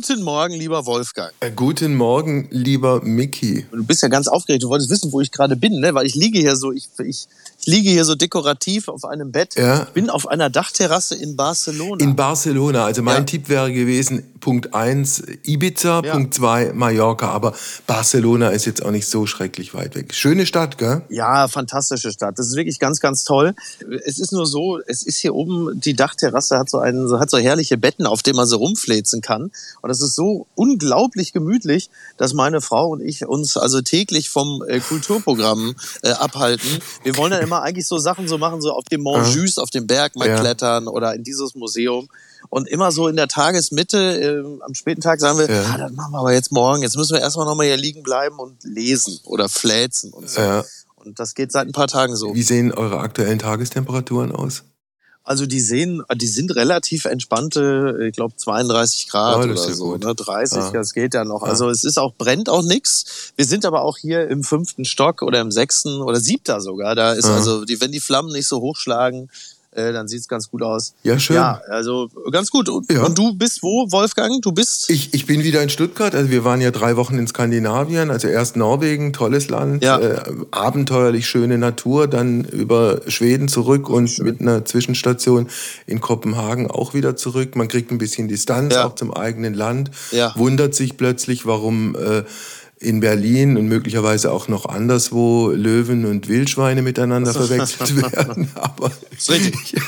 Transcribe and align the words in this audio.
Guten 0.00 0.22
Morgen, 0.22 0.54
lieber 0.54 0.86
Wolfgang. 0.86 1.30
Äh, 1.40 1.50
guten 1.50 1.94
Morgen, 1.94 2.48
lieber 2.50 3.02
Mickey. 3.02 3.66
Du 3.70 3.84
bist 3.84 4.02
ja 4.02 4.08
ganz 4.08 4.28
aufgeregt. 4.28 4.62
Du 4.62 4.70
wolltest 4.70 4.88
wissen, 4.88 5.12
wo 5.12 5.20
ich 5.20 5.30
gerade 5.30 5.56
bin, 5.56 5.78
ne? 5.78 5.92
Weil 5.92 6.06
ich 6.06 6.14
liege 6.14 6.38
hier 6.38 6.56
so, 6.56 6.72
ich, 6.72 6.88
ich, 7.04 7.26
ich 7.58 7.66
liege 7.66 7.90
hier 7.90 8.06
so 8.06 8.14
dekorativ 8.14 8.88
auf 8.88 9.04
einem 9.04 9.30
Bett. 9.30 9.56
Ja. 9.56 9.82
Ich 9.82 9.88
bin 9.90 10.08
auf 10.08 10.26
einer 10.26 10.48
Dachterrasse 10.48 11.16
in 11.16 11.36
Barcelona. 11.36 12.02
In 12.02 12.16
Barcelona. 12.16 12.86
Also 12.86 13.02
mein 13.02 13.16
Ja. 13.18 13.24
Tipp 13.24 13.50
wäre 13.50 13.70
gewesen, 13.74 14.22
Punkt 14.40 14.72
1 14.72 15.22
Ibiza, 15.44 16.00
Ja. 16.02 16.12
Punkt 16.14 16.32
2 16.32 16.72
Mallorca. 16.72 17.28
Aber 17.32 17.52
Barcelona 17.86 18.48
ist 18.48 18.64
jetzt 18.64 18.82
auch 18.82 18.92
nicht 18.92 19.06
so 19.06 19.26
schrecklich 19.26 19.74
weit 19.74 19.94
weg. 19.96 20.14
Schöne 20.14 20.46
Stadt, 20.46 20.78
gell? 20.78 21.02
Ja, 21.10 21.46
fantastische 21.46 22.10
Stadt. 22.10 22.38
Das 22.38 22.46
ist 22.46 22.56
wirklich 22.56 22.78
ganz, 22.78 23.00
ganz 23.00 23.24
toll. 23.24 23.54
Es 24.06 24.18
ist 24.18 24.32
nur 24.32 24.46
so, 24.46 24.78
es 24.86 25.02
ist 25.02 25.18
hier 25.18 25.34
oben, 25.34 25.78
die 25.78 25.92
Dachterrasse 25.92 26.56
hat 26.58 26.70
so 26.70 26.78
einen, 26.78 27.20
hat 27.20 27.28
so 27.30 27.36
herrliche 27.36 27.76
Betten, 27.76 28.06
auf 28.06 28.22
denen 28.22 28.36
man 28.36 28.46
so 28.46 28.56
rumfläzen 28.56 29.20
kann. 29.20 29.50
Und 29.82 29.89
das 29.90 30.00
ist 30.00 30.14
so 30.14 30.46
unglaublich 30.54 31.32
gemütlich, 31.32 31.90
dass 32.16 32.32
meine 32.32 32.60
Frau 32.60 32.90
und 32.90 33.00
ich 33.00 33.26
uns 33.26 33.56
also 33.56 33.80
täglich 33.82 34.30
vom 34.30 34.62
äh, 34.68 34.78
Kulturprogramm 34.78 35.74
äh, 36.02 36.10
abhalten. 36.12 36.78
Wir 37.02 37.16
wollen 37.16 37.32
dann 37.32 37.42
immer 37.42 37.62
eigentlich 37.62 37.88
so 37.88 37.98
Sachen 37.98 38.28
so 38.28 38.38
machen, 38.38 38.60
so 38.60 38.70
auf 38.72 38.84
dem 38.84 39.02
Mont 39.02 39.26
Ja. 39.26 39.32
Just, 39.32 39.58
auf 39.58 39.70
dem 39.70 39.88
Berg 39.88 40.14
mal 40.14 40.28
Ja. 40.28 40.38
klettern 40.38 40.86
oder 40.86 41.12
in 41.14 41.24
dieses 41.24 41.56
Museum. 41.56 42.08
Und 42.50 42.68
immer 42.68 42.92
so 42.92 43.08
in 43.08 43.16
der 43.16 43.26
Tagesmitte, 43.26 43.98
äh, 43.98 44.64
am 44.64 44.74
späten 44.74 45.00
Tag 45.00 45.18
sagen 45.20 45.38
wir, 45.38 45.50
Ja. 45.50 45.64
ah, 45.74 45.78
das 45.78 45.92
machen 45.92 46.12
wir 46.12 46.18
aber 46.20 46.32
jetzt 46.32 46.52
morgen. 46.52 46.82
Jetzt 46.82 46.96
müssen 46.96 47.14
wir 47.14 47.20
erstmal 47.20 47.46
nochmal 47.46 47.66
hier 47.66 47.76
liegen 47.76 48.04
bleiben 48.04 48.38
und 48.38 48.62
lesen 48.62 49.18
oder 49.24 49.48
fläzen 49.48 50.12
und 50.12 50.30
so. 50.30 50.40
Und 50.94 51.18
das 51.18 51.34
geht 51.34 51.50
seit 51.50 51.66
ein 51.66 51.72
paar 51.72 51.88
Tagen 51.88 52.14
so. 52.14 52.32
Wie 52.34 52.42
sehen 52.44 52.72
eure 52.72 52.98
aktuellen 53.00 53.40
Tagestemperaturen 53.40 54.30
aus? 54.32 54.62
Also 55.22 55.46
die 55.46 55.60
sehen, 55.60 56.02
die 56.16 56.26
sind 56.26 56.54
relativ 56.56 57.04
entspannte, 57.04 57.98
ich 58.08 58.14
glaube 58.16 58.34
32 58.36 59.08
Grad 59.08 59.44
Ja, 59.44 59.50
oder 59.52 59.56
so, 59.56 59.84
gut. 59.90 60.02
ne? 60.04 60.14
30, 60.14 60.58
Ja. 60.58 60.70
das 60.72 60.92
geht 60.94 61.14
ja 61.14 61.24
noch. 61.24 61.42
Ja. 61.42 61.48
Also 61.48 61.68
es 61.68 61.84
ist 61.84 61.98
auch 61.98 62.14
brennt 62.14 62.48
auch 62.48 62.62
nix. 62.62 63.32
Wir 63.36 63.44
sind 63.44 63.64
aber 63.64 63.82
auch 63.82 63.98
hier 63.98 64.28
im 64.28 64.42
fünften 64.42 64.84
Stock 64.84 65.22
oder 65.22 65.40
im 65.40 65.52
sechsten 65.52 66.00
oder 66.00 66.18
siebter 66.18 66.60
sogar. 66.60 66.94
Da 66.94 67.12
ist 67.12 67.26
Ja. 67.26 67.34
also, 67.36 67.64
die, 67.64 67.80
wenn 67.80 67.92
die 67.92 68.00
Flammen 68.00 68.32
nicht 68.32 68.48
so 68.48 68.60
hochschlagen, 68.60 69.30
äh, 69.72 69.92
dann 69.92 70.08
sieht's 70.08 70.26
ganz 70.26 70.50
gut 70.50 70.62
aus. 70.62 70.94
Ja, 71.04 71.18
schön. 71.18 71.36
Ja, 71.36 71.60
also 71.68 72.08
ganz 72.32 72.50
gut. 72.50 72.68
Und, 72.68 72.90
Ja. 72.92 73.04
und 73.04 73.16
du 73.16 73.34
bist 73.34 73.62
wo, 73.62 73.86
Wolfgang? 73.92 74.42
Du 74.42 74.50
bist? 74.52 74.90
Ich, 74.90 75.14
ich 75.14 75.26
bin 75.26 75.44
wieder 75.44 75.62
in 75.62 75.68
Stuttgart. 75.70 76.14
Also 76.14 76.30
wir 76.30 76.44
waren 76.44 76.60
ja 76.60 76.70
drei 76.72 76.96
Wochen 76.96 77.18
in 77.18 77.26
Skandinavien. 77.28 78.10
Also 78.10 78.26
erst 78.28 78.56
Norwegen, 78.56 79.12
tolles 79.12 79.48
Land, 79.48 79.84
Ja. 79.84 79.98
äh, 80.00 80.20
abenteuerlich 80.50 81.28
schöne 81.28 81.56
Natur, 81.58 82.08
dann 82.08 82.44
über 82.44 83.00
Schweden 83.06 83.48
zurück 83.48 83.88
und 83.88 84.18
mit 84.18 84.40
einer 84.40 84.64
Zwischenstation 84.64 85.48
in 85.86 86.00
Kopenhagen 86.00 86.70
auch 86.70 86.92
wieder 86.94 87.14
zurück. 87.16 87.54
Man 87.54 87.68
kriegt 87.68 87.92
ein 87.92 87.98
bisschen 87.98 88.26
Distanz 88.28 88.74
Ja. 88.74 88.86
auch 88.86 88.94
zum 88.96 89.12
eigenen 89.14 89.54
Land. 89.54 89.90
Ja. 90.10 90.32
Wundert 90.36 90.74
sich 90.74 90.96
plötzlich, 90.96 91.46
warum 91.46 91.94
äh, 91.96 92.24
in 92.80 93.00
Berlin 93.00 93.58
und 93.58 93.68
möglicherweise 93.68 94.32
auch 94.32 94.48
noch 94.48 94.64
anderswo 94.64 95.50
Löwen 95.50 96.06
und 96.06 96.28
Wildschweine 96.28 96.80
miteinander 96.80 97.32
verwechselt 97.32 97.96
werden. 98.02 98.50
Aber 98.54 98.90
Ist 99.16 99.30
richtig. 99.30 99.72
ja. 99.76 99.82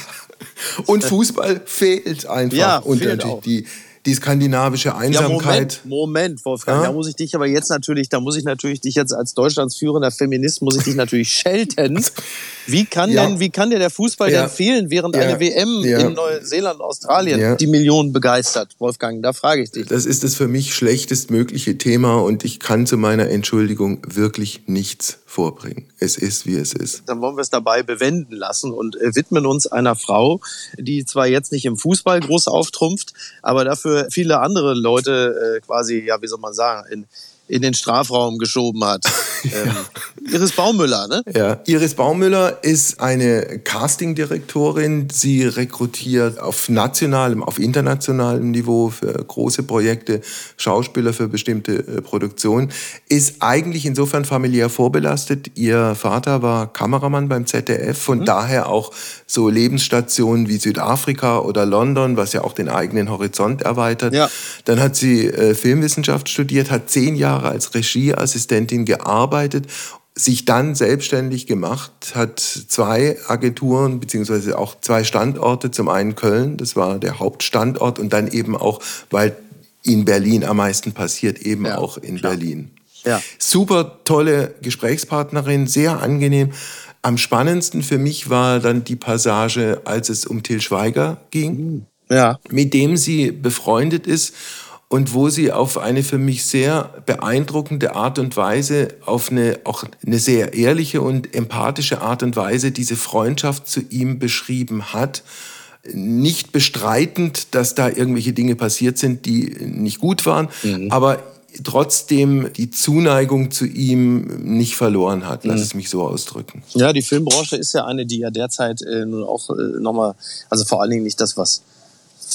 Und 0.87 1.03
Fußball 1.03 1.63
fehlt 1.65 2.27
einfach. 2.27 2.57
Ja, 2.57 2.77
und 2.79 2.99
fehlt 2.99 3.11
natürlich 3.11 3.35
auch. 3.35 3.43
die, 3.43 3.67
die 4.05 4.15
skandinavische 4.15 4.89
Ja, 4.89 4.97
Einsamkeit. 4.97 5.81
Moment, 5.85 5.87
Moment, 5.87 6.45
Wolfgang. 6.45 6.81
Ja? 6.83 6.87
Da 6.89 6.93
muss 6.93 7.09
ich 7.09 7.15
dich 7.15 7.35
aber 7.37 7.47
jetzt 7.47 7.71
natürlich, 7.71 8.09
da 8.09 8.19
muss 8.21 8.37
ich 8.37 8.45
natürlich 8.45 8.81
dich 8.81 8.95
jetzt 8.97 9.13
als 9.13 9.35
Deutschlands 9.35 9.77
führender 9.77 10.11
Feminist, 10.11 10.61
muss 10.61 10.77
ich 10.77 10.83
dich 10.85 10.95
natürlich 10.97 11.33
schelten. 11.33 12.05
Wie 12.67 12.85
kann 12.85 13.11
Ja. 13.11 13.27
denn, 13.27 13.41
wie 13.41 13.51
kann 13.51 13.71
dir 13.71 13.79
der 13.79 13.91
Fußball 13.91 14.31
Ja. 14.31 14.43
denn 14.43 14.51
fehlen, 14.51 14.91
während 14.91 15.17
Ja. 15.17 15.23
eine 15.23 15.41
WM 15.41 15.83
Ja. 15.85 15.99
in 16.01 16.15
Neuseeland, 16.15 16.81
Australien 16.81 17.41
Ja. 17.41 17.55
die 17.57 17.67
Millionen 17.67 18.13
begeistert? 18.13 18.75
Wolfgang, 18.79 19.23
da 19.23 19.33
frage 19.33 19.63
ich 19.63 19.71
dich. 19.73 19.87
Das 19.87 20.07
ist 20.07 20.23
das 20.25 20.35
für 20.37 20.47
mich 20.49 20.75
schlechtestmögliche 20.75 21.79
Thema 21.79 22.17
und 22.23 22.45
ich 22.45 22.61
kann 22.61 22.87
zu 22.87 22.97
meiner 22.97 23.29
Entschuldigung 23.31 23.99
wirklich 24.07 24.63
nichts 24.67 25.19
vorbringen. 25.33 25.89
Es 25.99 26.19
ist, 26.19 26.45
wie 26.45 26.57
es 26.57 26.75
ist. 26.75 27.05
Dann 27.07 27.23
wollen 27.23 27.37
wir 27.37 27.41
es 27.41 27.49
dabei 27.49 27.83
bewenden 27.83 28.37
lassen 28.37 28.71
und 28.71 29.01
äh, 29.01 29.15
widmen 29.15 29.47
uns 29.47 29.67
einer 29.67 29.97
Frau, 29.97 30.41
die 30.77 31.07
zwar 31.07 31.27
jetzt 31.27 31.53
nicht 31.53 31.65
im 31.65 31.79
Fußball 31.79 32.21
groß 32.21 32.49
auftrumpft, 32.49 33.15
aber 33.41 33.65
dafür 33.65 34.09
viele 34.11 34.41
andere 34.41 34.75
Leute 34.75 35.57
äh, 35.57 35.61
quasi, 35.61 36.01
ja, 36.01 36.21
wie 36.21 36.27
soll 36.27 36.39
man 36.39 36.53
sagen, 36.53 36.87
in, 36.93 37.07
in 37.53 37.61
den 37.61 37.75
Strafraum 37.75 38.39
geschoben 38.39 38.83
hat. 38.83 39.05
ähm, 39.45 39.77
Iris 40.33 40.53
Baumüller, 40.53 41.07
ne? 41.07 41.23
Ja. 41.35 41.61
Iris 41.67 41.95
Baumüller 41.95 42.65
ist 42.65 42.99
eine 43.01 43.59
Castingdirektorin. 43.59 45.09
Sie 45.13 45.45
rekrutiert 45.45 46.39
auf 46.39 46.71
nationalem, 46.71 47.43
auf 47.43 47.59
internationalem 47.59 48.53
Niveau 48.53 48.89
für 48.89 49.13
große 49.13 49.65
Projekte 49.65 50.23
Schauspieler 50.57 51.13
für 51.13 51.29
bestimmte 51.29 51.75
äh, 51.75 52.01
Produktionen. 52.01 52.73
Ist 53.09 53.37
eigentlich 53.41 53.85
insofern 53.85 54.25
familiär 54.25 54.71
vorbelastet. 54.71 55.51
Ihr 55.55 55.95
Vater 55.95 56.41
war 56.41 56.73
Kameramann 56.73 57.29
beim 57.29 57.47
ZDF, 57.47 57.99
von 57.99 58.25
daher 58.25 58.71
auch 58.71 58.93
so 59.27 59.51
Lebensstationen 59.51 60.49
wie 60.49 60.57
Südafrika 60.57 61.41
oder 61.41 61.67
London, 61.67 62.17
was 62.17 62.33
ja 62.33 62.45
auch 62.45 62.55
den 62.55 62.71
eigenen 62.71 63.11
Horizont 63.11 63.61
erweitert. 63.61 64.15
Ja. 64.15 64.31
Dann 64.65 64.81
hat 64.81 64.97
sie 64.97 65.27
äh, 65.27 65.55
Filmwissenschaft 65.55 66.31
studiert, 66.31 66.71
hat 66.71 66.89
zehn 66.89 67.15
Jahre 67.15 67.42
als 67.51 67.75
Regieassistentin 67.75 68.85
gearbeitet, 68.85 69.67
sich 70.15 70.45
dann 70.45 70.75
selbstständig 70.75 71.47
gemacht, 71.47 71.91
hat 72.15 72.39
zwei 72.39 73.17
Agenturen 73.29 73.99
beziehungsweise 73.99 74.59
auch 74.59 74.79
zwei 74.81 75.05
Standorte. 75.05 75.71
Zum 75.71 75.89
einen 75.89 76.15
Köln, 76.17 76.59
das 76.59 76.77
war 76.77 76.99
der 76.99 77.19
Hauptstandort, 77.19 77.99
und 77.99 78.13
dann 78.13 78.29
eben 78.29 78.55
auch, 78.57 78.81
weil 79.11 79.35
in 79.85 80.05
Berlin 80.05 80.45
am 80.45 80.59
meisten 80.59 80.93
passiert, 80.93 81.39
eben 81.41 81.65
Ja, 81.65 81.79
auch 81.79 81.97
in 81.99 82.17
klar. 82.19 82.33
Berlin. 82.37 82.71
Ja. 83.05 83.21
Super 83.39 84.01
tolle 84.05 84.55
Gesprächspartnerin, 84.63 85.67
sehr 85.67 86.01
angenehm. 86.03 86.51
Am 87.01 87.19
spannendsten 87.19 87.83
für 87.83 87.99
mich 87.99 88.31
war 88.31 88.61
dann 88.61 88.85
die 88.85 88.95
Passage, 88.97 89.81
als 89.85 90.09
es 90.09 90.25
um 90.27 90.43
Till 90.45 90.61
Schweiger 90.61 91.17
ging 91.31 91.87
Ja. 92.11 92.39
mit 92.51 92.75
dem 92.75 92.97
sie 92.97 93.33
befreundet 93.33 94.07
ist 94.07 94.35
und 94.93 95.15
wo 95.15 95.31
sie 95.31 95.51
auf 95.53 95.79
eine 95.79 96.03
für 96.03 96.19
mich 96.19 96.45
sehr 96.45 96.91
beeindruckende 97.07 97.97
Art 97.97 98.19
und 98.19 98.37
Weise, 98.37 98.89
auf 99.07 99.31
eine 99.31 99.59
auch 99.65 99.85
eine 100.07 100.19
sehr 100.19 100.53
ehrliche 100.53 101.01
und 101.01 101.35
empathische 101.35 102.03
Art 102.03 102.23
und 102.23 102.37
Weise 102.37 102.73
diese 102.73 102.97
Freundschaft 102.97 103.67
zu 103.67 103.81
ihm 103.89 104.19
beschrieben 104.19 104.93
hat. 104.93 105.23
Nicht 105.95 106.53
bestreitend, 106.53 107.55
dass 107.55 107.75
da 107.75 107.89
irgendwelche 107.89 108.35
Dinge 108.35 108.55
passiert 108.55 108.99
sind, 108.99 109.25
die 109.25 109.57
nicht 109.61 109.99
gut 109.99 110.27
waren, 110.27 110.49
aber 110.91 111.23
trotzdem 111.65 112.53
die 112.53 112.71
Zuneigung 112.71 113.51
zu 113.51 113.65
ihm 113.65 114.27
nicht 114.45 114.77
verloren 114.77 115.27
hat. 115.27 115.47
Lass 115.47 115.63
es 115.63 115.73
mich 115.73 115.89
so 115.89 116.03
ausdrücken. 116.03 116.65
Ja, 116.75 116.93
die 116.93 117.03
Filmbranche 117.03 117.57
ist 117.57 117.73
ja 117.73 117.87
eine, 117.87 118.05
die 118.05 118.19
ja 118.19 118.31
derzeit 118.31 118.83
äh, 118.83 119.07
nun 119.07 119.25
auch 119.25 119.49
äh, 119.49 119.81
nochmal, 119.81 120.17
also 120.51 120.67
vor 120.67 120.83
allen 120.83 120.91
Dingen 120.91 121.05
nicht 121.05 121.19
das, 121.19 121.39
was 121.39 121.63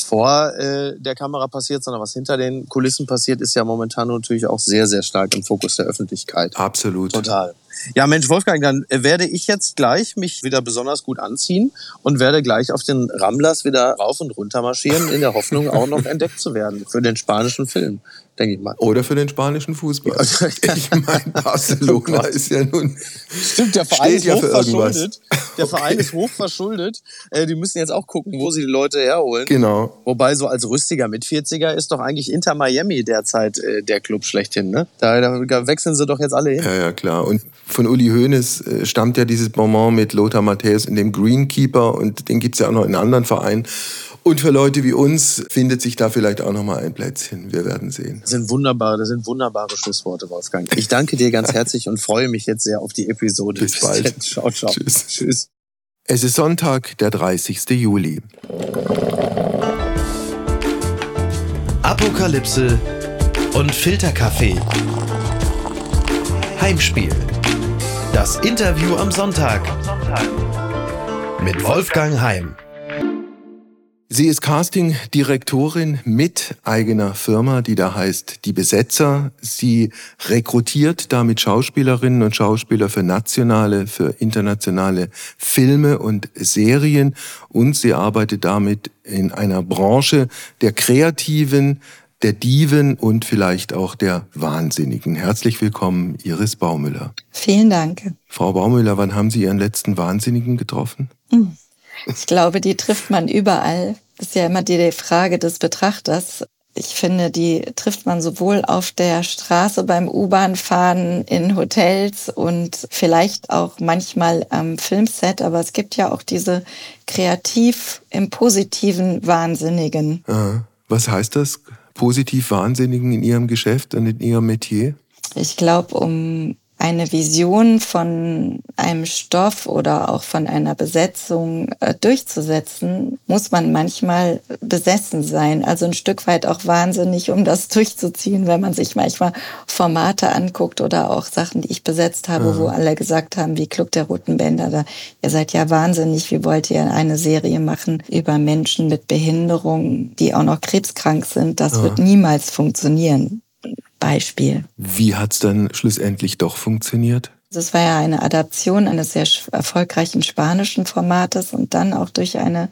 vor 0.03 0.53
äh, 0.58 0.94
der 0.97 1.16
Kamera 1.16 1.47
passiert, 1.47 1.84
sondern 1.84 2.02
was 2.02 2.13
hinter 2.13 2.38
den 2.38 2.68
Kulissen 2.68 3.06
passiert, 3.06 3.41
ist 3.41 3.56
ja 3.56 3.63
momentan 3.63 4.08
natürlich 4.08 4.47
auch 4.47 4.59
sehr, 4.59 4.88
sehr 4.88 5.03
stark 5.03 5.35
im 5.35 5.44
Fokus 5.44 5.75
der 5.75 5.85
Öffentlichkeit. 5.85 6.56
Absolut. 6.56 7.13
Total. 7.13 7.53
Ja, 7.96 8.07
Mensch, 8.07 8.28
Wolfgang, 8.30 8.62
dann 8.62 8.86
werde 8.90 9.25
ich 9.25 9.47
jetzt 9.47 9.75
gleich 9.75 10.16
mich 10.16 10.44
wieder 10.44 10.62
besonders 10.62 11.03
gut 11.03 11.19
anziehen 11.19 11.72
und 12.02 12.19
werde 12.19 12.41
gleich 12.41 12.72
auf 12.72 12.84
den 12.84 13.09
Ramblers 13.12 13.66
wieder 13.66 13.91
rauf 13.94 14.19
und 14.19 14.36
runter 14.36 14.62
marschieren, 14.62 15.09
in 15.09 15.22
der 15.22 15.34
Hoffnung, 15.34 15.69
auch 15.69 15.88
noch 15.88 16.06
entdeckt 16.06 16.40
zu 16.40 16.53
werden 16.53 16.86
für 16.88 17.02
den 17.02 17.16
spanischen 17.16 17.68
Film, 17.68 18.00
denke 18.40 18.56
ich 18.56 18.62
mal. 18.62 18.75
Oder 18.78 19.03
für 19.03 19.16
den 19.16 19.30
spanischen 19.30 19.75
Fußball. 19.75 20.18
Ich 20.78 20.92
meine, 20.92 21.31
Barcelona 21.34 22.22
ist 22.28 22.50
ja 22.50 22.64
nun 22.64 22.96
Stimmt, 23.30 23.75
der 23.75 23.86
Verein 23.86 24.14
ist 24.14 24.25
ja 24.25 24.36
hochverschuldet. 24.36 25.20
Der 25.58 25.68
Verein 25.68 25.98
ist 25.98 26.14
hochverschuldet. 26.14 27.02
Äh, 27.31 27.46
die 27.46 27.56
müssen 27.56 27.80
jetzt 27.80 27.92
auch 27.92 28.08
gucken, 28.08 28.34
wo 28.40 28.52
sie 28.52 28.62
die 28.62 28.68
Leute 28.68 29.00
herholen. 29.00 29.46
Genau. 29.46 29.98
Wobei 30.06 30.36
so 30.36 30.48
als 30.48 30.68
rüstiger 30.70 31.08
Mit-40er 31.08 31.74
ist 31.74 31.92
doch 31.92 32.00
eigentlich 32.00 32.31
Inter 32.31 32.56
Miami 32.56 33.03
derzeit 33.03 33.57
äh, 33.60 33.84
der 33.84 34.00
Club 34.00 34.24
schlechthin. 34.24 34.69
Ne? 34.69 34.88
Da, 35.00 35.19
da 35.45 35.68
wechseln 35.68 35.95
sie 35.95 36.06
doch 36.06 36.19
jetzt 36.19 36.34
alle 36.34 36.51
hin. 36.51 36.63
Ja, 36.63 36.75
ja, 36.75 36.92
klar. 36.92 37.28
Und 37.28 37.42
von 37.66 37.88
Uli 37.88 38.07
Hoeneß 38.07 38.62
äh, 38.62 38.86
stammt 38.86 39.18
ja 39.18 39.25
dieses 39.25 39.50
Bonbon 39.50 39.95
mit 39.95 40.13
Lothar 40.13 40.42
Matthäus 40.42 40.86
in 40.86 40.95
dem 40.95 41.12
Greenkeeper 41.12 41.95
und 41.95 42.30
den 42.30 42.39
gibt's 42.39 42.60
ja 42.60 42.68
auch 42.68 42.72
noch 42.72 42.86
in 42.86 42.95
anderen 42.95 43.25
Vereinen. 43.25 43.66
Und 44.27 44.41
für 44.41 44.50
Leute 44.50 44.83
wie 44.83 44.91
uns 44.91 45.45
findet 45.50 45.81
sich 45.81 45.95
da 45.95 46.09
vielleicht 46.09 46.41
auch 46.41 46.51
noch 46.51 46.62
mal 46.62 46.79
ein 46.79 46.94
Plätzchen. 46.94 47.53
Wir 47.53 47.63
werden 47.63 47.91
sehen. 47.91 48.19
Das 48.19 48.31
sind 48.31 48.50
wunderbare, 48.50 48.97
das 48.97 49.07
sind 49.07 49.25
wunderbare 49.25 49.77
Schlussworte, 49.77 50.29
Wolfgang. 50.29 50.68
Ich 50.75 50.89
danke 50.89 51.15
dir 51.15 51.31
ganz 51.31 51.53
herzlich 51.53 51.88
und 51.88 51.97
freue 51.97 52.27
mich 52.27 52.45
jetzt 52.45 52.65
sehr 52.65 52.81
auf 52.81 52.91
die 52.91 53.07
Episode. 53.07 53.62
Bis 53.62 53.79
bald. 53.79 54.13
Ciao, 54.21 54.51
ciao. 54.51 54.69
Tschüss. 54.69 55.07
Tschüss. 55.07 55.47
Es 56.03 56.25
ist 56.25 56.35
Sonntag, 56.35 56.97
der 56.97 57.09
30. 57.09 57.69
Juli. 57.69 58.19
Apokalypse 61.83 62.77
und 63.53 63.74
Filterkaffee. 63.74 64.59
Heimspiel. 66.59 67.15
Das 68.12 68.35
Interview 68.39 68.97
am 68.97 69.09
Sonntag. 69.09 69.62
Mit 71.41 71.63
Wolfgang 71.63 72.19
Heim. 72.19 72.57
Sie 74.09 74.27
ist 74.27 74.42
Casting-Direktorin 74.42 76.00
mit 76.06 76.56
eigener 76.63 77.13
Firma, 77.13 77.62
die 77.62 77.75
da 77.75 77.94
heißt 77.94 78.45
Die 78.45 78.54
Besetzer. 78.54 79.31
Sie 79.42 79.92
rekrutiert 80.27 81.12
damit 81.12 81.42
Schauspielerinnen 81.42 82.21
und 82.21 82.33
Schauspieler 82.33 82.88
für 82.88 83.04
nationale, 83.04 83.86
für 83.86 84.15
internationale 84.19 85.09
Filme 85.38 86.00
und 86.00 86.30
Serien 86.36 87.15
und 87.50 87.75
sie 87.75 87.94
arbeitet 87.94 88.45
damit 88.45 88.92
in 89.04 89.33
einer 89.33 89.62
Branche 89.62 90.30
der 90.62 90.71
Kreativen, 90.71 91.81
der 92.21 92.31
Diven 92.31 92.95
und 92.95 93.25
vielleicht 93.25 93.74
auch 93.74 93.94
der 93.94 94.25
Wahnsinnigen. 94.33 95.15
Herzlich 95.15 95.62
willkommen, 95.62 96.18
Iris 96.24 96.56
Baumüller. 96.56 97.13
Vielen 97.31 97.69
Dank. 97.69 98.13
Frau 98.25 98.53
Baumüller, 98.53 98.98
wann 98.98 99.13
haben 99.13 99.31
Sie 99.31 99.42
Ihren 99.42 99.60
letzten 99.60 99.98
Wahnsinnigen 99.98 100.56
getroffen? 100.56 101.10
Hm. 101.30 101.57
Ich 102.06 102.26
glaube, 102.26 102.62
die 102.62 102.78
trifft 102.78 103.10
man 103.10 103.28
überall. 103.28 103.96
Das 104.18 104.28
ist 104.28 104.36
ja 104.36 104.46
immer 104.46 104.64
die 104.64 104.92
Frage 104.92 105.40
des 105.40 105.60
Betrachters. 105.60 106.46
Ich 106.74 106.88
finde, 106.88 107.32
die 107.32 107.62
trifft 107.76 108.06
man 108.06 108.22
sowohl 108.22 108.64
auf 108.64 108.92
der 108.92 109.24
Straße 109.24 109.84
beim 109.84 110.08
U-Bahn-Fahren, 110.08 111.24
in 111.24 111.56
Hotels 111.56 112.30
und 112.30 112.88
vielleicht 112.92 113.50
auch 113.50 113.80
manchmal 113.80 114.46
am 114.50 114.78
Filmset. 114.78 115.42
Aber 115.42 115.60
es 115.60 115.74
gibt 115.74 115.96
ja 115.98 116.12
auch 116.12 116.22
diese 116.22 116.64
kreativ 117.08 118.02
im 118.12 118.30
positiven 118.30 119.26
Wahnsinnigen. 119.26 120.24
Was 120.88 121.08
heißt 121.08 121.36
das? 121.36 121.62
positiv 121.98 122.52
Wahnsinnigen 122.52 123.12
in 123.12 123.24
Ihrem 123.24 123.48
Geschäft 123.48 123.94
und 123.94 124.06
in 124.06 124.20
Ihrem 124.22 124.46
Metier? 124.46 124.96
Ich 125.36 125.58
glaube, 125.58 125.96
um 125.96 126.56
eine 126.79 127.12
Vision 127.12 127.79
von 127.79 128.59
einem 128.75 129.06
Stoff 129.06 129.65
oder 129.65 130.09
auch 130.09 130.21
von 130.21 130.45
einer 130.45 130.75
Besetzung 130.75 131.69
äh, 131.79 131.95
durchzusetzen, 132.00 133.19
muss 133.25 133.51
man 133.51 133.71
manchmal 133.71 134.41
besessen 134.62 135.24
sein. 135.24 135.65
Also 135.65 135.85
ein 135.85 135.94
Stück 135.94 136.27
weit 136.27 136.45
auch 136.45 136.65
wahnsinnig, 136.65 137.31
um 137.31 137.45
das 137.45 137.68
durchzuziehen, 137.68 138.45
wenn 138.45 138.62
man 138.62 138.74
sich 138.74 138.95
manchmal 138.95 139.33
Formate 139.65 140.29
anguckt 140.29 140.81
oder 140.81 141.09
auch 141.09 141.25
Sachen, 141.25 141.62
die 141.62 141.71
ich 141.71 141.83
besetzt 141.83 142.29
habe, 142.29 142.45
ja. 142.45 142.57
wo 142.57 142.68
alle 142.68 142.95
gesagt 142.95 143.38
haben, 143.38 143.57
wie 143.57 143.68
Club 143.68 143.91
der 143.91 144.03
Roten 144.03 144.38
Bänder, 144.38 144.69
da, 144.69 144.85
ihr 145.24 145.29
seid 145.29 145.53
ja 145.53 145.69
wahnsinnig, 145.69 146.29
wie 146.31 146.44
wollt 146.44 146.69
ihr 146.69 146.91
eine 146.91 147.18
Serie 147.18 147.59
machen 147.59 148.03
über 148.07 148.38
Menschen 148.38 148.88
mit 148.88 149.07
Behinderung, 149.07 150.15
die 150.18 150.35
auch 150.35 150.44
noch 150.44 150.62
krebskrank 150.62 151.25
sind? 151.25 151.59
Das 151.59 151.74
ja. 151.74 151.83
wird 151.83 151.97
niemals 151.97 152.51
funktionieren. 152.51 153.41
Beispiel. 154.00 154.64
Wie 154.78 155.16
hat 155.16 155.34
es 155.34 155.40
dann 155.40 155.70
schlussendlich 155.74 156.38
doch 156.38 156.58
funktioniert? 156.58 157.32
Das 157.52 157.74
war 157.74 157.82
ja 157.82 158.00
eine 158.00 158.22
Adaption 158.22 158.88
eines 158.88 159.14
sehr 159.14 159.26
erfolgreichen 159.52 160.22
spanischen 160.22 160.86
Formates 160.86 161.54
und 161.54 161.74
dann 161.74 161.94
auch 161.94 162.10
durch 162.10 162.38
eine 162.38 162.70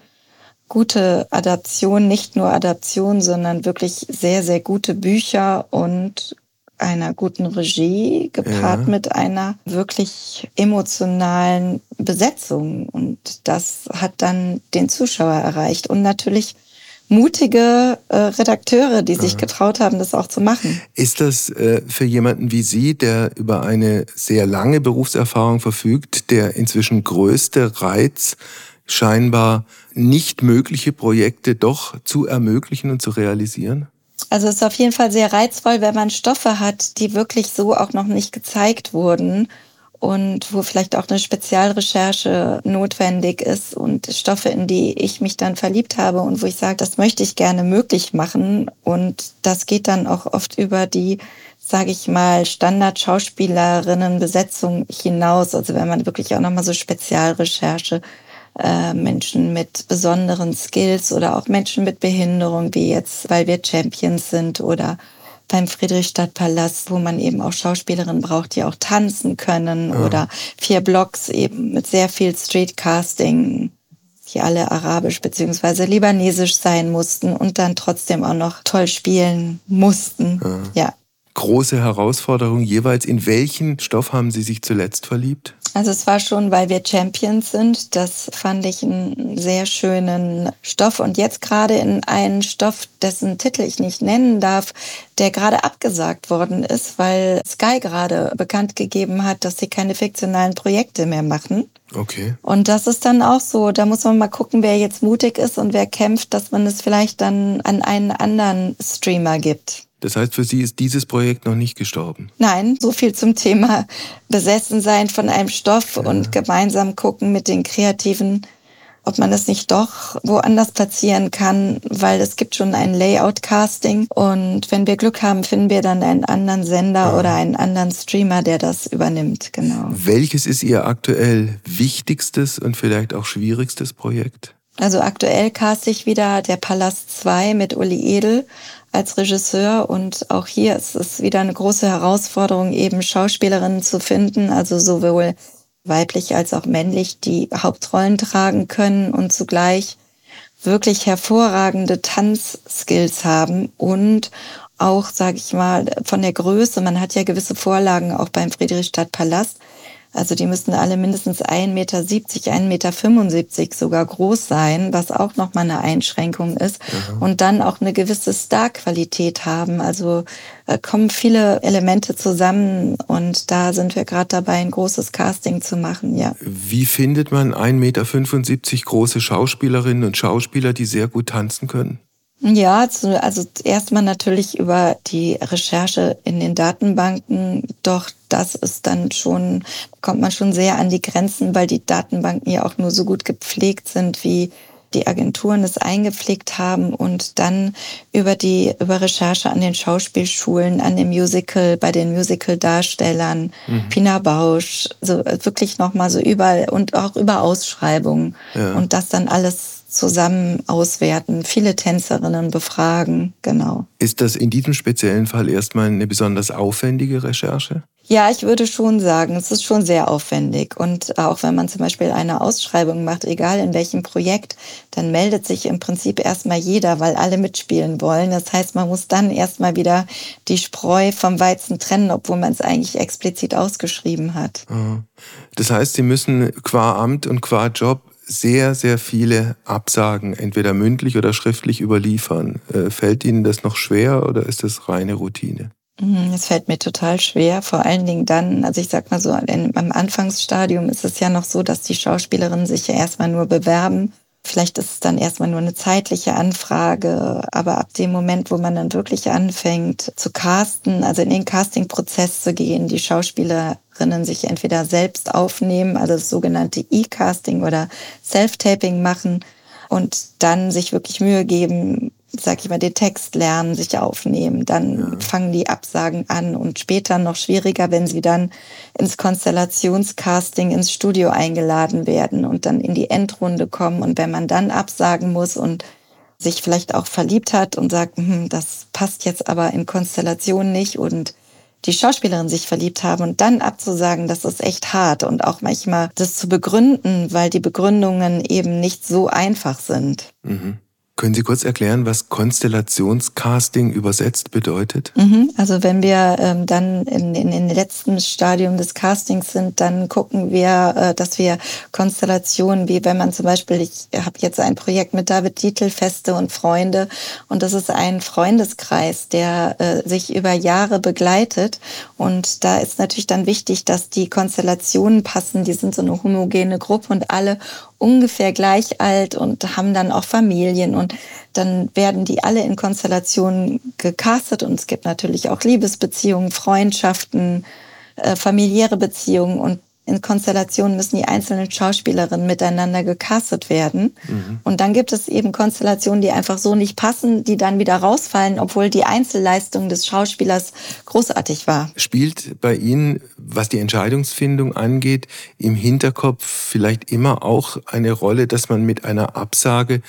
gute 0.67 1.27
Adaption, 1.31 2.07
nicht 2.07 2.35
nur 2.35 2.51
Adaption, 2.51 3.21
sondern 3.21 3.65
wirklich 3.65 4.05
sehr, 4.09 4.43
sehr 4.43 4.59
gute 4.59 4.93
Bücher 4.93 5.67
und 5.69 6.35
einer 6.77 7.13
guten 7.13 7.45
Regie 7.45 8.29
gepaart 8.33 8.81
ja. 8.81 8.87
mit 8.87 9.11
einer 9.13 9.55
wirklich 9.63 10.49
emotionalen 10.57 11.81
Besetzung. 11.97 12.89
Und 12.89 13.47
das 13.47 13.87
hat 13.93 14.13
dann 14.17 14.61
den 14.73 14.89
Zuschauer 14.89 15.35
erreicht. 15.35 15.87
Und 15.87 16.01
natürlich 16.01 16.55
mutige 17.07 17.97
äh, 18.09 18.17
Redakteure, 18.17 19.01
die 19.01 19.15
sich 19.15 19.37
getraut 19.37 19.79
haben, 19.79 19.99
das 19.99 20.13
auch 20.13 20.27
zu 20.27 20.41
machen. 20.41 20.81
Ist 20.95 21.21
das 21.21 21.49
äh, 21.49 21.81
für 21.87 22.05
jemanden 22.05 22.51
wie 22.51 22.63
Sie, 22.63 22.95
der 22.95 23.31
über 23.35 23.63
eine 23.63 24.05
sehr 24.15 24.45
lange 24.45 24.81
Berufserfahrung 24.81 25.59
verfügt, 25.59 26.31
der 26.31 26.55
inzwischen 26.55 27.03
größte 27.03 27.81
Reiz 27.81 28.37
scheinbar 28.85 29.65
nicht 29.93 30.41
mögliche 30.41 30.91
Projekte 30.91 31.55
doch 31.55 31.95
zu 32.03 32.25
ermöglichen 32.25 32.91
und 32.91 33.01
zu 33.01 33.11
realisieren? 33.11 33.87
Also 34.29 34.47
es 34.47 34.55
ist 34.55 34.63
auf 34.63 34.73
jeden 34.73 34.91
Fall 34.91 35.11
sehr 35.11 35.31
reizvoll, 35.31 35.81
wenn 35.81 35.95
man 35.95 36.09
Stoffe 36.09 36.59
hat, 36.59 36.99
die 36.99 37.13
wirklich 37.13 37.47
so 37.47 37.75
auch 37.75 37.93
noch 37.93 38.05
nicht 38.05 38.31
gezeigt 38.31 38.93
wurden 38.93 39.47
und 39.99 40.53
wo 40.53 40.61
vielleicht 40.61 40.95
auch 40.95 41.07
eine 41.07 41.19
Spezialrecherche 41.19 42.59
notwendig 42.63 43.41
ist 43.41 43.75
und 43.75 44.07
Stoffe, 44.07 44.49
in 44.49 44.67
die 44.67 44.93
ich 44.93 45.21
mich 45.21 45.37
dann 45.37 45.55
verliebt 45.55 45.97
habe 45.97 46.21
und 46.21 46.41
wo 46.41 46.45
ich 46.45 46.55
sage, 46.55 46.75
das 46.75 46.97
möchte 46.97 47.23
ich 47.23 47.35
gerne 47.35 47.63
möglich 47.63 48.13
machen. 48.13 48.69
Und 48.83 49.31
das 49.41 49.65
geht 49.65 49.87
dann 49.87 50.05
auch 50.07 50.25
oft 50.25 50.57
über 50.57 50.87
die, 50.87 51.19
sage 51.59 51.91
ich 51.91 52.07
mal, 52.07 52.45
Standard-Schauspielerinnen-Besetzung 52.45 54.85
hinaus. 54.89 55.55
Also 55.55 55.73
wenn 55.73 55.87
man 55.87 56.05
wirklich 56.05 56.35
auch 56.35 56.41
nochmal 56.41 56.63
so 56.63 56.73
Spezialrecherche 56.73 58.01
äh, 58.59 58.93
Menschen 58.93 59.53
mit 59.53 59.87
besonderen 59.87 60.53
Skills 60.53 61.11
oder 61.11 61.37
auch 61.37 61.47
Menschen 61.47 61.83
mit 61.83 61.99
Behinderung, 61.99 62.73
wie 62.73 62.89
jetzt, 62.89 63.29
weil 63.29 63.47
wir 63.47 63.59
Champions 63.63 64.29
sind 64.29 64.61
oder 64.61 64.97
beim 65.55 65.67
Friedrichstadtpalast, 65.69 66.91
wo 66.91 66.99
man 66.99 67.17
eben 67.17 67.39
auch 67.39 67.53
Schauspielerinnen 67.53 68.21
braucht, 68.21 68.55
die 68.55 68.65
auch 68.65 68.75
tanzen 68.77 69.37
können 69.37 69.93
ja. 69.93 70.05
oder 70.05 70.27
vier 70.57 70.81
Blocks 70.81 71.29
eben 71.29 71.71
mit 71.71 71.87
sehr 71.87 72.09
viel 72.09 72.35
Streetcasting, 72.35 73.71
die 74.33 74.41
alle 74.41 74.69
arabisch 74.69 75.21
beziehungsweise 75.21 75.85
libanesisch 75.85 76.57
sein 76.57 76.91
mussten 76.91 77.33
und 77.33 77.57
dann 77.57 77.77
trotzdem 77.77 78.25
auch 78.25 78.33
noch 78.33 78.63
toll 78.65 78.87
spielen 78.87 79.61
mussten. 79.65 80.41
Ja. 80.73 80.83
ja. 80.83 80.93
Große 81.35 81.77
Herausforderung 81.81 82.61
jeweils. 82.61 83.05
In 83.05 83.25
welchen 83.25 83.77
Stoff 83.79 84.13
haben 84.13 84.31
Sie 84.31 84.41
sich 84.41 84.61
zuletzt 84.61 85.05
verliebt? 85.05 85.53
Also 85.73 85.91
es 85.91 86.07
war 86.07 86.21
schon, 86.21 86.51
weil 86.51 86.69
wir 86.69 86.81
Champions 86.85 87.51
sind. 87.51 87.97
Das 87.97 88.29
fand 88.31 88.65
ich 88.65 88.81
einen 88.81 89.37
sehr 89.37 89.65
schönen 89.65 90.49
Stoff. 90.61 91.01
Und 91.01 91.17
jetzt 91.17 91.41
gerade 91.41 91.75
in 91.75 92.01
einen 92.05 92.41
Stoff, 92.41 92.87
dessen 93.01 93.37
Titel 93.37 93.63
ich 93.63 93.79
nicht 93.79 94.01
nennen 94.01 94.39
darf, 94.39 94.73
der 95.17 95.31
gerade 95.31 95.65
abgesagt 95.65 96.29
worden 96.29 96.63
ist, 96.63 96.97
weil 96.97 97.41
Sky 97.45 97.81
gerade 97.81 98.31
bekannt 98.37 98.77
gegeben 98.77 99.25
hat, 99.25 99.43
dass 99.43 99.57
sie 99.57 99.67
keine 99.67 99.93
fiktionalen 99.93 100.55
Projekte 100.55 101.05
mehr 101.05 101.23
machen. 101.23 101.69
Okay. 101.93 102.35
Und 102.41 102.69
das 102.69 102.87
ist 102.87 103.03
dann 103.03 103.21
auch 103.21 103.41
so, 103.41 103.73
da 103.73 103.85
muss 103.85 104.05
man 104.05 104.17
mal 104.17 104.29
gucken, 104.29 104.63
wer 104.63 104.77
jetzt 104.77 105.03
mutig 105.03 105.37
ist 105.37 105.57
und 105.57 105.73
wer 105.73 105.85
kämpft, 105.85 106.33
dass 106.33 106.51
man 106.51 106.65
es 106.65 106.81
vielleicht 106.81 107.19
dann 107.19 107.59
an 107.61 107.81
einen 107.81 108.11
anderen 108.11 108.77
Streamer 108.81 109.39
gibt. 109.39 109.85
Das 110.05 110.15
heißt, 110.15 110.35
für 110.35 110.43
Sie 110.43 110.61
ist 110.61 110.77
dieses 110.77 111.07
Projekt 111.07 111.47
noch 111.47 111.55
nicht 111.55 111.75
gestorben? 111.75 112.29
Nein, 112.37 112.77
so 112.79 112.91
viel 112.91 113.13
zum 113.13 113.33
Thema 113.33 113.87
besessen 114.29 114.79
sein 114.79 115.09
von 115.09 115.29
einem 115.29 115.49
Stoff 115.49 115.95
ja. 115.95 116.03
und 116.03 116.31
gemeinsam 116.31 116.95
gucken 116.95 117.31
mit 117.31 117.47
den 117.47 117.63
Kreativen, 117.63 118.45
ob 119.03 119.17
man 119.17 119.33
es 119.33 119.47
nicht 119.47 119.71
doch 119.71 120.15
woanders 120.21 120.73
platzieren 120.73 121.31
kann, 121.31 121.81
weil 121.89 122.21
es 122.21 122.35
gibt 122.35 122.53
schon 122.53 122.75
ein 122.75 122.93
Layout-Casting 122.93 124.05
und 124.13 124.69
wenn 124.69 124.85
wir 124.85 124.95
Glück 124.95 125.23
haben, 125.23 125.43
finden 125.43 125.71
wir 125.71 125.81
dann 125.81 126.03
einen 126.03 126.23
anderen 126.23 126.63
Sender 126.63 127.05
ja. 127.05 127.17
oder 127.17 127.33
einen 127.33 127.55
anderen 127.55 127.89
Streamer, 127.89 128.43
der 128.43 128.59
das 128.59 128.85
übernimmt, 128.85 129.53
genau. 129.53 129.87
Welches 129.89 130.45
ist 130.45 130.61
Ihr 130.61 130.85
aktuell 130.85 131.57
wichtigstes 131.65 132.59
und 132.59 132.77
vielleicht 132.77 133.15
auch 133.15 133.25
schwierigstes 133.25 133.91
Projekt? 133.93 134.53
Also 134.77 134.99
aktuell 134.99 135.51
cast 135.51 135.87
ich 135.87 136.05
wieder 136.05 136.43
der 136.43 136.57
Palast 136.57 137.21
2 137.21 137.53
mit 137.53 137.75
Uli 137.75 138.17
Edel 138.17 138.45
als 138.95 139.17
Regisseur 139.17 139.89
und 139.89 140.31
auch 140.31 140.47
hier 140.47 140.75
ist 140.75 140.95
es 140.95 141.21
wieder 141.21 141.41
eine 141.41 141.53
große 141.53 141.87
Herausforderung, 141.87 142.73
eben 142.73 143.01
Schauspielerinnen 143.01 143.83
zu 143.83 143.99
finden, 143.99 144.49
also 144.49 144.79
sowohl 144.79 145.35
weiblich 145.83 146.35
als 146.35 146.53
auch 146.53 146.65
männlich, 146.65 147.19
die 147.19 147.49
Hauptrollen 147.53 148.17
tragen 148.17 148.67
können 148.67 149.13
und 149.13 149.31
zugleich 149.31 149.97
wirklich 150.63 151.05
hervorragende 151.05 152.01
Tanzskills 152.01 153.23
haben 153.23 153.71
und 153.77 154.31
auch, 154.77 155.09
sage 155.09 155.37
ich 155.37 155.53
mal, 155.53 155.85
von 156.03 156.21
der 156.21 156.33
Größe. 156.33 156.81
Man 156.81 156.99
hat 156.99 157.15
ja 157.15 157.23
gewisse 157.23 157.55
Vorlagen 157.55 158.11
auch 158.11 158.29
beim 158.29 158.51
Friedrichstadtpalast. 158.51 159.59
Also 160.15 160.33
die 160.33 160.47
müssten 160.47 160.73
alle 160.73 160.97
mindestens 160.97 161.43
1,70 161.43 161.67
Meter, 161.73 161.99
1,75 161.99 162.61
Meter 162.61 163.75
sogar 163.75 164.05
groß 164.05 164.47
sein, 164.47 164.93
was 164.93 165.11
auch 165.11 165.35
nochmal 165.35 165.65
eine 165.65 165.79
Einschränkung 165.79 166.55
ist. 166.57 166.79
Mhm. 167.11 167.21
Und 167.21 167.41
dann 167.41 167.61
auch 167.61 167.81
eine 167.81 167.93
gewisse 167.93 168.33
Starqualität 168.33 169.45
haben. 169.45 169.81
Also 169.81 170.23
äh, 170.67 170.77
kommen 170.77 171.09
viele 171.09 171.61
Elemente 171.63 172.15
zusammen 172.15 172.95
und 173.07 173.51
da 173.51 173.73
sind 173.73 173.95
wir 173.95 174.05
gerade 174.05 174.29
dabei, 174.29 174.53
ein 174.53 174.71
großes 174.71 175.11
Casting 175.11 175.61
zu 175.61 175.77
machen, 175.77 176.17
ja. 176.17 176.33
Wie 176.39 176.85
findet 176.85 177.31
man 177.31 177.53
1,75 177.53 177.73
Meter 177.73 178.85
große 178.85 179.21
Schauspielerinnen 179.21 180.03
und 180.03 180.17
Schauspieler, 180.17 180.73
die 180.73 180.85
sehr 180.85 181.07
gut 181.07 181.27
tanzen 181.27 181.67
können? 181.67 181.99
Ja, 182.39 182.87
also 183.21 183.47
erstmal 183.63 184.03
natürlich 184.03 184.59
über 184.59 184.97
die 185.07 185.33
Recherche 185.41 186.17
in 186.25 186.39
den 186.39 186.53
Datenbanken. 186.53 187.63
Doch 187.81 188.09
das 188.29 188.55
ist 188.55 188.87
dann 188.87 189.11
schon, 189.11 189.63
kommt 190.01 190.19
man 190.19 190.31
schon 190.31 190.51
sehr 190.51 190.77
an 190.77 190.89
die 190.89 191.01
Grenzen, 191.01 191.55
weil 191.55 191.65
die 191.65 191.85
Datenbanken 191.85 192.51
ja 192.51 192.65
auch 192.65 192.77
nur 192.77 192.91
so 192.91 193.05
gut 193.05 193.23
gepflegt 193.23 193.87
sind, 193.87 194.23
wie 194.23 194.51
die 194.93 195.07
Agenturen 195.07 195.63
es 195.63 195.77
eingepflegt 195.77 196.57
haben 196.57 196.93
und 196.93 197.39
dann 197.39 197.75
über 198.13 198.35
die 198.35 198.73
über 198.79 199.01
Recherche 199.01 199.49
an 199.49 199.61
den 199.61 199.75
Schauspielschulen, 199.75 200.81
an 200.81 200.95
dem 200.95 201.09
Musical, 201.09 201.77
bei 201.77 201.91
den 201.91 202.13
Musical-Darstellern, 202.13 203.51
mhm. 203.67 203.89
Pina 203.89 204.19
Bausch, 204.19 204.87
so 205.01 205.23
wirklich 205.25 205.77
nochmal 205.77 206.09
so 206.09 206.19
überall 206.19 206.69
und 206.69 206.93
auch 206.93 207.15
über 207.15 207.41
Ausschreibungen 207.41 208.35
ja. 208.53 208.73
und 208.73 208.93
das 208.93 209.09
dann 209.09 209.27
alles 209.27 209.74
zusammen 209.95 210.61
auswerten, 210.67 211.43
viele 211.43 211.75
Tänzerinnen 211.75 212.51
befragen, 212.51 213.33
genau. 213.41 213.85
Ist 213.99 214.21
das 214.21 214.35
in 214.35 214.49
diesem 214.49 214.73
speziellen 214.73 215.25
Fall 215.25 215.49
erstmal 215.49 215.87
eine 215.87 216.07
besonders 216.07 216.51
aufwendige 216.51 217.23
Recherche? 217.23 217.83
Ja, 218.07 218.29
ich 218.29 218.43
würde 218.43 218.67
schon 218.67 218.99
sagen, 218.99 219.35
es 219.35 219.51
ist 219.51 219.63
schon 219.63 219.83
sehr 219.83 220.11
aufwendig. 220.11 220.77
Und 220.77 221.17
auch 221.17 221.41
wenn 221.41 221.55
man 221.55 221.67
zum 221.67 221.79
Beispiel 221.79 222.11
eine 222.11 222.39
Ausschreibung 222.39 223.03
macht, 223.03 223.25
egal 223.25 223.57
in 223.57 223.73
welchem 223.73 224.03
Projekt, 224.03 224.55
dann 224.91 225.11
meldet 225.11 225.47
sich 225.47 225.65
im 225.65 225.79
Prinzip 225.79 226.23
erstmal 226.23 226.59
jeder, 226.59 226.99
weil 226.99 227.15
alle 227.15 227.39
mitspielen 227.39 228.01
wollen. 228.01 228.29
Das 228.29 228.53
heißt, 228.53 228.75
man 228.75 228.89
muss 228.89 229.07
dann 229.07 229.31
erstmal 229.31 229.75
wieder 229.75 230.05
die 230.47 230.59
Spreu 230.59 231.11
vom 231.11 231.39
Weizen 231.39 231.79
trennen, 231.79 232.11
obwohl 232.11 232.37
man 232.37 232.51
es 232.51 232.61
eigentlich 232.61 232.99
explizit 232.99 233.55
ausgeschrieben 233.55 234.35
hat. 234.35 234.67
Das 235.55 235.71
heißt, 235.71 235.95
Sie 235.95 236.03
müssen 236.03 236.51
qua 236.61 236.97
Amt 236.97 237.25
und 237.25 237.41
qua 237.41 237.67
Job 237.67 238.01
sehr, 238.25 238.75
sehr 238.75 238.97
viele 238.97 239.55
Absagen, 239.65 240.33
entweder 240.33 240.73
mündlich 240.73 241.17
oder 241.17 241.33
schriftlich 241.33 241.81
überliefern. 241.81 242.61
Äh, 242.73 242.89
fällt 242.89 243.23
Ihnen 243.23 243.43
das 243.43 243.63
noch 243.63 243.75
schwer 243.75 244.27
oder 244.27 244.45
ist 244.45 244.63
das 244.63 244.89
reine 244.89 245.13
Routine? 245.13 245.71
Mhm, 246.01 246.33
es 246.33 246.45
fällt 246.45 246.67
mir 246.67 246.77
total 246.77 247.21
schwer, 247.21 247.61
vor 247.61 247.85
allen 247.85 248.05
Dingen 248.05 248.25
dann, 248.25 248.65
also 248.65 248.81
ich 248.81 248.89
sag 248.89 249.11
mal 249.11 249.21
so, 249.21 249.31
am 249.31 249.91
Anfangsstadium 249.91 250.89
ist 250.89 251.05
es 251.05 251.19
ja 251.21 251.29
noch 251.29 251.45
so, 251.45 251.63
dass 251.63 251.81
die 251.81 251.95
Schauspielerinnen 251.95 252.65
sich 252.65 252.87
ja 252.87 252.95
erstmal 252.95 253.29
nur 253.29 253.45
bewerben. 253.45 254.11
Vielleicht 254.43 254.77
ist 254.77 254.91
es 254.91 254.99
dann 254.99 255.17
erstmal 255.17 255.49
nur 255.49 255.59
eine 255.59 255.73
zeitliche 255.73 256.35
Anfrage, 256.35 257.41
aber 257.51 257.79
ab 257.79 257.93
dem 257.93 258.11
Moment, 258.11 258.51
wo 258.51 258.57
man 258.57 258.75
dann 258.75 258.93
wirklich 258.93 259.31
anfängt 259.31 260.11
zu 260.17 260.31
casten, 260.31 261.03
also 261.03 261.21
in 261.21 261.29
den 261.29 261.45
Castingprozess 261.45 262.43
zu 262.43 262.53
gehen, 262.53 262.87
die 262.87 262.99
Schauspielerinnen 263.95 264.25
sich 264.25 264.45
entweder 264.45 264.85
selbst 264.85 265.33
aufnehmen, 265.33 265.97
also 265.97 266.13
das 266.13 266.29
sogenannte 266.29 266.85
E-Casting 266.89 267.63
oder 267.63 267.87
Self-Taping 268.23 269.01
machen 269.01 269.43
und 269.89 270.27
dann 270.39 270.71
sich 270.71 270.91
wirklich 270.91 271.21
Mühe 271.21 271.45
geben, 271.45 272.11
sag 272.37 272.59
ich 272.59 272.69
mal, 272.69 272.79
den 272.79 272.93
Text 272.93 273.35
lernen, 273.35 273.75
sich 273.75 273.97
aufnehmen. 273.97 274.65
Dann 274.65 274.99
ja. 274.99 275.19
fangen 275.19 275.53
die 275.53 275.69
Absagen 275.69 276.25
an 276.27 276.55
und 276.55 276.79
später 276.79 277.17
noch 277.17 277.35
schwieriger, 277.35 277.91
wenn 277.91 278.07
sie 278.07 278.21
dann 278.21 278.51
ins 278.97 279.15
Konstellationscasting 279.15 280.71
ins 280.71 280.91
Studio 280.91 281.29
eingeladen 281.29 282.05
werden 282.05 282.45
und 282.45 282.65
dann 282.65 282.81
in 282.81 282.93
die 282.93 283.09
Endrunde 283.09 283.67
kommen. 283.67 284.01
Und 284.01 284.17
wenn 284.17 284.31
man 284.31 284.47
dann 284.47 284.71
absagen 284.71 285.31
muss 285.31 285.55
und 285.55 285.85
sich 286.37 286.61
vielleicht 286.61 286.93
auch 286.93 287.05
verliebt 287.05 287.53
hat 287.53 287.77
und 287.77 287.91
sagt, 287.91 288.17
hm, 288.17 288.49
das 288.49 288.87
passt 288.91 289.23
jetzt 289.23 289.47
aber 289.47 289.71
in 289.71 289.85
Konstellation 289.85 290.73
nicht 290.73 290.99
und 290.99 291.33
die 291.85 291.93
Schauspielerin 291.93 292.49
sich 292.49 292.67
verliebt 292.67 293.03
haben 293.03 293.23
und 293.23 293.41
dann 293.41 293.61
abzusagen, 293.61 294.27
das 294.27 294.45
ist 294.45 294.63
echt 294.63 294.93
hart 294.93 295.23
und 295.23 295.43
auch 295.43 295.61
manchmal 295.61 296.09
das 296.15 296.35
zu 296.35 296.49
begründen, 296.49 297.31
weil 297.31 297.49
die 297.49 297.59
Begründungen 297.59 298.43
eben 298.43 298.79
nicht 298.79 299.05
so 299.05 299.27
einfach 299.27 299.79
sind. 299.79 300.33
Mhm. 300.43 300.79
Können 301.17 301.33
Sie 301.33 301.43
kurz 301.43 301.63
erklären, 301.63 302.05
was 302.05 302.27
Konstellationscasting 302.27 303.89
übersetzt 303.89 304.51
bedeutet? 304.51 305.13
Mhm, 305.15 305.49
also 305.55 305.81
wenn 305.81 306.03
wir 306.03 306.35
ähm, 306.39 306.65
dann 306.65 307.03
in, 307.03 307.33
in, 307.33 307.53
in 307.53 307.69
den 307.69 307.75
letzten 307.75 308.19
Stadium 308.19 308.75
des 308.75 308.93
Castings 308.93 309.53
sind, 309.53 309.79
dann 309.79 310.09
gucken 310.09 310.51
wir, 310.51 310.93
äh, 310.97 311.13
dass 311.13 311.37
wir 311.37 311.57
Konstellationen, 311.93 312.89
wie 312.89 313.05
wenn 313.05 313.17
man 313.17 313.31
zum 313.31 313.45
Beispiel, 313.45 313.79
ich 313.79 314.09
habe 314.13 314.39
jetzt 314.39 314.59
ein 314.59 314.75
Projekt 314.75 315.13
mit 315.13 315.29
David 315.29 315.61
Dietl, 315.61 315.89
Feste 315.89 316.35
und 316.35 316.51
Freunde, 316.51 317.07
und 317.47 317.63
das 317.63 317.71
ist 317.71 317.89
ein 317.89 318.19
Freundeskreis, 318.19 319.29
der 319.29 319.77
äh, 319.79 320.07
sich 320.07 320.35
über 320.35 320.51
Jahre 320.51 320.99
begleitet. 320.99 321.79
Und 322.17 322.65
da 322.65 322.79
ist 322.79 322.99
natürlich 322.99 323.27
dann 323.27 323.45
wichtig, 323.45 323.85
dass 323.85 324.09
die 324.09 324.29
Konstellationen 324.29 325.23
passen. 325.23 325.63
Die 325.63 325.73
sind 325.73 325.95
so 325.95 326.01
eine 326.01 326.21
homogene 326.23 326.77
Gruppe 326.77 327.13
und 327.13 327.31
alle 327.31 327.57
ungefähr 327.97 328.51
gleich 328.51 329.01
alt 329.01 329.35
und 329.35 329.77
haben 329.77 329.93
dann 329.93 330.11
auch 330.11 330.23
Familien. 330.23 330.95
Und 330.95 331.13
dann 331.53 331.89
werden 331.95 332.25
die 332.25 332.43
alle 332.43 332.63
in 332.63 332.75
Konstellationen 332.75 333.93
gecastet. 333.97 334.63
Und 334.63 334.73
es 334.73 334.87
gibt 334.87 335.05
natürlich 335.05 335.49
auch 335.49 335.61
Liebesbeziehungen, 335.61 336.51
Freundschaften, 336.51 337.65
äh, 338.17 338.35
familiäre 338.35 338.97
Beziehungen. 338.97 339.59
Und 339.59 339.79
in 340.05 340.21
Konstellationen 340.21 340.95
müssen 340.97 341.17
die 341.17 341.25
einzelnen 341.25 341.69
Schauspielerinnen 341.69 342.45
miteinander 342.45 343.03
gecastet 343.03 343.69
werden. 343.69 344.15
Mhm. 344.27 344.59
Und 344.63 344.79
dann 344.79 344.93
gibt 344.93 345.11
es 345.13 345.27
eben 345.27 345.51
Konstellationen, 345.51 346.21
die 346.21 346.31
einfach 346.31 346.59
so 346.59 346.75
nicht 346.75 346.95
passen, 346.95 347.43
die 347.43 347.57
dann 347.57 347.79
wieder 347.79 347.95
rausfallen, 347.95 348.59
obwohl 348.59 348.89
die 348.89 349.03
Einzelleistung 349.03 349.89
des 349.89 350.05
Schauspielers 350.05 350.73
großartig 351.05 351.65
war. 351.65 351.91
Spielt 351.95 352.61
bei 352.61 352.75
Ihnen, 352.75 353.19
was 353.37 353.69
die 353.69 353.79
Entscheidungsfindung 353.79 354.75
angeht, 354.75 355.27
im 355.57 355.75
Hinterkopf 355.75 356.45
vielleicht 356.45 357.11
immer 357.11 357.43
auch 357.43 357.77
eine 357.87 358.11
Rolle, 358.11 358.47
dass 358.47 358.69
man 358.69 358.83
mit 358.83 359.05
einer 359.05 359.35
Absage 359.35 360.01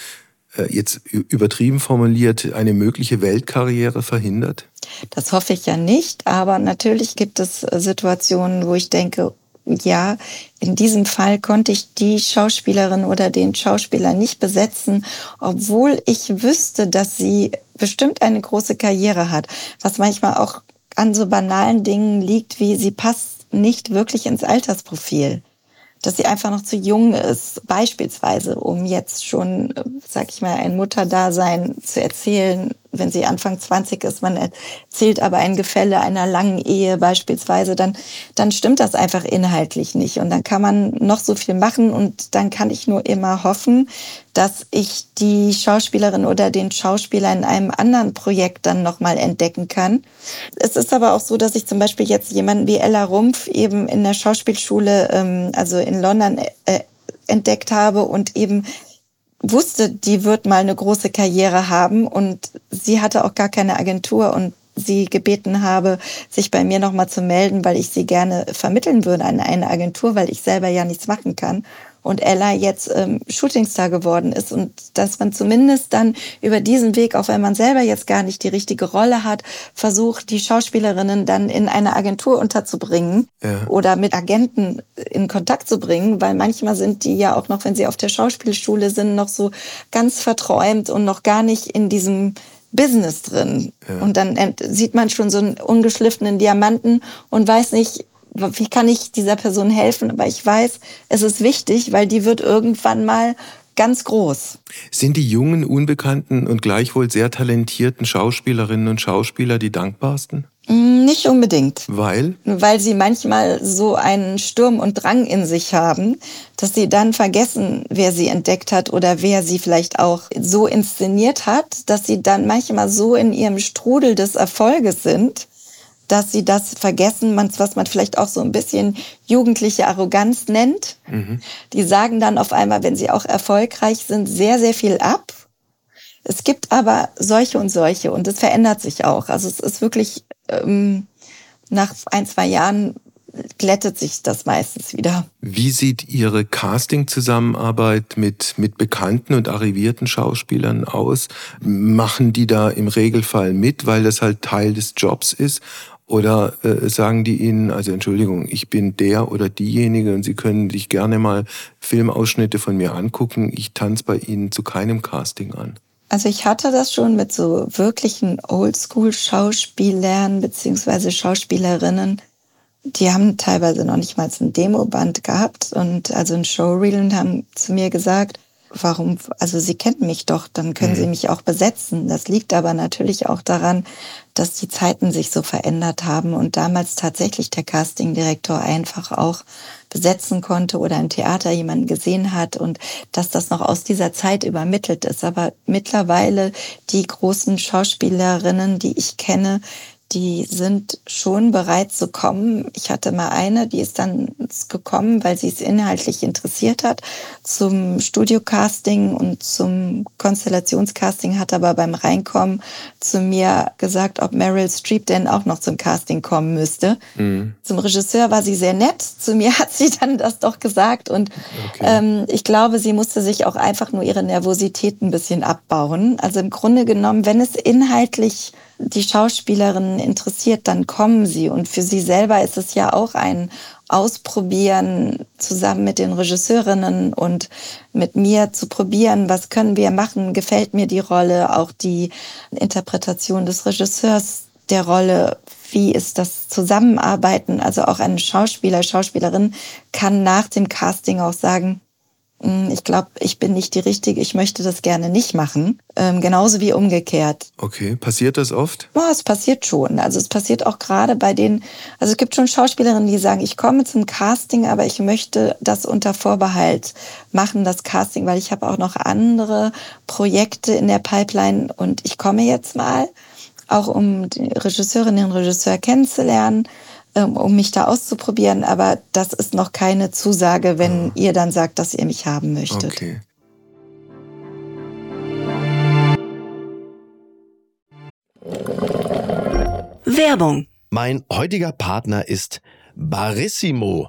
äh, 0.56 0.72
jetzt 0.74 1.00
übertrieben 1.06 1.80
formuliert, 1.80 2.52
eine 2.52 2.74
mögliche 2.74 3.20
Weltkarriere 3.20 4.02
verhindert? 4.02 4.68
Das 5.10 5.32
hoffe 5.32 5.52
ich 5.52 5.66
ja 5.66 5.76
nicht, 5.76 6.26
aber 6.26 6.58
natürlich 6.58 7.16
gibt 7.16 7.40
es 7.40 7.60
Situationen, 7.60 8.66
wo 8.66 8.74
ich 8.74 8.90
denke, 8.90 9.34
ja, 9.66 10.16
in 10.60 10.76
diesem 10.76 11.06
Fall 11.06 11.38
konnte 11.38 11.72
ich 11.72 11.94
die 11.94 12.20
Schauspielerin 12.20 13.04
oder 13.04 13.30
den 13.30 13.54
Schauspieler 13.54 14.12
nicht 14.12 14.38
besetzen, 14.38 15.04
obwohl 15.40 16.00
ich 16.06 16.42
wüsste, 16.42 16.86
dass 16.86 17.16
sie 17.16 17.52
bestimmt 17.76 18.22
eine 18.22 18.40
große 18.40 18.76
Karriere 18.76 19.30
hat, 19.30 19.48
was 19.80 19.98
manchmal 19.98 20.34
auch 20.34 20.62
an 20.94 21.14
so 21.14 21.26
banalen 21.26 21.84
Dingen 21.84 22.22
liegt, 22.22 22.60
wie 22.60 22.76
sie 22.76 22.92
passt 22.92 23.52
nicht 23.52 23.90
wirklich 23.90 24.26
ins 24.26 24.44
Altersprofil 24.44 25.42
dass 26.02 26.16
sie 26.16 26.26
einfach 26.26 26.50
noch 26.50 26.62
zu 26.62 26.76
jung 26.76 27.14
ist, 27.14 27.66
beispielsweise, 27.66 28.54
um 28.56 28.84
jetzt 28.86 29.26
schon, 29.26 29.74
sag 30.06 30.28
ich 30.30 30.40
mal, 30.40 30.54
ein 30.54 30.76
Mutterdasein 30.76 31.76
zu 31.82 32.00
erzählen, 32.00 32.72
wenn 32.98 33.10
sie 33.10 33.24
Anfang 33.24 33.58
20 33.58 34.04
ist, 34.04 34.22
man 34.22 34.36
erzählt 34.36 35.20
aber 35.20 35.38
ein 35.38 35.56
Gefälle 35.56 36.00
einer 36.00 36.26
langen 36.26 36.58
Ehe 36.58 36.98
beispielsweise, 36.98 37.76
dann, 37.76 37.96
dann 38.34 38.52
stimmt 38.52 38.80
das 38.80 38.94
einfach 38.94 39.24
inhaltlich 39.24 39.94
nicht. 39.94 40.18
Und 40.18 40.30
dann 40.30 40.44
kann 40.44 40.62
man 40.62 40.90
noch 40.98 41.18
so 41.18 41.34
viel 41.34 41.54
machen 41.54 41.90
und 41.90 42.34
dann 42.34 42.50
kann 42.50 42.70
ich 42.70 42.86
nur 42.86 43.06
immer 43.06 43.44
hoffen, 43.44 43.88
dass 44.34 44.66
ich 44.70 45.06
die 45.18 45.54
Schauspielerin 45.54 46.26
oder 46.26 46.50
den 46.50 46.70
Schauspieler 46.70 47.32
in 47.32 47.44
einem 47.44 47.70
anderen 47.74 48.12
Projekt 48.12 48.66
dann 48.66 48.82
nochmal 48.82 49.16
entdecken 49.16 49.68
kann. 49.68 50.02
Es 50.56 50.76
ist 50.76 50.92
aber 50.92 51.14
auch 51.14 51.20
so, 51.20 51.36
dass 51.36 51.54
ich 51.54 51.66
zum 51.66 51.78
Beispiel 51.78 52.06
jetzt 52.06 52.32
jemanden 52.32 52.66
wie 52.66 52.76
Ella 52.76 53.04
Rumpf 53.04 53.48
eben 53.48 53.88
in 53.88 54.04
der 54.04 54.14
Schauspielschule, 54.14 55.08
ähm, 55.10 55.52
also 55.54 55.78
in 55.78 56.00
London, 56.00 56.38
äh, 56.66 56.80
entdeckt 57.28 57.72
habe 57.72 58.02
und 58.04 58.36
eben 58.36 58.64
wusste, 59.50 59.90
die 59.90 60.24
wird 60.24 60.46
mal 60.46 60.56
eine 60.56 60.74
große 60.74 61.10
Karriere 61.10 61.68
haben 61.68 62.06
und 62.06 62.50
sie 62.70 63.00
hatte 63.00 63.24
auch 63.24 63.34
gar 63.34 63.48
keine 63.48 63.78
Agentur 63.78 64.34
und 64.34 64.54
sie 64.76 65.06
gebeten 65.06 65.62
habe, 65.62 65.98
sich 66.28 66.50
bei 66.50 66.62
mir 66.62 66.78
nochmal 66.78 67.08
zu 67.08 67.22
melden, 67.22 67.64
weil 67.64 67.76
ich 67.76 67.88
sie 67.88 68.06
gerne 68.06 68.46
vermitteln 68.52 69.04
würde 69.04 69.24
an 69.24 69.40
eine 69.40 69.70
Agentur, 69.70 70.14
weil 70.14 70.30
ich 70.30 70.42
selber 70.42 70.68
ja 70.68 70.84
nichts 70.84 71.06
machen 71.06 71.34
kann 71.34 71.64
und 72.06 72.22
Ella 72.22 72.52
jetzt 72.52 72.88
ähm, 72.94 73.20
Shootingstar 73.28 73.90
geworden 73.90 74.32
ist 74.32 74.52
und 74.52 74.96
dass 74.96 75.18
man 75.18 75.32
zumindest 75.32 75.92
dann 75.92 76.14
über 76.40 76.60
diesen 76.60 76.94
Weg, 76.94 77.16
auch 77.16 77.26
wenn 77.26 77.40
man 77.40 77.56
selber 77.56 77.80
jetzt 77.80 78.06
gar 78.06 78.22
nicht 78.22 78.44
die 78.44 78.48
richtige 78.48 78.84
Rolle 78.84 79.24
hat, 79.24 79.42
versucht, 79.74 80.30
die 80.30 80.38
Schauspielerinnen 80.38 81.26
dann 81.26 81.50
in 81.50 81.68
eine 81.68 81.96
Agentur 81.96 82.38
unterzubringen 82.38 83.28
ja. 83.42 83.66
oder 83.66 83.96
mit 83.96 84.14
Agenten 84.14 84.82
in 85.10 85.26
Kontakt 85.26 85.68
zu 85.68 85.80
bringen, 85.80 86.20
weil 86.20 86.34
manchmal 86.34 86.76
sind 86.76 87.04
die 87.04 87.16
ja 87.16 87.36
auch 87.36 87.48
noch, 87.48 87.64
wenn 87.64 87.74
sie 87.74 87.88
auf 87.88 87.96
der 87.96 88.08
Schauspielschule 88.08 88.90
sind, 88.90 89.16
noch 89.16 89.28
so 89.28 89.50
ganz 89.90 90.20
verträumt 90.20 90.88
und 90.90 91.04
noch 91.04 91.24
gar 91.24 91.42
nicht 91.42 91.66
in 91.66 91.88
diesem 91.88 92.34
Business 92.70 93.22
drin. 93.22 93.72
Ja. 93.88 94.00
Und 94.00 94.16
dann 94.16 94.54
sieht 94.60 94.94
man 94.94 95.10
schon 95.10 95.30
so 95.30 95.38
einen 95.38 95.54
ungeschliffenen 95.54 96.38
Diamanten 96.38 97.02
und 97.30 97.48
weiß 97.48 97.72
nicht, 97.72 98.04
wie 98.38 98.68
kann 98.68 98.88
ich 98.88 99.12
dieser 99.12 99.36
Person 99.36 99.70
helfen? 99.70 100.10
Aber 100.10 100.26
ich 100.26 100.44
weiß, 100.44 100.80
es 101.08 101.22
ist 101.22 101.40
wichtig, 101.40 101.92
weil 101.92 102.06
die 102.06 102.24
wird 102.24 102.40
irgendwann 102.40 103.04
mal 103.04 103.36
ganz 103.76 104.04
groß. 104.04 104.58
Sind 104.90 105.16
die 105.16 105.28
jungen, 105.28 105.64
unbekannten 105.64 106.46
und 106.46 106.62
gleichwohl 106.62 107.10
sehr 107.10 107.30
talentierten 107.30 108.06
Schauspielerinnen 108.06 108.88
und 108.88 109.00
Schauspieler 109.00 109.58
die 109.58 109.70
dankbarsten? 109.70 110.46
Mm, 110.66 111.04
nicht 111.04 111.26
unbedingt. 111.26 111.84
Weil? 111.86 112.34
Weil 112.44 112.80
sie 112.80 112.94
manchmal 112.94 113.62
so 113.62 113.94
einen 113.94 114.38
Sturm 114.38 114.80
und 114.80 114.94
Drang 114.94 115.26
in 115.26 115.46
sich 115.46 115.74
haben, 115.74 116.16
dass 116.56 116.74
sie 116.74 116.88
dann 116.88 117.12
vergessen, 117.12 117.84
wer 117.88 118.10
sie 118.10 118.28
entdeckt 118.28 118.72
hat 118.72 118.92
oder 118.92 119.22
wer 119.22 119.42
sie 119.42 119.58
vielleicht 119.58 120.00
auch 120.00 120.22
so 120.40 120.66
inszeniert 120.66 121.46
hat, 121.46 121.88
dass 121.88 122.06
sie 122.06 122.22
dann 122.22 122.46
manchmal 122.46 122.88
so 122.88 123.14
in 123.14 123.32
ihrem 123.32 123.58
Strudel 123.58 124.14
des 124.14 124.34
Erfolges 124.34 125.02
sind, 125.02 125.46
dass 126.08 126.32
sie 126.32 126.44
das 126.44 126.74
vergessen, 126.78 127.36
was 127.36 127.76
man 127.76 127.86
vielleicht 127.86 128.18
auch 128.18 128.28
so 128.28 128.40
ein 128.40 128.52
bisschen 128.52 128.96
jugendliche 129.26 129.86
Arroganz 129.86 130.48
nennt. 130.48 130.96
Mhm. 131.08 131.40
Die 131.72 131.82
sagen 131.82 132.20
dann 132.20 132.38
auf 132.38 132.52
einmal, 132.52 132.82
wenn 132.82 132.96
sie 132.96 133.10
auch 133.10 133.24
erfolgreich 133.24 133.98
sind, 134.06 134.26
sehr, 134.26 134.58
sehr 134.58 134.74
viel 134.74 134.98
ab. 134.98 135.32
Es 136.24 136.42
gibt 136.42 136.72
aber 136.72 137.10
solche 137.16 137.58
und 137.58 137.68
solche 137.68 138.10
und 138.12 138.26
es 138.26 138.38
verändert 138.38 138.80
sich 138.80 139.04
auch. 139.04 139.28
Also 139.28 139.48
es 139.48 139.60
ist 139.60 139.80
wirklich 139.80 140.24
ähm, 140.48 141.06
nach 141.70 141.94
ein, 142.10 142.26
zwei 142.26 142.46
Jahren 142.46 142.94
glättet 143.58 143.98
sich 143.98 144.22
das 144.22 144.46
meistens 144.46 144.96
wieder. 144.96 145.26
Wie 145.40 145.70
sieht 145.70 146.08
Ihre 146.08 146.44
Casting-Zusammenarbeit 146.44 148.16
mit, 148.16 148.54
mit 148.56 148.78
bekannten 148.78 149.34
und 149.34 149.48
arrivierten 149.48 150.06
Schauspielern 150.06 150.84
aus? 150.84 151.28
Machen 151.60 152.32
die 152.32 152.46
da 152.46 152.70
im 152.70 152.88
Regelfall 152.88 153.52
mit, 153.52 153.86
weil 153.86 154.02
das 154.02 154.22
halt 154.22 154.42
Teil 154.42 154.74
des 154.74 154.94
Jobs 154.96 155.32
ist? 155.32 155.60
Oder 156.06 156.54
äh, 156.62 156.88
sagen 156.88 157.24
die 157.24 157.36
Ihnen, 157.42 157.72
also 157.72 157.92
Entschuldigung, 157.92 158.46
ich 158.48 158.70
bin 158.70 158.96
der 158.96 159.32
oder 159.32 159.48
diejenige 159.48 160.14
und 160.14 160.22
Sie 160.22 160.34
können 160.34 160.70
sich 160.70 160.88
gerne 160.88 161.18
mal 161.18 161.44
Filmausschnitte 161.80 162.60
von 162.60 162.76
mir 162.76 162.94
angucken. 162.94 163.52
Ich 163.52 163.72
tanze 163.72 164.04
bei 164.04 164.16
Ihnen 164.18 164.52
zu 164.52 164.62
keinem 164.62 165.02
Casting 165.02 165.52
an. 165.54 165.74
Also 166.08 166.28
ich 166.28 166.46
hatte 166.46 166.70
das 166.70 166.92
schon 166.92 167.16
mit 167.16 167.32
so 167.32 167.66
wirklichen 167.70 168.38
Oldschool-Schauspielern 168.46 170.40
beziehungsweise 170.40 171.10
Schauspielerinnen. 171.10 172.22
Die 172.84 173.10
haben 173.10 173.36
teilweise 173.36 173.84
noch 173.84 173.96
nicht 173.96 174.16
mal 174.16 174.30
ein 174.40 174.52
Demoband 174.52 175.24
gehabt 175.24 175.72
und 175.72 176.12
also 176.12 176.34
ein 176.34 176.44
Showreel 176.44 177.00
und 177.00 177.16
haben 177.16 177.44
zu 177.56 177.72
mir 177.72 177.90
gesagt, 177.90 178.38
warum, 178.82 179.18
also 179.38 179.58
Sie 179.58 179.74
kennen 179.74 180.06
mich 180.06 180.26
doch, 180.26 180.48
dann 180.52 180.74
können 180.74 180.92
mhm. 180.92 180.96
Sie 180.96 181.06
mich 181.06 181.28
auch 181.28 181.42
besetzen. 181.42 182.08
Das 182.08 182.28
liegt 182.28 182.52
aber 182.52 182.74
natürlich 182.74 183.26
auch 183.26 183.42
daran, 183.42 183.84
dass 184.34 184.54
die 184.54 184.68
Zeiten 184.68 185.12
sich 185.12 185.30
so 185.30 185.42
verändert 185.42 186.04
haben 186.04 186.34
und 186.34 186.56
damals 186.56 186.94
tatsächlich 186.94 187.50
der 187.50 187.64
Castingdirektor 187.64 188.58
einfach 188.58 189.12
auch 189.12 189.42
besetzen 189.88 190.42
konnte 190.42 190.78
oder 190.78 190.98
im 190.98 191.08
Theater 191.08 191.50
jemanden 191.50 191.86
gesehen 191.86 192.32
hat 192.32 192.56
und 192.56 192.78
dass 193.12 193.30
das 193.30 193.50
noch 193.50 193.62
aus 193.62 193.84
dieser 193.84 194.12
Zeit 194.12 194.44
übermittelt 194.44 195.04
ist. 195.04 195.24
Aber 195.24 195.52
mittlerweile 195.64 196.52
die 196.90 197.06
großen 197.06 197.58
Schauspielerinnen, 197.58 198.78
die 198.78 198.98
ich 198.98 199.16
kenne, 199.16 199.60
die 200.12 200.46
sind 200.48 201.00
schon 201.06 201.50
bereit 201.50 201.90
zu 201.90 202.06
kommen. 202.06 202.70
Ich 202.74 202.90
hatte 202.90 203.10
mal 203.10 203.30
eine, 203.30 203.66
die 203.66 203.80
ist 203.80 203.98
dann 203.98 204.28
gekommen, 204.68 205.24
weil 205.24 205.36
sie 205.36 205.48
es 205.48 205.60
inhaltlich 205.60 206.22
interessiert 206.22 206.84
hat, 206.84 207.00
zum 207.42 207.98
Studiocasting 207.98 209.14
und 209.14 209.42
zum 209.42 210.06
Konstellationscasting, 210.18 211.40
hat 211.40 211.52
aber 211.52 211.74
beim 211.74 211.94
Reinkommen 211.94 212.62
zu 213.00 213.20
mir 213.20 213.72
gesagt, 213.78 214.22
ob 214.22 214.32
Meryl 214.32 214.70
Streep 214.70 215.06
denn 215.06 215.26
auch 215.26 215.44
noch 215.44 215.58
zum 215.58 215.76
Casting 215.76 216.22
kommen 216.22 216.54
müsste. 216.54 216.98
Mhm. 217.16 217.54
Zum 217.62 217.80
Regisseur 217.80 218.30
war 218.30 218.42
sie 218.42 218.54
sehr 218.54 218.74
nett. 218.74 219.02
Zu 219.02 219.34
mir 219.34 219.52
hat 219.58 219.72
sie 219.72 219.90
dann 219.90 220.18
das 220.18 220.38
doch 220.38 220.60
gesagt 220.60 221.08
und 221.08 221.30
okay. 221.74 221.82
ähm, 221.82 222.26
ich 222.28 222.44
glaube, 222.44 222.78
sie 222.78 222.92
musste 222.92 223.22
sich 223.22 223.44
auch 223.44 223.56
einfach 223.56 223.90
nur 223.90 224.04
ihre 224.04 224.22
Nervosität 224.22 225.02
ein 225.02 225.10
bisschen 225.10 225.42
abbauen. 225.42 226.20
Also 226.20 226.38
im 226.38 226.50
Grunde 226.50 226.84
genommen, 226.84 227.26
wenn 227.26 227.40
es 227.40 227.56
inhaltlich 227.56 228.52
die 228.78 229.02
Schauspielerinnen 229.02 229.98
interessiert, 229.98 230.68
dann 230.68 230.86
kommen 230.86 231.26
sie. 231.26 231.48
Und 231.48 231.68
für 231.68 231.82
sie 231.82 232.00
selber 232.00 232.42
ist 232.42 232.56
es 232.56 232.74
ja 232.74 232.92
auch 232.92 233.14
ein 233.14 233.50
Ausprobieren 233.88 235.24
zusammen 235.38 235.84
mit 235.84 235.98
den 235.98 236.12
Regisseurinnen 236.12 237.12
und 237.12 237.48
mit 237.92 238.16
mir 238.16 238.52
zu 238.52 238.66
probieren, 238.66 239.28
was 239.28 239.48
können 239.48 239.76
wir 239.76 239.92
machen, 239.92 240.32
gefällt 240.32 240.74
mir 240.74 240.86
die 240.86 240.98
Rolle, 240.98 241.56
auch 241.56 241.70
die 241.70 242.10
Interpretation 242.50 243.46
des 243.46 243.64
Regisseurs 243.64 244.46
der 244.70 244.84
Rolle, 244.84 245.38
wie 245.70 245.92
ist 245.92 246.18
das 246.18 246.48
Zusammenarbeiten. 246.48 247.60
Also 247.60 247.84
auch 247.84 248.00
ein 248.00 248.18
Schauspieler, 248.18 248.82
Schauspielerin 248.82 249.54
kann 249.92 250.24
nach 250.24 250.48
dem 250.48 250.68
Casting 250.68 251.20
auch 251.20 251.32
sagen, 251.32 251.80
ich 252.38 252.84
glaube, 252.84 253.08
ich 253.18 253.38
bin 253.38 253.54
nicht 253.54 253.74
die 253.74 253.80
Richtige, 253.80 254.20
ich 254.20 254.34
möchte 254.34 254.62
das 254.62 254.82
gerne 254.82 255.08
nicht 255.08 255.32
machen. 255.32 255.80
Ähm, 255.96 256.20
genauso 256.20 256.60
wie 256.60 256.74
umgekehrt. 256.74 257.46
Okay, 257.56 257.96
passiert 257.96 258.36
das 258.36 258.52
oft? 258.52 258.90
Boah, 258.92 259.08
es 259.10 259.22
passiert 259.22 259.64
schon. 259.64 259.98
Also 259.98 260.18
es 260.18 260.28
passiert 260.28 260.66
auch 260.66 260.78
gerade 260.78 261.16
bei 261.16 261.32
den, 261.32 261.64
also 261.98 262.12
es 262.12 262.18
gibt 262.18 262.34
schon 262.34 262.46
Schauspielerinnen, 262.46 263.06
die 263.06 263.16
sagen, 263.16 263.40
ich 263.40 263.56
komme 263.56 263.84
zum 263.84 264.04
Casting, 264.04 264.66
aber 264.66 264.84
ich 264.84 264.98
möchte 264.98 265.56
das 265.60 265.86
unter 265.86 266.12
Vorbehalt 266.12 266.92
machen, 267.32 267.64
das 267.64 267.84
Casting, 267.84 268.26
weil 268.26 268.38
ich 268.38 268.52
habe 268.52 268.68
auch 268.68 268.76
noch 268.76 268.96
andere 268.96 269.72
Projekte 270.06 270.74
in 270.74 270.88
der 270.88 270.98
Pipeline 270.98 271.72
und 271.74 272.02
ich 272.04 272.18
komme 272.18 272.42
jetzt 272.42 272.76
mal, 272.76 273.08
auch 273.68 273.88
um 273.88 274.30
die 274.30 274.46
Regisseurinnen 274.46 275.24
und 275.24 275.32
Regisseur 275.32 275.78
kennenzulernen 275.78 276.68
um 277.24 277.56
mich 277.56 277.70
da 277.70 277.84
auszuprobieren, 277.84 278.64
aber 278.64 278.98
das 279.12 279.32
ist 279.32 279.54
noch 279.54 279.72
keine 279.72 280.10
Zusage, 280.10 280.78
wenn 280.78 281.08
oh. 281.08 281.12
ihr 281.14 281.32
dann 281.32 281.50
sagt, 281.50 281.78
dass 281.78 281.94
ihr 281.94 282.04
mich 282.04 282.26
haben 282.26 282.52
möchtet. 282.52 282.92
Okay. 282.92 283.20
Werbung. 290.04 290.66
Mein 290.90 291.24
heutiger 291.32 291.72
Partner 291.72 292.28
ist 292.28 292.60
Barissimo 292.94 294.08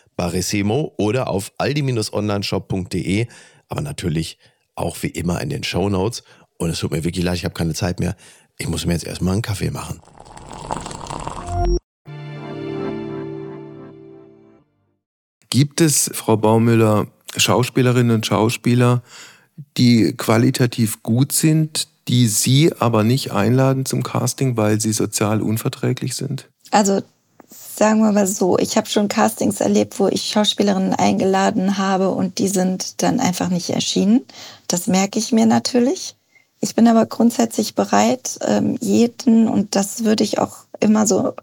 Barissimo 0.21 0.93
oder 0.97 1.29
auf 1.29 1.51
aldi-onlineshop.de, 1.57 3.25
aber 3.69 3.81
natürlich 3.81 4.37
auch 4.75 5.01
wie 5.01 5.07
immer 5.07 5.41
in 5.41 5.49
den 5.49 5.63
Show 5.63 5.89
Notes. 5.89 6.21
Und 6.59 6.69
es 6.69 6.77
tut 6.77 6.91
mir 6.91 7.03
wirklich 7.03 7.25
leid, 7.25 7.37
ich 7.37 7.43
habe 7.43 7.55
keine 7.55 7.73
Zeit 7.73 7.99
mehr. 7.99 8.15
Ich 8.59 8.67
muss 8.67 8.85
mir 8.85 8.93
jetzt 8.93 9.07
erstmal 9.07 9.33
einen 9.33 9.41
Kaffee 9.41 9.71
machen. 9.71 9.99
Gibt 15.49 15.81
es, 15.81 16.11
Frau 16.13 16.37
Baumüller, 16.37 17.07
Schauspielerinnen 17.35 18.17
und 18.17 18.27
Schauspieler, 18.27 19.01
die 19.77 20.13
qualitativ 20.15 21.01
gut 21.01 21.31
sind, 21.31 21.87
die 22.07 22.27
Sie 22.27 22.71
aber 22.77 23.03
nicht 23.03 23.31
einladen 23.31 23.87
zum 23.87 24.03
Casting, 24.03 24.55
weil 24.55 24.79
sie 24.79 24.93
sozial 24.93 25.41
unverträglich 25.41 26.15
sind? 26.15 26.47
Also 26.69 27.01
sagen 27.81 28.03
wir 28.03 28.11
mal 28.11 28.27
so, 28.27 28.59
ich 28.59 28.77
habe 28.77 28.85
schon 28.85 29.07
Castings 29.07 29.59
erlebt, 29.59 29.99
wo 29.99 30.07
ich 30.07 30.29
Schauspielerinnen 30.29 30.93
eingeladen 30.93 31.79
habe 31.79 32.11
und 32.11 32.37
die 32.37 32.47
sind 32.47 33.01
dann 33.01 33.19
einfach 33.19 33.49
nicht 33.49 33.71
erschienen. 33.71 34.21
Das 34.67 34.85
merke 34.85 35.17
ich 35.17 35.31
mir 35.31 35.47
natürlich. 35.47 36.15
Ich 36.59 36.75
bin 36.75 36.87
aber 36.87 37.07
grundsätzlich 37.07 37.73
bereit, 37.73 38.37
ähm, 38.47 38.77
jeden, 38.81 39.47
und 39.47 39.75
das 39.75 40.03
würde 40.03 40.23
ich 40.23 40.37
auch 40.37 40.57
immer 40.79 41.07
so 41.07 41.33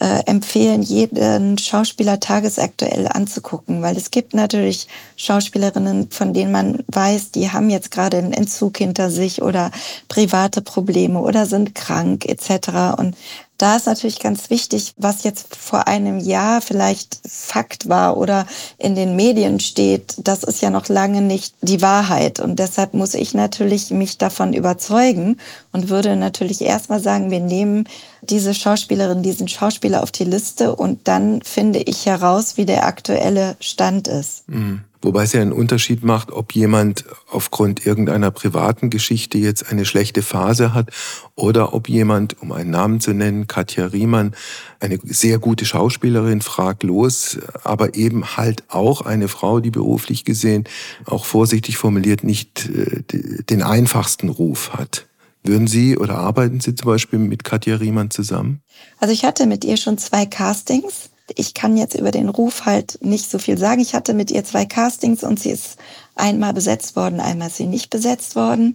äh, 0.00 0.24
empfehlen, 0.24 0.82
jeden 0.82 1.58
Schauspieler 1.58 2.20
tagesaktuell 2.20 3.08
anzugucken, 3.08 3.82
weil 3.82 3.98
es 3.98 4.10
gibt 4.10 4.32
natürlich 4.32 4.88
Schauspielerinnen, 5.16 6.10
von 6.10 6.32
denen 6.32 6.52
man 6.52 6.84
weiß, 6.88 7.32
die 7.32 7.50
haben 7.50 7.70
jetzt 7.70 7.90
gerade 7.90 8.16
einen 8.16 8.32
Entzug 8.32 8.78
hinter 8.78 9.10
sich 9.10 9.42
oder 9.42 9.70
private 10.08 10.62
Probleme 10.62 11.20
oder 11.20 11.44
sind 11.44 11.74
krank 11.74 12.24
etc. 12.26 12.98
Und 12.98 13.14
da 13.58 13.76
ist 13.76 13.86
natürlich 13.86 14.20
ganz 14.20 14.50
wichtig, 14.50 14.92
was 14.96 15.24
jetzt 15.24 15.56
vor 15.56 15.88
einem 15.88 16.18
Jahr 16.18 16.60
vielleicht 16.60 17.20
Fakt 17.26 17.88
war 17.88 18.16
oder 18.16 18.46
in 18.76 18.94
den 18.94 19.16
Medien 19.16 19.60
steht, 19.60 20.14
das 20.18 20.42
ist 20.42 20.60
ja 20.60 20.70
noch 20.70 20.88
lange 20.88 21.22
nicht 21.22 21.54
die 21.62 21.80
Wahrheit. 21.80 22.38
Und 22.38 22.58
deshalb 22.58 22.92
muss 22.92 23.14
ich 23.14 23.32
natürlich 23.32 23.90
mich 23.90 24.18
davon 24.18 24.52
überzeugen 24.52 25.38
und 25.72 25.88
würde 25.88 26.16
natürlich 26.16 26.60
erstmal 26.60 27.00
sagen, 27.00 27.30
wir 27.30 27.40
nehmen 27.40 27.88
diese 28.22 28.54
Schauspielerin, 28.54 29.22
diesen 29.22 29.48
Schauspieler 29.48 30.02
auf 30.02 30.12
die 30.12 30.24
Liste 30.24 30.74
und 30.74 31.08
dann 31.08 31.40
finde 31.42 31.78
ich 31.78 32.06
heraus, 32.06 32.56
wie 32.56 32.66
der 32.66 32.84
aktuelle 32.84 33.56
Stand 33.60 34.08
ist. 34.08 34.48
Mhm. 34.48 34.82
Wobei 35.06 35.22
es 35.22 35.32
ja 35.32 35.40
einen 35.40 35.52
Unterschied 35.52 36.02
macht, 36.02 36.32
ob 36.32 36.50
jemand 36.52 37.04
aufgrund 37.30 37.86
irgendeiner 37.86 38.32
privaten 38.32 38.90
Geschichte 38.90 39.38
jetzt 39.38 39.70
eine 39.70 39.84
schlechte 39.84 40.20
Phase 40.20 40.74
hat 40.74 40.90
oder 41.36 41.74
ob 41.74 41.88
jemand, 41.88 42.42
um 42.42 42.50
einen 42.50 42.70
Namen 42.70 43.00
zu 43.00 43.12
nennen, 43.12 43.46
Katja 43.46 43.86
Riemann, 43.86 44.34
eine 44.80 44.98
sehr 45.04 45.38
gute 45.38 45.64
Schauspielerin, 45.64 46.40
fraglos, 46.40 47.38
aber 47.62 47.94
eben 47.94 48.36
halt 48.36 48.64
auch 48.66 49.00
eine 49.00 49.28
Frau, 49.28 49.60
die 49.60 49.70
beruflich 49.70 50.24
gesehen, 50.24 50.64
auch 51.04 51.24
vorsichtig 51.24 51.78
formuliert, 51.78 52.24
nicht 52.24 52.68
äh, 52.68 53.04
den 53.48 53.62
einfachsten 53.62 54.28
Ruf 54.28 54.72
hat. 54.72 55.06
Würden 55.44 55.68
Sie 55.68 55.96
oder 55.96 56.18
arbeiten 56.18 56.58
Sie 56.58 56.74
zum 56.74 56.86
Beispiel 56.86 57.20
mit 57.20 57.44
Katja 57.44 57.76
Riemann 57.76 58.10
zusammen? 58.10 58.60
Also 58.98 59.14
ich 59.14 59.24
hatte 59.24 59.46
mit 59.46 59.64
ihr 59.64 59.76
schon 59.76 59.98
zwei 59.98 60.26
Castings 60.26 61.10
ich 61.34 61.54
kann 61.54 61.76
jetzt 61.76 61.94
über 61.94 62.10
den 62.10 62.28
Ruf 62.28 62.64
halt 62.64 62.98
nicht 63.02 63.30
so 63.30 63.38
viel 63.38 63.58
sagen. 63.58 63.80
Ich 63.80 63.94
hatte 63.94 64.14
mit 64.14 64.30
ihr 64.30 64.44
zwei 64.44 64.64
Castings 64.64 65.24
und 65.24 65.40
sie 65.40 65.50
ist 65.50 65.76
einmal 66.14 66.52
besetzt 66.52 66.96
worden, 66.96 67.20
einmal 67.20 67.48
ist 67.48 67.56
sie 67.56 67.66
nicht 67.66 67.90
besetzt 67.90 68.36
worden. 68.36 68.74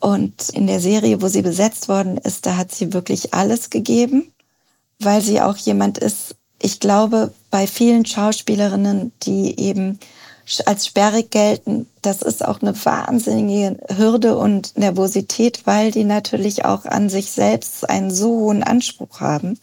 Und 0.00 0.50
in 0.50 0.66
der 0.66 0.80
Serie, 0.80 1.22
wo 1.22 1.28
sie 1.28 1.42
besetzt 1.42 1.88
worden 1.88 2.18
ist, 2.18 2.46
da 2.46 2.56
hat 2.56 2.72
sie 2.72 2.92
wirklich 2.92 3.32
alles 3.32 3.70
gegeben, 3.70 4.32
weil 4.98 5.22
sie 5.22 5.40
auch 5.40 5.56
jemand 5.56 5.98
ist, 5.98 6.36
ich 6.60 6.80
glaube, 6.80 7.32
bei 7.50 7.66
vielen 7.66 8.06
Schauspielerinnen, 8.06 9.12
die 9.22 9.58
eben 9.58 9.98
als 10.64 10.86
sperrig 10.86 11.30
gelten, 11.30 11.86
das 12.02 12.22
ist 12.22 12.44
auch 12.44 12.62
eine 12.62 12.72
wahnsinnige 12.84 13.78
Hürde 13.96 14.38
und 14.38 14.76
Nervosität, 14.78 15.66
weil 15.66 15.90
die 15.90 16.04
natürlich 16.04 16.64
auch 16.64 16.84
an 16.84 17.08
sich 17.08 17.30
selbst 17.32 17.88
einen 17.88 18.10
so 18.10 18.28
hohen 18.28 18.62
Anspruch 18.62 19.20
haben, 19.20 19.58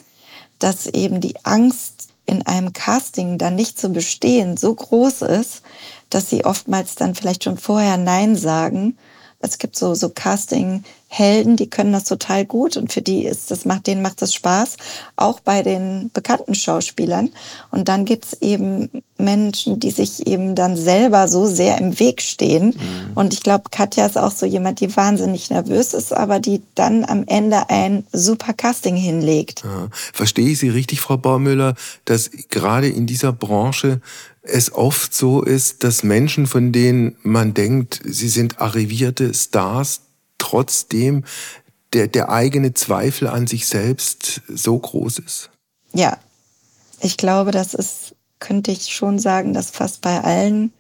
dass 0.60 0.88
eben 0.88 1.22
die 1.22 1.36
Angst 1.44 2.10
in 2.26 2.46
einem 2.46 2.74
Casting 2.74 3.38
dann 3.38 3.56
nicht 3.56 3.80
zu 3.80 3.90
bestehen 3.90 4.58
so 4.58 4.74
groß 4.74 5.24
ist, 5.24 5.62
dass 6.10 6.30
sie 6.30 6.46
oftmals 6.46 6.96
dann 6.96 7.16
vielleicht 7.16 7.44
schon 7.44 7.58
vorher 7.58 7.98
Nein 7.98 8.36
sagen. 8.36 8.98
Es 9.44 9.58
gibt 9.58 9.76
so, 9.76 9.94
so 9.94 10.10
Casting 10.10 10.84
Helden, 11.14 11.58
die 11.58 11.70
können 11.70 11.94
das 11.94 12.06
total 12.06 12.44
gut 12.44 12.76
und 12.76 12.92
für 12.92 13.04
die 13.04 13.26
ist 13.26 13.52
das 13.52 13.66
macht 13.66 13.86
denen 13.86 14.02
macht 14.02 14.20
das 14.24 14.34
Spaß, 14.34 14.78
auch 15.16 15.42
bei 15.42 15.62
den 15.62 16.10
bekannten 16.12 16.56
Schauspielern. 16.56 17.30
Und 17.70 17.88
dann 17.88 18.06
gibt's 18.06 18.36
eben 18.42 18.90
Menschen, 19.20 19.80
die 19.80 19.92
sich 19.92 20.26
eben 20.26 20.56
dann 20.56 20.76
selber 20.76 21.28
so 21.28 21.46
sehr 21.46 21.78
im 21.78 22.00
Weg 22.00 22.20
stehen. 22.22 22.68
Mhm. 22.68 23.12
Und 23.14 23.34
ich 23.34 23.44
glaube, 23.44 23.66
Katja 23.70 24.08
ist 24.08 24.18
auch 24.18 24.32
so 24.32 24.48
jemand, 24.48 24.80
die 24.80 24.96
wahnsinnig 24.96 25.52
nervös 25.52 25.94
ist, 25.94 26.14
aber 26.14 26.40
die 26.40 26.64
dann 26.74 27.06
am 27.06 27.26
Ende 27.28 27.70
ein 27.70 28.08
super 28.12 28.54
Casting 28.54 28.96
hinlegt. 28.96 29.64
Ja. 29.64 29.90
Verstehe 29.92 30.50
ich 30.50 30.58
Sie 30.58 30.70
richtig, 30.70 31.00
Frau 31.00 31.18
Baumüller, 31.18 31.76
dass 32.06 32.32
gerade 32.50 32.88
in 32.88 33.06
dieser 33.06 33.34
Branche 33.34 34.02
es 34.44 34.74
oft 34.74 35.14
so 35.14 35.42
ist, 35.42 35.84
dass 35.84 36.04
Menschen, 36.04 36.48
von 36.48 36.72
denen 36.72 37.16
man 37.24 37.54
denkt, 37.54 38.02
sie 38.04 38.30
sind 38.30 38.60
arrivierte 38.60 39.34
Stars, 39.34 40.02
trotzdem 40.38 41.24
der, 41.94 42.08
der 42.08 42.30
eigene 42.30 42.74
Zweifel 42.74 43.28
an 43.28 43.48
sich 43.48 43.68
selbst 43.68 44.42
so 44.48 44.78
groß 44.78 45.20
ist? 45.20 45.50
Ja, 45.94 46.18
ich 47.00 47.18
glaube, 47.18 47.52
das 47.52 47.74
ist, 47.74 48.16
könnte 48.40 48.72
ich 48.72 48.94
schon 48.94 49.20
sagen, 49.20 49.54
dass 49.54 49.72
fast 49.72 50.02
bei 50.02 50.22
allen 50.22 50.74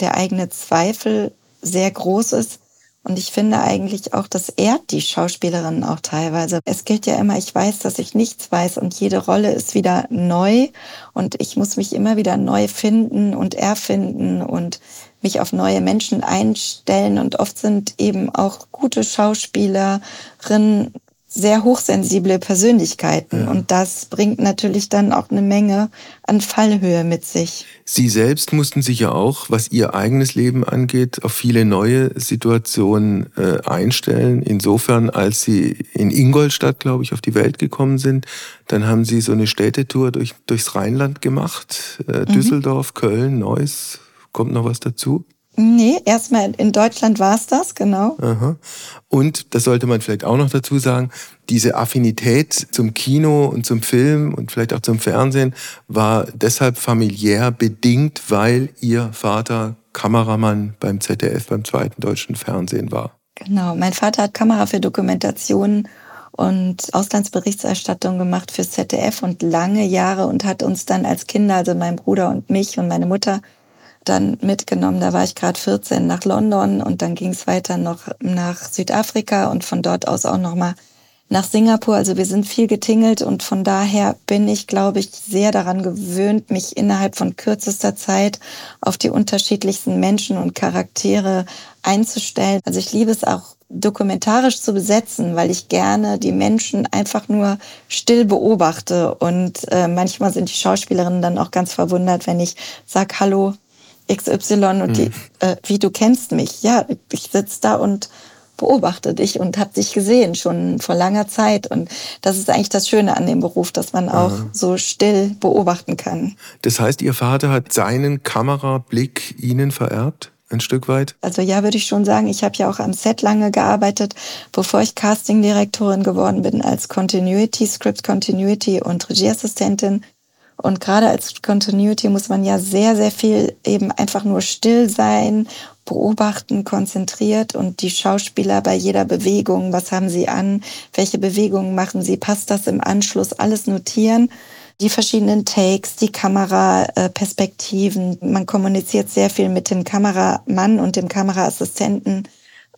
der 0.00 0.16
eigene 0.16 0.50
Zweifel 0.50 1.32
sehr 1.62 1.90
groß 1.90 2.32
ist. 2.32 2.60
Und 3.06 3.20
ich 3.20 3.30
finde 3.30 3.60
eigentlich 3.60 4.14
auch, 4.14 4.26
das 4.26 4.48
ehrt 4.48 4.90
die 4.90 5.00
Schauspielerinnen 5.00 5.84
auch 5.84 6.00
teilweise. 6.00 6.58
Es 6.64 6.84
gilt 6.84 7.06
ja 7.06 7.14
immer, 7.14 7.38
ich 7.38 7.54
weiß, 7.54 7.78
dass 7.78 8.00
ich 8.00 8.16
nichts 8.16 8.50
weiß 8.50 8.78
und 8.78 8.98
jede 8.98 9.18
Rolle 9.18 9.52
ist 9.52 9.76
wieder 9.76 10.06
neu 10.10 10.70
und 11.12 11.40
ich 11.40 11.56
muss 11.56 11.76
mich 11.76 11.94
immer 11.94 12.16
wieder 12.16 12.36
neu 12.36 12.66
finden 12.66 13.36
und 13.36 13.54
erfinden 13.54 14.42
und 14.42 14.80
mich 15.22 15.38
auf 15.38 15.52
neue 15.52 15.80
Menschen 15.80 16.24
einstellen 16.24 17.20
und 17.20 17.38
oft 17.38 17.56
sind 17.56 17.94
eben 17.98 18.28
auch 18.34 18.66
gute 18.72 19.04
Schauspielerinnen 19.04 20.92
sehr 21.36 21.64
hochsensible 21.64 22.38
Persönlichkeiten 22.38 23.44
ja. 23.44 23.50
und 23.50 23.70
das 23.70 24.06
bringt 24.06 24.38
natürlich 24.38 24.88
dann 24.88 25.12
auch 25.12 25.30
eine 25.30 25.42
Menge 25.42 25.90
an 26.22 26.40
Fallhöhe 26.40 27.04
mit 27.04 27.24
sich. 27.24 27.66
Sie 27.84 28.08
selbst 28.08 28.52
mussten 28.52 28.82
sich 28.82 29.00
ja 29.00 29.12
auch, 29.12 29.50
was 29.50 29.70
Ihr 29.70 29.94
eigenes 29.94 30.34
Leben 30.34 30.64
angeht, 30.64 31.22
auf 31.24 31.32
viele 31.32 31.64
neue 31.64 32.18
Situationen 32.18 33.26
äh, 33.36 33.60
einstellen. 33.64 34.42
Insofern, 34.42 35.10
als 35.10 35.42
Sie 35.42 35.76
in 35.92 36.10
Ingolstadt, 36.10 36.80
glaube 36.80 37.04
ich, 37.04 37.12
auf 37.12 37.20
die 37.20 37.34
Welt 37.34 37.58
gekommen 37.58 37.98
sind, 37.98 38.26
dann 38.66 38.86
haben 38.86 39.04
Sie 39.04 39.20
so 39.20 39.32
eine 39.32 39.46
Städtetour 39.46 40.10
durch, 40.10 40.34
durchs 40.46 40.74
Rheinland 40.74 41.20
gemacht, 41.20 42.02
äh, 42.08 42.20
mhm. 42.20 42.32
Düsseldorf, 42.32 42.94
Köln, 42.94 43.38
Neuss. 43.38 44.00
Kommt 44.32 44.52
noch 44.52 44.64
was 44.64 44.80
dazu? 44.80 45.24
Nee, 45.56 45.98
erstmal 46.04 46.52
in 46.56 46.72
Deutschland 46.72 47.18
war 47.18 47.34
es 47.34 47.46
das, 47.46 47.74
genau. 47.74 48.16
Aha. 48.20 48.56
Und, 49.08 49.54
das 49.54 49.64
sollte 49.64 49.86
man 49.86 50.00
vielleicht 50.00 50.24
auch 50.24 50.36
noch 50.36 50.50
dazu 50.50 50.78
sagen, 50.78 51.10
diese 51.48 51.76
Affinität 51.76 52.52
zum 52.52 52.92
Kino 52.92 53.46
und 53.46 53.64
zum 53.64 53.82
Film 53.82 54.34
und 54.34 54.52
vielleicht 54.52 54.74
auch 54.74 54.80
zum 54.80 54.98
Fernsehen 54.98 55.54
war 55.88 56.26
deshalb 56.34 56.76
familiär 56.76 57.50
bedingt, 57.50 58.22
weil 58.28 58.68
ihr 58.80 59.10
Vater 59.12 59.76
Kameramann 59.92 60.74
beim 60.78 61.00
ZDF, 61.00 61.46
beim 61.46 61.64
zweiten 61.64 62.00
deutschen 62.00 62.36
Fernsehen 62.36 62.92
war. 62.92 63.12
Genau, 63.34 63.74
mein 63.74 63.92
Vater 63.92 64.24
hat 64.24 64.34
Kamera 64.34 64.66
für 64.66 64.80
Dokumentationen 64.80 65.88
und 66.32 66.92
Auslandsberichterstattung 66.92 68.18
gemacht 68.18 68.50
fürs 68.50 68.72
ZDF 68.72 69.22
und 69.22 69.42
lange 69.42 69.86
Jahre 69.86 70.26
und 70.26 70.44
hat 70.44 70.62
uns 70.62 70.84
dann 70.84 71.06
als 71.06 71.26
Kinder, 71.26 71.56
also 71.56 71.74
mein 71.74 71.96
Bruder 71.96 72.28
und 72.28 72.50
mich 72.50 72.78
und 72.78 72.88
meine 72.88 73.06
Mutter, 73.06 73.40
dann 74.08 74.38
mitgenommen. 74.40 75.00
Da 75.00 75.12
war 75.12 75.24
ich 75.24 75.34
gerade 75.34 75.58
14 75.58 76.06
nach 76.06 76.24
London 76.24 76.80
und 76.82 77.02
dann 77.02 77.14
ging 77.14 77.30
es 77.30 77.46
weiter 77.46 77.76
noch 77.76 78.08
nach 78.20 78.62
Südafrika 78.62 79.48
und 79.50 79.64
von 79.64 79.82
dort 79.82 80.08
aus 80.08 80.24
auch 80.24 80.38
noch 80.38 80.54
mal 80.54 80.74
nach 81.28 81.44
Singapur. 81.44 81.96
Also 81.96 82.16
wir 82.16 82.26
sind 82.26 82.46
viel 82.46 82.66
getingelt 82.66 83.22
und 83.22 83.42
von 83.42 83.64
daher 83.64 84.16
bin 84.26 84.48
ich, 84.48 84.66
glaube 84.66 85.00
ich, 85.00 85.10
sehr 85.10 85.50
daran 85.50 85.82
gewöhnt, 85.82 86.50
mich 86.50 86.76
innerhalb 86.76 87.16
von 87.16 87.36
kürzester 87.36 87.96
Zeit 87.96 88.38
auf 88.80 88.96
die 88.96 89.10
unterschiedlichsten 89.10 89.98
Menschen 89.98 90.38
und 90.38 90.54
Charaktere 90.54 91.44
einzustellen. 91.82 92.60
Also 92.64 92.78
ich 92.78 92.92
liebe 92.92 93.10
es 93.10 93.24
auch 93.24 93.56
dokumentarisch 93.68 94.60
zu 94.60 94.72
besetzen, 94.72 95.34
weil 95.34 95.50
ich 95.50 95.68
gerne 95.68 96.18
die 96.18 96.30
Menschen 96.30 96.86
einfach 96.92 97.28
nur 97.28 97.58
still 97.88 98.24
beobachte 98.24 99.14
und 99.16 99.70
äh, 99.72 99.88
manchmal 99.88 100.32
sind 100.32 100.48
die 100.48 100.56
Schauspielerinnen 100.56 101.20
dann 101.20 101.38
auch 101.38 101.50
ganz 101.50 101.72
verwundert, 101.74 102.28
wenn 102.28 102.38
ich 102.38 102.54
sag 102.86 103.18
Hallo, 103.18 103.54
XY 104.10 104.82
und 104.82 104.96
die, 104.96 105.06
mhm. 105.06 105.12
äh, 105.40 105.56
wie 105.64 105.78
du 105.78 105.90
kennst 105.90 106.32
mich. 106.32 106.62
Ja, 106.62 106.86
ich 107.10 107.30
sitze 107.32 107.60
da 107.60 107.76
und 107.76 108.08
beobachte 108.56 109.14
dich 109.14 109.38
und 109.38 109.58
habe 109.58 109.72
dich 109.74 109.92
gesehen 109.92 110.34
schon 110.34 110.78
vor 110.78 110.94
langer 110.94 111.28
Zeit. 111.28 111.66
Und 111.66 111.88
das 112.22 112.38
ist 112.38 112.50
eigentlich 112.50 112.68
das 112.68 112.88
Schöne 112.88 113.16
an 113.16 113.26
dem 113.26 113.40
Beruf, 113.40 113.72
dass 113.72 113.92
man 113.92 114.08
auch 114.08 114.30
ja. 114.30 114.48
so 114.52 114.76
still 114.76 115.36
beobachten 115.40 115.96
kann. 115.96 116.36
Das 116.62 116.80
heißt, 116.80 117.02
Ihr 117.02 117.14
Vater 117.14 117.50
hat 117.50 117.72
seinen 117.72 118.22
Kamerablick 118.22 119.34
Ihnen 119.38 119.70
vererbt? 119.70 120.32
Ein 120.48 120.60
Stück 120.60 120.86
weit? 120.86 121.16
Also 121.22 121.42
ja, 121.42 121.64
würde 121.64 121.76
ich 121.76 121.86
schon 121.86 122.04
sagen. 122.04 122.28
Ich 122.28 122.44
habe 122.44 122.54
ja 122.56 122.70
auch 122.70 122.78
am 122.78 122.92
Set 122.92 123.20
lange 123.20 123.50
gearbeitet, 123.50 124.14
bevor 124.52 124.80
ich 124.80 124.94
Castingdirektorin 124.94 126.04
geworden 126.04 126.42
bin 126.42 126.62
als 126.62 126.88
Continuity, 126.88 127.66
Script 127.66 128.04
Continuity 128.04 128.80
und 128.80 129.08
Regieassistentin. 129.10 130.04
Und 130.56 130.80
gerade 130.80 131.08
als 131.08 131.42
Continuity 131.42 132.08
muss 132.08 132.28
man 132.28 132.44
ja 132.44 132.58
sehr, 132.58 132.96
sehr 132.96 133.10
viel 133.10 133.54
eben 133.64 133.92
einfach 133.92 134.24
nur 134.24 134.40
still 134.40 134.88
sein, 134.88 135.46
beobachten, 135.84 136.64
konzentriert 136.64 137.54
und 137.54 137.82
die 137.82 137.90
Schauspieler 137.90 138.62
bei 138.62 138.74
jeder 138.74 139.04
Bewegung, 139.04 139.72
was 139.72 139.92
haben 139.92 140.08
sie 140.08 140.28
an, 140.28 140.64
welche 140.94 141.18
Bewegungen 141.18 141.74
machen 141.74 142.00
sie, 142.02 142.16
passt 142.16 142.50
das 142.50 142.66
im 142.66 142.82
Anschluss, 142.82 143.34
alles 143.34 143.66
notieren. 143.66 144.30
Die 144.80 144.88
verschiedenen 144.90 145.44
Takes, 145.46 145.96
die 145.96 146.12
Kameraperspektiven. 146.12 148.18
Man 148.20 148.44
kommuniziert 148.44 149.08
sehr 149.08 149.30
viel 149.30 149.48
mit 149.48 149.70
dem 149.70 149.84
Kameramann 149.84 150.78
und 150.80 150.96
dem 150.96 151.08
Kameraassistenten 151.08 152.28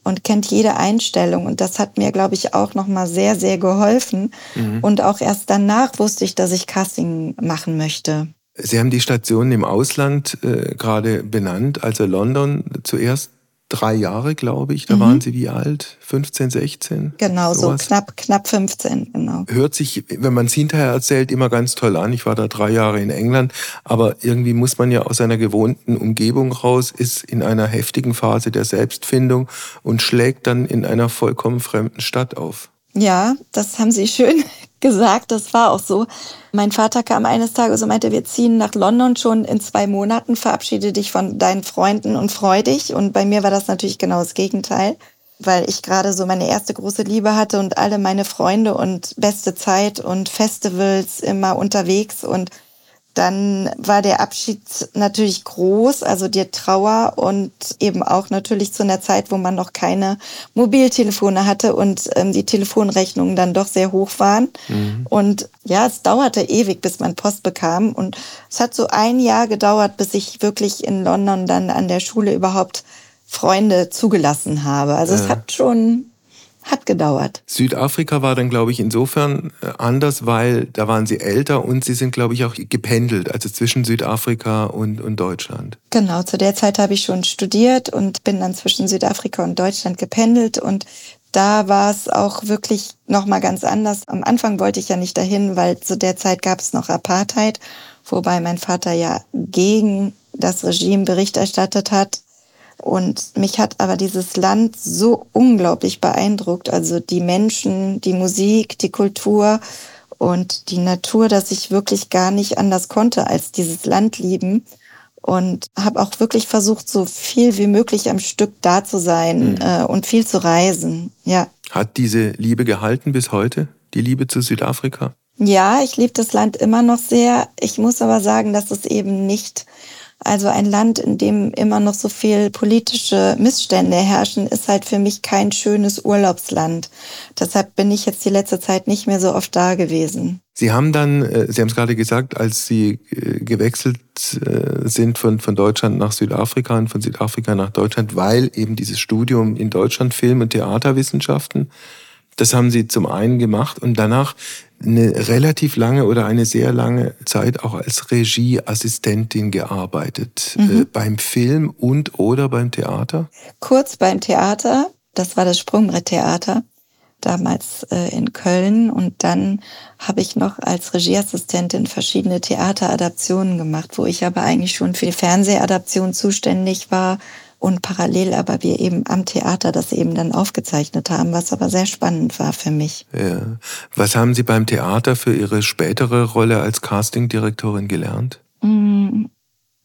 und 0.08 0.24
kennt 0.24 0.46
jede 0.46 0.76
Einstellung. 0.76 1.46
Und 1.46 1.60
das 1.60 1.78
hat 1.78 1.98
mir, 1.98 2.10
glaube 2.10 2.34
ich, 2.34 2.54
auch 2.54 2.74
nochmal 2.74 3.06
sehr, 3.06 3.36
sehr 3.36 3.58
geholfen. 3.58 4.32
Mhm. 4.56 4.78
Und 4.82 5.02
auch 5.02 5.20
erst 5.20 5.50
danach 5.50 5.98
wusste 5.98 6.24
ich, 6.24 6.34
dass 6.34 6.50
ich 6.50 6.66
Casting 6.66 7.36
machen 7.40 7.76
möchte. 7.76 8.28
Sie 8.54 8.80
haben 8.80 8.90
die 8.90 9.00
Stationen 9.00 9.52
im 9.52 9.64
Ausland 9.64 10.38
äh, 10.42 10.74
gerade 10.74 11.22
benannt, 11.22 11.84
also 11.84 12.06
London 12.06 12.64
zuerst 12.82 13.30
drei 13.68 13.94
Jahre, 13.94 14.34
glaube 14.34 14.74
ich. 14.74 14.86
Da 14.86 14.96
mhm. 14.96 15.00
waren 15.00 15.20
Sie 15.20 15.34
wie 15.34 15.48
alt? 15.48 15.98
15, 16.00 16.50
16? 16.50 17.12
Genau, 17.18 17.54
sowas. 17.54 17.82
so 17.82 17.86
knapp, 17.86 18.16
knapp 18.16 18.48
15, 18.48 19.12
genau. 19.12 19.44
Hört 19.48 19.74
sich, 19.74 20.04
wenn 20.08 20.32
man 20.32 20.46
es 20.46 20.54
hinterher 20.54 20.92
erzählt, 20.92 21.30
immer 21.30 21.48
ganz 21.48 21.74
toll 21.74 21.96
an. 21.96 22.12
Ich 22.12 22.26
war 22.26 22.34
da 22.34 22.48
drei 22.48 22.70
Jahre 22.70 23.00
in 23.00 23.10
England, 23.10 23.52
aber 23.84 24.16
irgendwie 24.22 24.54
muss 24.54 24.78
man 24.78 24.90
ja 24.90 25.02
aus 25.02 25.18
seiner 25.18 25.36
gewohnten 25.36 25.96
Umgebung 25.96 26.52
raus, 26.52 26.90
ist 26.90 27.24
in 27.24 27.42
einer 27.42 27.66
heftigen 27.66 28.14
Phase 28.14 28.50
der 28.50 28.64
Selbstfindung 28.64 29.48
und 29.82 30.02
schlägt 30.02 30.46
dann 30.46 30.64
in 30.66 30.84
einer 30.84 31.08
vollkommen 31.08 31.60
fremden 31.60 32.00
Stadt 32.00 32.36
auf. 32.36 32.70
Ja, 32.94 33.34
das 33.52 33.78
haben 33.78 33.92
Sie 33.92 34.08
schön 34.08 34.44
gesagt, 34.80 35.32
das 35.32 35.52
war 35.54 35.70
auch 35.70 35.80
so. 35.80 36.06
Mein 36.52 36.72
Vater 36.72 37.02
kam 37.02 37.26
eines 37.26 37.52
Tages 37.52 37.82
und 37.82 37.88
meinte, 37.88 38.12
wir 38.12 38.24
ziehen 38.24 38.58
nach 38.58 38.74
London 38.74 39.16
schon 39.16 39.44
in 39.44 39.60
zwei 39.60 39.86
Monaten, 39.86 40.36
verabschiede 40.36 40.92
dich 40.92 41.10
von 41.12 41.38
deinen 41.38 41.64
Freunden 41.64 42.16
und 42.16 42.32
freu 42.32 42.62
dich. 42.62 42.94
Und 42.94 43.12
bei 43.12 43.24
mir 43.24 43.42
war 43.42 43.50
das 43.50 43.66
natürlich 43.66 43.98
genau 43.98 44.18
das 44.20 44.34
Gegenteil, 44.34 44.96
weil 45.38 45.68
ich 45.68 45.82
gerade 45.82 46.12
so 46.12 46.26
meine 46.26 46.48
erste 46.48 46.74
große 46.74 47.02
Liebe 47.02 47.34
hatte 47.34 47.58
und 47.58 47.78
alle 47.78 47.98
meine 47.98 48.24
Freunde 48.24 48.74
und 48.74 49.14
beste 49.16 49.54
Zeit 49.54 50.00
und 50.00 50.28
Festivals 50.28 51.20
immer 51.20 51.56
unterwegs 51.56 52.24
und 52.24 52.50
dann 53.18 53.68
war 53.78 54.00
der 54.00 54.20
Abschied 54.20 54.60
natürlich 54.94 55.42
groß, 55.42 56.04
also 56.04 56.28
die 56.28 56.44
Trauer 56.52 57.14
und 57.16 57.50
eben 57.80 58.04
auch 58.04 58.30
natürlich 58.30 58.72
zu 58.72 58.84
einer 58.84 59.00
Zeit, 59.00 59.32
wo 59.32 59.38
man 59.38 59.56
noch 59.56 59.72
keine 59.72 60.18
Mobiltelefone 60.54 61.44
hatte 61.44 61.74
und 61.74 62.08
ähm, 62.14 62.32
die 62.32 62.46
Telefonrechnungen 62.46 63.34
dann 63.34 63.54
doch 63.54 63.66
sehr 63.66 63.90
hoch 63.90 64.10
waren. 64.18 64.50
Mhm. 64.68 65.06
Und 65.10 65.48
ja, 65.64 65.86
es 65.86 66.02
dauerte 66.02 66.42
ewig, 66.42 66.80
bis 66.80 67.00
man 67.00 67.16
Post 67.16 67.42
bekam. 67.42 67.90
Und 67.90 68.16
es 68.48 68.60
hat 68.60 68.72
so 68.72 68.86
ein 68.86 69.18
Jahr 69.18 69.48
gedauert, 69.48 69.96
bis 69.96 70.14
ich 70.14 70.40
wirklich 70.40 70.84
in 70.84 71.02
London 71.02 71.46
dann 71.46 71.70
an 71.70 71.88
der 71.88 71.98
Schule 71.98 72.32
überhaupt 72.32 72.84
Freunde 73.26 73.90
zugelassen 73.90 74.62
habe. 74.62 74.94
Also 74.94 75.14
ja. 75.14 75.20
es 75.20 75.28
hat 75.28 75.50
schon 75.50 76.06
hat 76.70 76.86
gedauert. 76.86 77.42
Südafrika 77.46 78.22
war 78.22 78.34
dann, 78.34 78.50
glaube 78.50 78.70
ich, 78.70 78.80
insofern 78.80 79.52
äh, 79.62 79.72
anders, 79.78 80.26
weil 80.26 80.66
da 80.72 80.88
waren 80.88 81.06
sie 81.06 81.20
älter 81.20 81.64
und 81.64 81.84
sie 81.84 81.94
sind, 81.94 82.12
glaube 82.12 82.34
ich, 82.34 82.44
auch 82.44 82.54
gependelt, 82.56 83.32
also 83.32 83.48
zwischen 83.48 83.84
Südafrika 83.84 84.64
und, 84.64 85.00
und 85.00 85.16
Deutschland. 85.16 85.78
Genau, 85.90 86.22
zu 86.22 86.38
der 86.38 86.54
Zeit 86.54 86.78
habe 86.78 86.94
ich 86.94 87.02
schon 87.02 87.24
studiert 87.24 87.88
und 87.88 88.24
bin 88.24 88.40
dann 88.40 88.54
zwischen 88.54 88.88
Südafrika 88.88 89.42
und 89.44 89.58
Deutschland 89.58 89.98
gependelt 89.98 90.58
und 90.58 90.86
da 91.32 91.68
war 91.68 91.90
es 91.90 92.08
auch 92.08 92.44
wirklich 92.44 92.90
nochmal 93.06 93.40
ganz 93.40 93.62
anders. 93.64 94.02
Am 94.06 94.24
Anfang 94.24 94.60
wollte 94.60 94.80
ich 94.80 94.88
ja 94.88 94.96
nicht 94.96 95.18
dahin, 95.18 95.56
weil 95.56 95.78
zu 95.78 95.96
der 95.96 96.16
Zeit 96.16 96.42
gab 96.42 96.60
es 96.60 96.72
noch 96.72 96.88
Apartheid, 96.88 97.60
wobei 98.04 98.40
mein 98.40 98.58
Vater 98.58 98.92
ja 98.92 99.20
gegen 99.34 100.14
das 100.32 100.64
Regime 100.64 101.04
Bericht 101.04 101.36
erstattet 101.36 101.90
hat. 101.90 102.20
Und 102.82 103.36
mich 103.36 103.58
hat 103.58 103.76
aber 103.78 103.96
dieses 103.96 104.36
Land 104.36 104.76
so 104.76 105.26
unglaublich 105.32 106.00
beeindruckt. 106.00 106.70
Also 106.70 107.00
die 107.00 107.20
Menschen, 107.20 108.00
die 108.00 108.12
Musik, 108.12 108.78
die 108.78 108.90
Kultur 108.90 109.60
und 110.18 110.70
die 110.70 110.78
Natur, 110.78 111.28
dass 111.28 111.50
ich 111.50 111.70
wirklich 111.70 112.10
gar 112.10 112.30
nicht 112.30 112.58
anders 112.58 112.88
konnte 112.88 113.26
als 113.26 113.52
dieses 113.52 113.84
Land 113.84 114.18
lieben. 114.18 114.64
Und 115.20 115.66
habe 115.78 116.00
auch 116.00 116.18
wirklich 116.20 116.46
versucht, 116.46 116.88
so 116.88 117.04
viel 117.04 117.58
wie 117.58 117.66
möglich 117.66 118.08
am 118.08 118.18
Stück 118.18 118.52
da 118.62 118.84
zu 118.84 118.98
sein 118.98 119.52
mhm. 119.52 119.58
äh, 119.60 119.82
und 119.82 120.06
viel 120.06 120.26
zu 120.26 120.42
reisen. 120.42 121.12
Ja. 121.24 121.48
Hat 121.70 121.96
diese 121.96 122.30
Liebe 122.30 122.64
gehalten 122.64 123.12
bis 123.12 123.32
heute? 123.32 123.68
Die 123.94 124.00
Liebe 124.00 124.26
zu 124.26 124.40
Südafrika? 124.40 125.14
Ja, 125.36 125.80
ich 125.82 125.96
liebe 125.96 126.12
das 126.12 126.32
Land 126.32 126.56
immer 126.56 126.82
noch 126.82 126.98
sehr. 126.98 127.48
Ich 127.60 127.78
muss 127.78 128.00
aber 128.00 128.20
sagen, 128.20 128.52
dass 128.52 128.70
es 128.70 128.86
eben 128.86 129.26
nicht 129.26 129.66
also 130.18 130.48
ein 130.48 130.66
Land, 130.66 130.98
in 130.98 131.16
dem 131.16 131.52
immer 131.52 131.78
noch 131.78 131.94
so 131.94 132.08
viel 132.08 132.50
politische 132.50 133.36
Missstände 133.38 133.96
herrschen, 133.96 134.48
ist 134.48 134.68
halt 134.68 134.84
für 134.84 134.98
mich 134.98 135.22
kein 135.22 135.52
schönes 135.52 136.04
Urlaubsland. 136.04 136.90
Deshalb 137.38 137.76
bin 137.76 137.90
ich 137.90 138.04
jetzt 138.04 138.24
die 138.24 138.30
letzte 138.30 138.58
Zeit 138.58 138.88
nicht 138.88 139.06
mehr 139.06 139.20
so 139.20 139.34
oft 139.34 139.54
da 139.54 139.76
gewesen. 139.76 140.40
Sie 140.54 140.72
haben 140.72 140.92
dann, 140.92 141.22
äh, 141.22 141.52
Sie 141.52 141.60
haben 141.60 141.68
es 141.68 141.76
gerade 141.76 141.94
gesagt, 141.94 142.36
als 142.36 142.66
Sie 142.66 142.98
äh, 143.10 143.38
gewechselt 143.38 144.00
äh, 144.44 144.88
sind 144.88 145.16
von, 145.16 145.38
von 145.38 145.54
Deutschland 145.54 145.98
nach 145.98 146.10
Südafrika 146.10 146.76
und 146.76 146.88
von 146.88 147.00
Südafrika 147.00 147.54
nach 147.54 147.70
Deutschland, 147.70 148.16
weil 148.16 148.50
eben 148.54 148.74
dieses 148.74 148.98
Studium 148.98 149.54
in 149.54 149.70
Deutschland 149.70 150.14
Film- 150.14 150.40
und 150.40 150.50
Theaterwissenschaften, 150.50 151.70
das 152.38 152.54
haben 152.54 152.70
Sie 152.70 152.88
zum 152.88 153.06
einen 153.06 153.38
gemacht 153.38 153.80
und 153.80 153.98
danach 153.98 154.34
eine 154.80 155.28
relativ 155.28 155.76
lange 155.76 156.06
oder 156.06 156.24
eine 156.26 156.46
sehr 156.46 156.72
lange 156.72 157.14
Zeit 157.24 157.64
auch 157.64 157.74
als 157.74 158.10
Regieassistentin 158.12 159.50
gearbeitet. 159.50 160.56
Mhm. 160.56 160.82
Äh, 160.82 160.84
beim 160.84 161.18
Film 161.18 161.70
und 161.76 162.18
oder 162.18 162.48
beim 162.48 162.70
Theater? 162.70 163.28
Kurz 163.58 163.96
beim 163.96 164.20
Theater. 164.20 164.90
Das 165.14 165.36
war 165.36 165.44
das 165.44 165.58
Sprungbretttheater 165.58 166.62
damals 167.20 167.84
äh, 167.90 168.14
in 168.16 168.32
Köln 168.32 168.90
und 168.90 169.24
dann 169.24 169.60
habe 169.98 170.20
ich 170.20 170.36
noch 170.36 170.60
als 170.60 170.94
Regieassistentin 170.94 171.88
verschiedene 171.88 172.40
Theateradaptionen 172.40 173.58
gemacht, 173.58 173.98
wo 173.98 174.06
ich 174.06 174.24
aber 174.24 174.42
eigentlich 174.42 174.76
schon 174.76 174.94
für 174.94 175.06
die 175.06 175.12
Fernsehadaption 175.12 176.14
zuständig 176.14 176.92
war 176.92 177.18
und 177.58 177.82
parallel 177.82 178.34
aber 178.34 178.62
wir 178.62 178.78
eben 178.78 179.04
am 179.08 179.24
Theater 179.24 179.72
das 179.72 179.92
eben 179.92 180.14
dann 180.14 180.32
aufgezeichnet 180.32 181.10
haben, 181.10 181.32
was 181.32 181.52
aber 181.52 181.68
sehr 181.68 181.86
spannend 181.86 182.38
war 182.38 182.52
für 182.52 182.70
mich. 182.70 183.06
Ja. 183.12 183.58
Was 183.94 184.14
haben 184.16 184.34
Sie 184.34 184.44
beim 184.44 184.66
Theater 184.66 185.16
für 185.16 185.34
Ihre 185.34 185.62
spätere 185.62 186.24
Rolle 186.24 186.60
als 186.60 186.80
Castingdirektorin 186.80 187.88
gelernt? 187.88 188.40
Mm, 188.62 189.24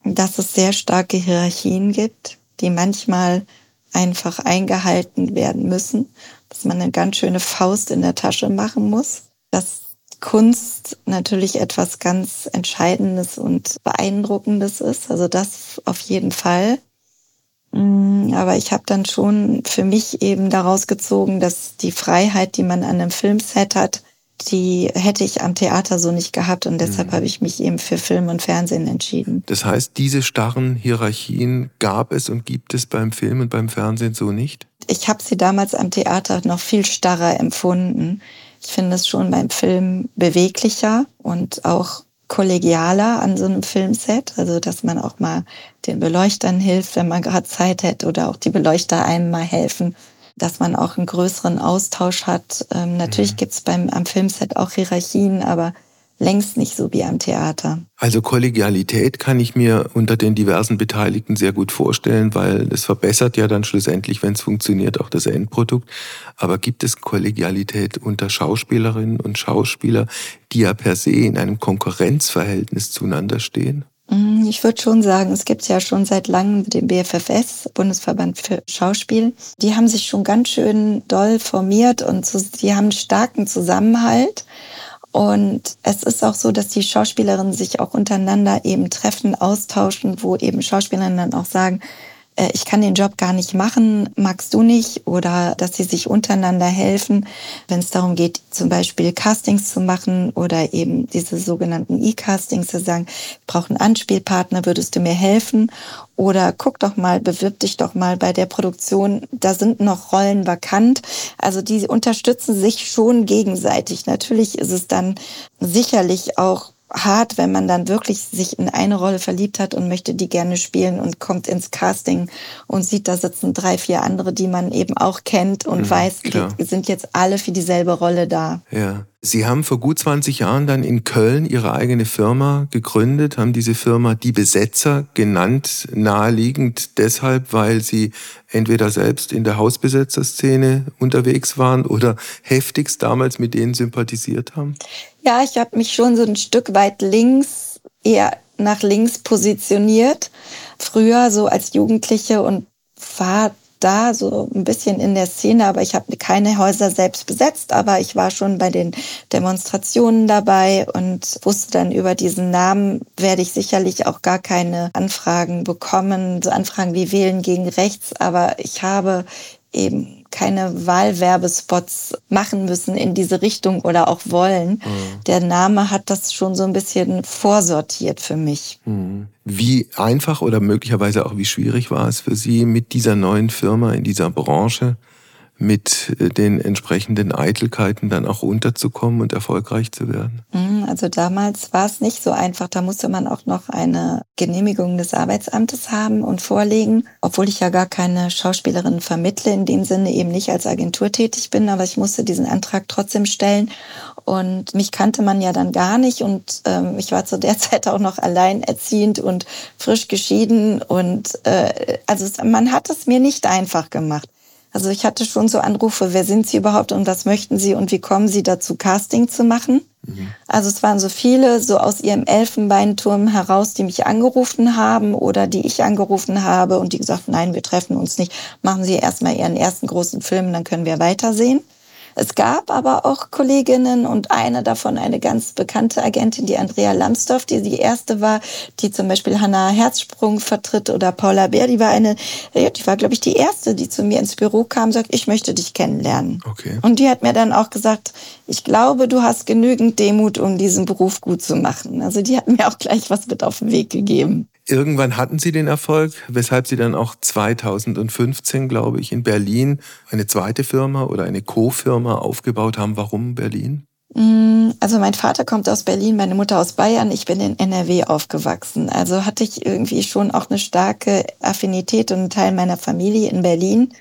dass 0.04 0.38
es 0.38 0.54
sehr 0.54 0.74
starke 0.74 1.18
Hierarchien 1.18 1.92
gibt, 1.92 2.38
die 2.60 2.70
manchmal 2.70 3.44
einfach 3.92 4.40
eingehalten 4.40 5.36
werden 5.36 5.68
müssen, 5.70 6.10
dass 6.50 6.66
man 6.66 6.82
eine 6.82 6.92
ganz 6.92 7.18
schöne 7.18 7.40
Faust 7.40 7.92
in 7.92 8.02
der 8.02 8.16
Tasche 8.16 8.50
machen 8.50 8.90
muss, 8.90 9.24
dass 9.52 9.82
Kunst 10.20 10.98
natürlich 11.06 11.60
etwas 11.60 12.00
ganz 12.00 12.50
Entscheidendes 12.52 13.38
und 13.38 13.78
Beeindruckendes 13.84 14.80
ist, 14.80 15.12
also 15.12 15.28
das 15.28 15.82
auf 15.86 16.00
jeden 16.00 16.32
Fall. 16.32 16.80
Mm, 17.74 18.34
aber 18.34 18.56
ich 18.56 18.72
habe 18.72 18.84
dann 18.86 19.06
schon 19.06 19.64
für 19.66 19.84
mich 19.84 20.22
eben 20.22 20.50
daraus 20.50 20.88
gezogen, 20.88 21.40
dass 21.40 21.76
die 21.78 21.92
Freiheit, 21.92 22.58
die 22.58 22.64
man 22.64 22.84
an 22.84 23.02
einem 23.02 23.12
Filmset 23.12 23.76
hat, 23.76 24.04
die 24.50 24.90
hätte 24.94 25.24
ich 25.24 25.42
am 25.42 25.56
Theater 25.56 26.00
so 26.00 26.12
nicht 26.12 26.34
gehabt 26.34 26.66
und 26.66 26.80
deshalb 26.80 27.10
mhm. 27.10 27.12
habe 27.14 27.26
ich 27.26 27.42
mich 27.42 27.62
eben 27.62 27.80
für 27.80 27.98
Film 27.98 28.28
und 28.28 28.42
Fernsehen 28.42 28.88
entschieden. 28.88 29.44
Das 29.46 29.64
heißt, 29.64 29.94
diese 29.98 30.22
starren 30.22 30.76
Hierarchien 30.76 31.70
gab 31.80 32.12
es 32.12 32.30
und 32.30 32.46
gibt 32.46 32.74
es 32.74 32.86
beim 32.86 33.12
Film 33.12 33.42
und 33.42 33.50
beim 33.50 33.70
Fernsehen 33.70 34.14
so 34.14 34.32
nicht? 34.32 34.68
Ich 34.88 35.08
habe 35.08 35.24
sie 35.24 35.38
damals 35.38 35.76
am 35.76 35.92
Theater 35.92 36.42
noch 36.44 36.60
viel 36.60 36.86
starrer 36.86 37.40
empfunden. 37.40 38.22
Ich 38.62 38.72
finde 38.72 38.96
es 38.96 39.08
schon 39.08 39.32
beim 39.32 39.50
Film 39.50 40.10
beweglicher 40.16 41.06
und 41.20 41.64
auch 41.64 42.04
kollegialer 42.28 43.22
an 43.22 43.38
so 43.38 43.46
einem 43.46 43.64
Filmset, 43.64 44.34
also 44.38 44.60
dass 44.60 44.84
man 44.84 44.98
auch 44.98 45.20
mal 45.20 45.44
den 45.86 46.00
Beleuchtern 46.00 46.60
hilft, 46.60 46.96
wenn 46.96 47.08
man 47.08 47.22
gerade 47.22 47.48
Zeit 47.48 47.84
hat 47.84 48.04
oder 48.04 48.30
auch 48.30 48.38
die 48.38 48.50
Beleuchter 48.50 49.06
einem 49.06 49.30
mal 49.30 49.44
helfen, 49.44 49.96
dass 50.36 50.60
man 50.60 50.76
auch 50.76 50.98
einen 50.98 51.06
größeren 51.06 51.60
Austausch 51.60 52.24
hat. 52.24 52.66
Ähm, 52.74 52.98
natürlich 52.98 53.34
mhm. 53.34 53.38
gibt's 53.38 53.62
beim 53.62 53.90
am 53.90 54.06
Filmset 54.06 54.58
auch 54.58 54.72
Hierarchien, 54.72 55.44
aber 55.44 55.74
längst 56.24 56.58
nicht 56.58 56.76
so 56.76 56.92
wie 56.92 57.04
am 57.04 57.20
Theater. 57.20 57.80
Also 57.98 58.22
Kollegialität 58.22 59.20
kann 59.20 59.40
ich 59.40 59.56
mir 59.56 59.90
unter 59.94 60.18
den 60.18 60.36
diversen 60.36 60.78
Beteiligten 60.78 61.36
sehr 61.36 61.52
gut 61.52 61.72
vorstellen, 61.72 62.34
weil 62.34 62.68
es 62.72 62.86
verbessert 62.86 63.38
ja 63.38 63.48
dann 63.48 63.64
schlussendlich, 63.64 64.24
wenn 64.24 64.34
es 64.34 64.42
funktioniert, 64.42 65.00
auch 65.00 65.10
das 65.10 65.26
Endprodukt. 65.26 65.90
Aber 66.38 66.58
gibt 66.58 66.84
es 66.84 67.02
Kollegialität 67.02 67.98
unter 67.98 68.30
Schauspielerinnen 68.30 69.20
und 69.20 69.38
Schauspieler, 69.38 70.08
die 70.52 70.60
ja 70.60 70.74
per 70.74 70.96
se 70.96 71.12
in 71.12 71.38
einem 71.38 71.60
Konkurrenzverhältnis 71.60 72.92
zueinander 72.92 73.40
stehen? 73.40 73.86
Mm, 74.10 74.46
ich 74.48 74.64
würde 74.64 74.82
schon 74.82 75.02
sagen, 75.02 75.32
es 75.32 75.46
gibt 75.46 75.68
ja 75.68 75.80
schon 75.80 76.06
seit 76.06 76.28
langem 76.28 76.70
den 76.70 76.88
BFFS, 76.88 77.70
Bundesverband 77.74 78.38
für 78.38 78.64
Schauspiel. 78.68 79.34
Die 79.60 79.76
haben 79.76 79.88
sich 79.88 80.08
schon 80.08 80.24
ganz 80.24 80.50
schön 80.50 81.04
doll 81.08 81.40
formiert 81.40 82.02
und 82.02 82.30
die 82.62 82.74
haben 82.74 82.86
einen 82.86 82.92
starken 82.92 83.48
Zusammenhalt. 83.48 84.46
Und 85.14 85.78
es 85.84 86.02
ist 86.02 86.24
auch 86.24 86.34
so, 86.34 86.52
dass 86.52 86.70
die 86.70 86.82
Schauspielerinnen 86.82 87.54
sich 87.54 87.80
auch 87.80 87.94
untereinander 87.94 88.62
eben 88.66 88.90
treffen, 88.90 89.36
austauschen, 89.36 90.24
wo 90.24 90.36
eben 90.36 90.64
Schauspielerinnen 90.64 91.18
dann 91.18 91.40
auch 91.40 91.46
sagen, 91.46 91.82
ich 92.54 92.66
kann 92.66 92.82
den 92.82 92.96
Job 92.96 93.18
gar 93.18 93.34
nicht 93.34 93.54
machen, 93.54 94.10
magst 94.16 94.54
du 94.54 94.64
nicht? 94.64 95.06
Oder 95.06 95.56
dass 95.58 95.76
sie 95.76 95.84
sich 95.84 96.10
untereinander 96.10 96.66
helfen, 96.66 97.28
wenn 97.68 97.80
es 97.80 97.92
darum 97.92 98.16
geht, 98.16 98.42
zum 98.50 98.70
Beispiel 98.70 99.14
Castings 99.14 99.72
zu 99.72 99.80
machen 99.80 100.32
oder 100.32 100.74
eben 100.74 101.08
diese 101.08 101.38
sogenannten 101.38 102.04
E-Castings 102.04 102.68
zu 102.68 102.80
sagen, 102.80 103.06
ich 103.08 103.40
brauche 103.46 103.70
einen 103.70 103.78
Anspielpartner, 103.78 104.66
würdest 104.66 104.96
du 104.96 105.00
mir 105.00 105.14
helfen? 105.14 105.72
Oder 106.16 106.54
guck 106.54 106.80
doch 106.80 106.96
mal, 106.96 107.20
bewirb 107.20 107.60
dich 107.60 107.78
doch 107.78 107.96
mal 107.96 108.18
bei 108.18 108.34
der 108.34 108.46
Produktion, 108.46 109.22
da 109.32 109.54
sind 109.54 109.80
noch 109.80 110.12
Rollen 110.12 110.46
vakant. 110.46 111.02
Also 111.38 111.62
die 111.62 111.88
unterstützen 111.88 112.60
sich 112.60 112.92
schon 112.92 113.26
gegenseitig. 113.26 114.06
Natürlich 114.06 114.58
ist 114.58 114.72
es 114.72 114.88
dann 114.88 115.16
sicherlich 115.60 116.38
auch 116.38 116.73
hart, 116.94 117.38
wenn 117.38 117.52
man 117.52 117.68
dann 117.68 117.88
wirklich 117.88 118.20
sich 118.20 118.60
in 118.60 118.70
eine 118.70 118.96
Rolle 118.96 119.20
verliebt 119.20 119.60
hat 119.60 119.74
und 119.74 119.88
möchte 119.88 120.14
die 120.14 120.30
gerne 120.30 120.58
spielen 120.58 121.00
und 121.00 121.20
kommt 121.20 121.48
ins 121.48 121.72
Casting 121.72 122.30
und 122.68 122.84
sieht, 122.84 123.08
da 123.08 123.18
sitzen 123.18 123.54
drei, 123.54 123.78
vier 123.78 124.04
andere, 124.04 124.34
die 124.34 124.48
man 124.48 124.72
eben 124.72 124.96
auch 124.98 125.24
kennt 125.24 125.66
und 125.66 125.82
mhm, 125.82 125.90
weiß, 125.90 126.22
klar. 126.24 126.50
die 126.60 126.64
sind 126.64 126.88
jetzt 126.88 127.10
alle 127.14 127.38
für 127.38 127.52
dieselbe 127.52 127.94
Rolle 127.94 128.28
da. 128.28 128.62
Ja. 128.72 129.06
Sie 129.26 129.46
haben 129.46 129.64
vor 129.64 129.80
gut 129.80 130.00
20 130.00 130.40
Jahren 130.40 130.68
dann 130.68 130.84
in 130.84 131.06
Köln 131.06 131.46
Ihre 131.46 131.72
eigene 131.72 132.04
Firma 132.04 132.68
gegründet, 132.72 133.38
haben 133.38 133.54
diese 133.54 133.74
Firma 133.74 134.16
Die 134.16 134.34
Besetzer 134.34 135.06
genannt, 135.14 135.88
naheliegend 135.94 136.98
deshalb, 136.98 137.54
weil 137.54 137.80
Sie 137.80 138.12
entweder 138.50 138.90
selbst 138.90 139.32
in 139.32 139.46
der 139.46 139.56
Hausbesetzerszene 139.56 140.88
unterwegs 141.00 141.58
waren 141.58 141.86
oder 141.86 142.18
heftigst 142.42 143.02
damals 143.02 143.40
mit 143.40 143.54
denen 143.54 143.74
sympathisiert 143.74 144.58
haben? 144.58 144.76
Ja, 145.22 145.42
ich 145.42 145.58
habe 145.58 145.78
mich 145.78 145.94
schon 145.94 146.18
so 146.18 146.24
ein 146.24 146.36
Stück 146.36 146.74
weit 146.74 147.02
links, 147.02 147.80
eher 148.04 148.36
nach 148.58 148.82
links 148.82 149.20
positioniert. 149.20 150.32
Früher 150.78 151.32
so 151.32 151.48
als 151.48 151.74
Jugendliche 151.74 152.42
und 152.42 152.68
war 153.18 153.56
da 153.84 154.14
so 154.14 154.50
ein 154.54 154.64
bisschen 154.64 155.00
in 155.00 155.16
der 155.16 155.26
Szene, 155.26 155.66
aber 155.66 155.82
ich 155.82 155.96
habe 155.96 156.16
keine 156.18 156.58
Häuser 156.58 156.90
selbst 156.90 157.26
besetzt, 157.26 157.74
aber 157.74 158.00
ich 158.00 158.16
war 158.16 158.32
schon 158.32 158.58
bei 158.58 158.70
den 158.70 158.92
Demonstrationen 159.32 160.28
dabei 160.28 160.88
und 160.94 161.40
wusste 161.44 161.72
dann 161.74 161.92
über 161.92 162.16
diesen 162.16 162.52
Namen 162.52 163.02
werde 163.18 163.42
ich 163.42 163.52
sicherlich 163.52 164.06
auch 164.06 164.22
gar 164.22 164.40
keine 164.40 164.90
Anfragen 164.94 165.64
bekommen, 165.64 166.42
so 166.42 166.50
Anfragen 166.50 166.94
wie 166.94 167.12
Wählen 167.12 167.42
gegen 167.42 167.68
Rechts, 167.68 168.14
aber 168.20 168.56
ich 168.60 168.84
habe 168.84 169.26
eben 169.74 170.24
keine 170.32 170.88
Wahlwerbespots 170.88 172.18
machen 172.30 172.66
müssen 172.66 172.96
in 172.96 173.14
diese 173.14 173.42
Richtung 173.42 173.82
oder 173.82 174.08
auch 174.08 174.22
wollen. 174.26 174.82
Mhm. 174.84 175.24
Der 175.28 175.40
Name 175.42 175.92
hat 175.92 176.10
das 176.10 176.34
schon 176.34 176.56
so 176.56 176.64
ein 176.64 176.74
bisschen 176.74 177.24
vorsortiert 177.24 178.20
für 178.20 178.38
mich. 178.38 178.80
Mhm. 178.86 179.28
Wie 179.46 179.90
einfach 179.96 180.42
oder 180.42 180.60
möglicherweise 180.60 181.26
auch 181.26 181.38
wie 181.38 181.46
schwierig 181.46 181.92
war 181.92 182.08
es 182.08 182.22
für 182.22 182.36
Sie 182.36 182.66
mit 182.66 182.94
dieser 182.94 183.16
neuen 183.16 183.50
Firma 183.50 183.94
in 183.94 184.04
dieser 184.04 184.30
Branche 184.30 184.98
mit 185.58 186.16
äh, 186.20 186.30
den 186.30 186.60
entsprechenden 186.60 187.32
Eitelkeiten 187.32 188.10
dann 188.10 188.26
auch 188.26 188.44
unterzukommen 188.44 189.22
und 189.22 189.34
erfolgreich 189.34 189.92
zu 189.92 190.12
werden? 190.12 190.42
Mhm, 190.54 190.86
also 190.88 191.10
damals 191.10 191.74
war 191.74 191.86
es 191.86 192.02
nicht 192.02 192.22
so 192.22 192.32
einfach. 192.32 192.68
Da 192.68 192.82
musste 192.82 193.10
man 193.10 193.28
auch 193.28 193.46
noch 193.46 193.70
eine 193.70 194.24
Genehmigung 194.36 194.98
des 194.98 195.14
Arbeitsamtes 195.14 195.92
haben 195.92 196.24
und 196.24 196.42
vorlegen, 196.42 197.08
obwohl 197.22 197.48
ich 197.48 197.60
ja 197.60 197.70
gar 197.70 197.86
keine 197.86 198.32
Schauspielerin 198.32 199.02
vermittle, 199.02 199.54
in 199.54 199.66
dem 199.66 199.84
Sinne 199.86 200.12
eben 200.12 200.30
nicht 200.30 200.50
als 200.50 200.68
Agentur 200.68 201.12
tätig 201.12 201.50
bin, 201.50 201.70
aber 201.70 201.84
ich 201.84 201.98
musste 201.98 202.24
diesen 202.24 202.46
Antrag 202.46 202.88
trotzdem 202.88 203.26
stellen. 203.26 203.70
Und 204.26 204.74
mich 204.74 204.92
kannte 204.92 205.22
man 205.22 205.42
ja 205.42 205.52
dann 205.52 205.74
gar 205.74 205.98
nicht 205.98 206.22
und 206.22 206.62
ähm, 206.66 206.98
ich 206.98 207.12
war 207.12 207.26
zu 207.26 207.38
der 207.38 207.58
Zeit 207.60 207.88
auch 207.88 208.00
noch 208.00 208.18
alleinerziehend 208.18 209.20
und 209.20 209.46
frisch 209.78 210.08
geschieden 210.08 210.82
und 210.82 211.46
äh, 211.46 212.00
also 212.08 212.26
man 212.44 212.72
hat 212.72 212.90
es 212.90 213.06
mir 213.06 213.20
nicht 213.20 213.46
einfach 213.46 213.90
gemacht. 213.90 214.30
Also 214.74 214.90
ich 214.90 215.06
hatte 215.06 215.24
schon 215.26 215.48
so 215.48 215.60
Anrufe, 215.60 216.14
wer 216.14 216.24
sind 216.24 216.48
Sie 216.48 216.58
überhaupt 216.58 216.92
und 216.92 217.06
was 217.06 217.26
möchten 217.26 217.60
Sie 217.60 217.76
und 217.76 217.92
wie 217.92 218.00
kommen 218.00 218.28
Sie 218.28 218.42
dazu, 218.42 218.76
Casting 218.76 219.28
zu 219.28 219.44
machen? 219.44 219.82
Mhm. 220.02 220.30
Also 220.48 220.68
es 220.68 220.82
waren 220.82 221.00
so 221.00 221.10
viele, 221.10 221.62
so 221.62 221.78
aus 221.78 222.02
ihrem 222.02 222.26
Elfenbeinturm 222.26 223.28
heraus, 223.28 223.76
die 223.76 223.84
mich 223.84 224.08
angerufen 224.08 224.76
haben 224.76 225.14
oder 225.14 225.46
die 225.46 225.66
ich 225.66 225.84
angerufen 225.84 226.44
habe 226.44 226.80
und 226.80 226.92
die 226.92 226.98
gesagt, 226.98 227.28
nein, 227.28 227.54
wir 227.54 227.62
treffen 227.62 227.96
uns 227.96 228.18
nicht, 228.18 228.34
machen 228.64 228.84
Sie 228.84 228.96
erstmal 228.96 229.36
Ihren 229.36 229.56
ersten 229.56 229.86
großen 229.86 230.22
Film, 230.22 230.52
dann 230.52 230.64
können 230.64 230.86
wir 230.86 231.00
weitersehen. 231.00 231.62
Es 232.16 232.36
gab 232.36 232.70
aber 232.72 233.06
auch 233.06 233.32
Kolleginnen 233.32 234.06
und 234.06 234.32
eine 234.32 234.64
davon, 234.64 234.98
eine 234.98 235.20
ganz 235.20 235.54
bekannte 235.54 236.04
Agentin, 236.04 236.46
die 236.46 236.58
Andrea 236.58 236.92
Lambsdorff, 236.92 237.46
die 237.46 237.62
die 237.62 237.78
erste 237.78 238.22
war, 238.22 238.40
die 238.80 238.92
zum 238.92 239.08
Beispiel 239.08 239.40
Hannah 239.40 239.70
Herzsprung 239.70 240.40
vertritt 240.40 240.90
oder 240.90 241.12
Paula 241.12 241.48
Bär, 241.48 241.68
die 241.68 241.80
war 241.80 241.90
eine, 241.90 242.16
die 242.54 242.88
war, 242.88 242.98
glaube 242.98 243.14
ich, 243.14 243.20
die 243.20 243.34
erste, 243.34 243.76
die 243.76 243.90
zu 243.90 244.04
mir 244.04 244.20
ins 244.20 244.36
Büro 244.36 244.64
kam 244.64 244.86
und 244.86 244.94
sagt, 244.94 245.14
ich 245.14 245.28
möchte 245.28 245.54
dich 245.54 245.74
kennenlernen. 245.74 246.42
Okay. 246.50 246.80
Und 246.82 247.00
die 247.00 247.10
hat 247.10 247.24
mir 247.24 247.34
dann 247.34 247.54
auch 247.54 247.70
gesagt, 247.70 248.14
ich 248.48 248.64
glaube, 248.64 249.08
du 249.08 249.22
hast 249.22 249.46
genügend 249.46 250.00
Demut, 250.00 250.38
um 250.38 250.58
diesen 250.58 250.86
Beruf 250.86 251.22
gut 251.22 251.42
zu 251.42 251.56
machen. 251.56 252.02
Also 252.02 252.22
die 252.22 252.38
hat 252.38 252.48
mir 252.48 252.68
auch 252.68 252.78
gleich 252.78 253.10
was 253.10 253.28
mit 253.28 253.44
auf 253.44 253.60
den 253.60 253.72
Weg 253.72 253.90
gegeben. 253.90 254.48
Irgendwann 254.68 255.18
hatten 255.18 255.40
sie 255.40 255.52
den 255.52 255.68
Erfolg, 255.68 256.14
weshalb 256.30 256.68
sie 256.68 256.78
dann 256.78 256.96
auch 256.96 257.16
2015, 257.20 258.70
glaube 258.70 259.02
ich, 259.02 259.12
in 259.12 259.24
Berlin 259.24 259.80
eine 260.10 260.26
zweite 260.26 260.64
Firma 260.64 261.04
oder 261.04 261.26
eine 261.26 261.42
Co-Firma 261.42 262.16
aufgebaut 262.16 262.78
haben. 262.78 262.96
Warum 262.96 263.36
Berlin? 263.36 263.86
Mm, 264.14 264.72
also 264.80 265.00
mein 265.00 265.14
Vater 265.14 265.44
kommt 265.44 265.68
aus 265.68 265.84
Berlin, 265.84 266.16
meine 266.16 266.36
Mutter 266.36 266.60
aus 266.60 266.74
Bayern. 266.74 267.12
Ich 267.12 267.26
bin 267.26 267.42
in 267.42 267.60
NRW 267.60 268.06
aufgewachsen. 268.06 268.90
Also 268.90 269.26
hatte 269.26 269.44
ich 269.44 269.66
irgendwie 269.66 270.04
schon 270.04 270.32
auch 270.32 270.50
eine 270.50 270.60
starke 270.60 271.26
Affinität 271.42 272.12
und 272.12 272.20
einen 272.20 272.30
Teil 272.30 272.52
meiner 272.54 272.78
Familie 272.78 273.30
in 273.30 273.42
Berlin. 273.42 273.94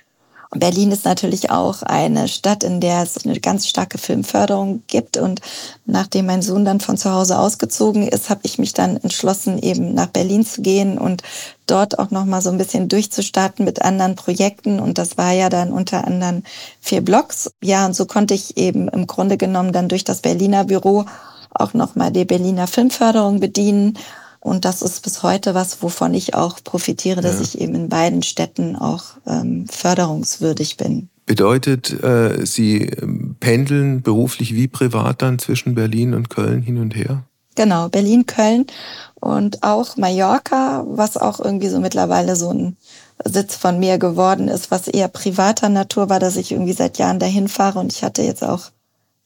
Berlin 0.55 0.93
ist 0.93 1.07
natürlich 1.07 1.51
auch 1.51 1.83
eine 1.83 2.29
Stadt, 2.29 2.63
in 2.63 2.81
der 2.81 3.03
es 3.03 3.25
eine 3.25 3.41
ganz 3.41 3.67
starke 3.67 3.97
Filmförderung 3.97 4.83
gibt. 4.87 5.17
Und 5.17 5.41
nachdem 5.87 6.27
mein 6.27 6.43
Sohn 6.43 6.67
dann 6.67 6.81
von 6.81 6.99
zu 6.99 7.11
Hause 7.11 7.39
ausgezogen 7.39 8.07
ist, 8.07 8.29
habe 8.29 8.41
ich 8.43 8.59
mich 8.59 8.75
dann 8.75 8.99
entschlossen, 8.99 9.59
eben 9.59 9.95
nach 9.95 10.09
Berlin 10.09 10.45
zu 10.45 10.61
gehen 10.61 10.99
und 10.99 11.23
dort 11.67 11.99
auch 11.99 12.11
noch 12.11 12.27
mal 12.27 12.43
so 12.43 12.51
ein 12.51 12.59
bisschen 12.59 12.89
durchzustarten 12.89 13.65
mit 13.65 13.81
anderen 13.81 14.15
Projekten. 14.15 14.79
Und 14.79 14.99
das 14.99 15.17
war 15.17 15.33
ja 15.33 15.49
dann 15.49 15.73
unter 15.73 16.07
anderem 16.07 16.43
vier 16.81 17.01
Blogs. 17.01 17.51
Ja, 17.63 17.87
und 17.87 17.97
so 17.97 18.05
konnte 18.05 18.35
ich 18.35 18.59
eben 18.59 18.89
im 18.89 19.07
Grunde 19.07 19.39
genommen 19.39 19.73
dann 19.73 19.89
durch 19.89 20.05
das 20.05 20.21
Berliner 20.21 20.65
Büro 20.65 21.07
auch 21.55 21.73
noch 21.73 21.97
mal 21.97 22.11
die 22.11 22.27
Berliner 22.27 22.67
Filmförderung 22.67 23.41
bedienen 23.41 23.99
und 24.43 24.65
das 24.65 24.83
ist 24.83 25.03
bis 25.05 25.23
heute 25.23 25.55
was, 25.55 25.83
wovon 25.83 26.15
ich 26.15 26.35
auch 26.35 26.59
profitiere, 26.65 27.21
dass 27.21 27.37
ja. 27.37 27.43
ich 27.43 27.61
eben 27.61 27.77
in 27.77 27.89
beiden 27.89 28.25
Städten 28.25 28.75
auch 28.75 29.05
ähm, 29.25 29.67
förderungswürdig 29.69 30.77
bin. 30.77 31.09
Bedeutet, 31.27 32.03
äh, 32.03 32.45
Sie 32.45 32.87
ähm, 32.87 33.37
pendeln 33.39 34.03
beruflich 34.03 34.55
wie 34.55 34.67
privat 34.67 35.23
dann 35.23 35.39
zwischen 35.39 35.77
Berlin 35.77 36.13
und 36.13 36.29
Köln 36.29 36.61
hin 36.61 36.79
und 36.79 36.97
her? 36.97 37.23
Genau, 37.55 37.89
Berlin, 37.89 38.27
Köln 38.27 38.67
und 39.15 39.63
auch 39.63 39.97
Mallorca, 39.97 40.85
was 40.89 41.17
auch 41.17 41.39
irgendwie 41.39 41.69
so 41.69 41.79
mittlerweile 41.79 42.35
so 42.35 42.51
ein 42.51 42.77
Sitz 43.25 43.55
von 43.55 43.79
mir 43.79 43.99
geworden 43.99 44.49
ist, 44.49 44.73
was 44.73 44.89
eher 44.89 45.07
privater 45.07 45.69
Natur 45.69 46.09
war, 46.09 46.19
dass 46.19 46.37
ich 46.37 46.51
irgendwie 46.51 46.73
seit 46.73 46.99
Jahren 46.99 47.21
dahin 47.21 47.47
fahre 47.47 47.79
und 47.79 47.93
ich 47.93 48.03
hatte 48.03 48.23
jetzt 48.23 48.43
auch 48.43 48.73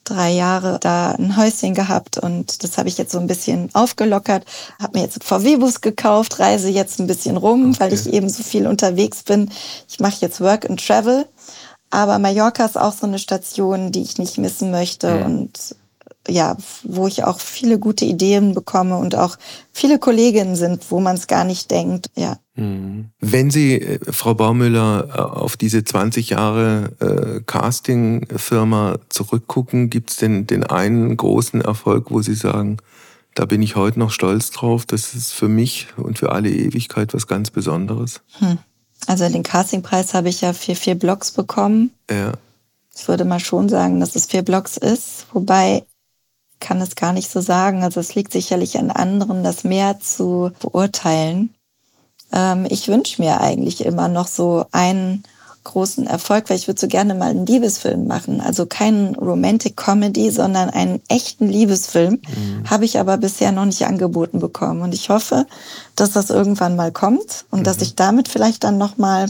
drei 0.07 0.31
Jahre 0.31 0.79
da 0.81 1.11
ein 1.12 1.37
Häuschen 1.37 1.75
gehabt 1.75 2.16
und 2.16 2.62
das 2.64 2.79
habe 2.79 2.88
ich 2.88 2.97
jetzt 2.97 3.12
so 3.12 3.19
ein 3.19 3.27
bisschen 3.27 3.69
aufgelockert. 3.75 4.45
Habe 4.81 4.99
mir 4.99 5.05
jetzt 5.05 5.21
einen 5.21 5.27
VW-Bus 5.42 5.81
gekauft, 5.83 6.38
reise 6.38 6.69
jetzt 6.69 6.99
ein 6.99 7.07
bisschen 7.07 7.37
rum, 7.37 7.71
okay. 7.71 7.81
weil 7.81 7.92
ich 7.92 8.12
eben 8.12 8.29
so 8.29 8.42
viel 8.42 8.66
unterwegs 8.66 9.23
bin. 9.25 9.51
Ich 9.88 10.01
mache 10.01 10.16
jetzt 10.21 10.40
Work 10.40 10.71
and 10.71 10.85
Travel. 10.85 11.27
Aber 11.90 12.19
Mallorca 12.19 12.64
ist 12.64 12.79
auch 12.79 12.92
so 12.92 13.07
eine 13.07 13.19
Station, 13.19 13.92
die 13.92 14.03
ich 14.03 14.19
nicht 14.19 14.38
missen 14.38 14.71
möchte 14.71 15.19
mhm. 15.19 15.25
und 15.25 15.77
ja, 16.29 16.57
wo 16.83 17.07
ich 17.07 17.25
auch 17.25 17.41
viele 17.41 17.79
gute 17.79 18.05
Ideen 18.05 18.55
bekomme 18.55 18.97
und 18.97 19.15
auch 19.15 19.37
viele 19.73 19.99
Kolleginnen 19.99 20.57
sind, 20.57 20.91
wo 20.91 21.01
man 21.01 21.17
es 21.17 21.27
gar 21.27 21.45
nicht 21.45 21.71
denkt, 21.71 22.11
ja. 22.17 22.39
Mhm. 22.55 23.11
Wenn 23.21 23.51
Sie, 23.51 23.81
äh, 23.81 23.99
Frau 24.12 24.35
Baumüller, 24.35 25.09
äh, 25.09 25.19
auf 25.21 25.57
diese 25.57 25.85
20 25.85 26.31
Jahre 26.31 26.93
äh, 27.01 27.41
Casting-Firma 27.45 28.99
zurückgucken, 29.09 29.91
gibt 29.91 30.11
es 30.11 30.17
denn 30.17 30.47
den 30.47 30.65
einen 30.65 31.17
großen 31.17 31.61
Erfolg, 31.61 32.11
wo 32.11 32.23
Sie 32.23 32.35
sagen, 32.35 32.79
da 33.35 33.45
bin 33.45 33.61
ich 33.62 33.77
heute 33.77 33.99
noch 33.99 34.11
stolz 34.11 34.51
drauf, 34.51 34.87
das 34.87 35.15
ist 35.15 35.33
für 35.33 35.49
mich 35.49 35.89
und 35.99 36.19
für 36.19 36.33
alle 36.33 36.51
Ewigkeit 36.51 37.12
was 37.12 37.27
ganz 37.27 37.51
Besonderes? 37.51 38.23
Hm. 38.39 38.59
Also 39.07 39.29
den 39.29 39.43
Castingpreis 39.43 40.15
habe 40.15 40.31
ich 40.31 40.41
ja 40.41 40.55
für 40.55 40.75
vier 40.75 40.95
Blogs 40.95 41.31
bekommen. 41.31 41.91
Ja. 42.11 42.33
Ich 42.95 43.07
würde 43.09 43.27
mal 43.27 43.41
schon 43.41 43.69
sagen, 43.69 44.01
dass 44.01 44.17
es 44.17 44.27
vier 44.27 44.43
Blogs 44.43 44.79
ist, 44.79 45.27
wobei 45.35 45.85
kann 46.61 46.81
es 46.81 46.97
gar 46.97 47.12
nicht 47.12 47.31
so 47.31 47.40
sagen. 47.40 47.83
Also 47.83 48.01
es 48.01 48.14
liegt 48.14 48.33
sicherlich 48.33 48.79
an 48.79 48.90
anderen, 48.90 49.45
das 49.45 49.64
mehr 49.64 50.01
zu 50.01 50.51
beurteilen. 50.61 51.55
Ähm, 52.33 52.66
ich 52.69 52.88
wünsche 52.88 53.23
mir 53.23 53.40
eigentlich 53.40 53.85
immer 53.85 54.09
noch 54.09 54.27
so 54.27 54.66
einen 54.73 55.23
großen 55.64 56.07
Erfolg, 56.07 56.49
weil 56.49 56.57
ich 56.57 56.69
würde 56.69 56.81
so 56.81 56.87
gerne 56.87 57.14
mal 57.14 57.31
einen 57.31 57.45
Liebesfilm 57.45 58.07
machen. 58.07 58.40
Also 58.40 58.66
keinen 58.66 59.16
Romantic 59.16 59.77
Comedy, 59.77 60.31
sondern 60.31 60.71
einen 60.71 61.03
echten 61.09 61.49
Liebesfilm. 61.49 62.21
Mhm. 62.23 62.71
Habe 62.71 62.85
ich 62.85 62.99
aber 62.99 63.19
bisher 63.19 63.53
noch 63.53 63.64
nicht 63.64 63.85
angeboten 63.85 64.38
bekommen. 64.38 64.83
Und 64.83 64.95
ich 64.95 65.09
hoffe, 65.11 65.47
dass 65.97 66.12
das 66.12 66.31
irgendwann 66.31 66.77
mal 66.77 66.92
kommt 66.92 67.47
und 67.51 67.61
mhm. 67.61 67.64
dass 67.64 67.83
ich 67.83 67.97
damit 67.97 68.29
vielleicht 68.29 68.64
dann 68.64 68.79
noch 68.79 68.97
mal 68.97 69.29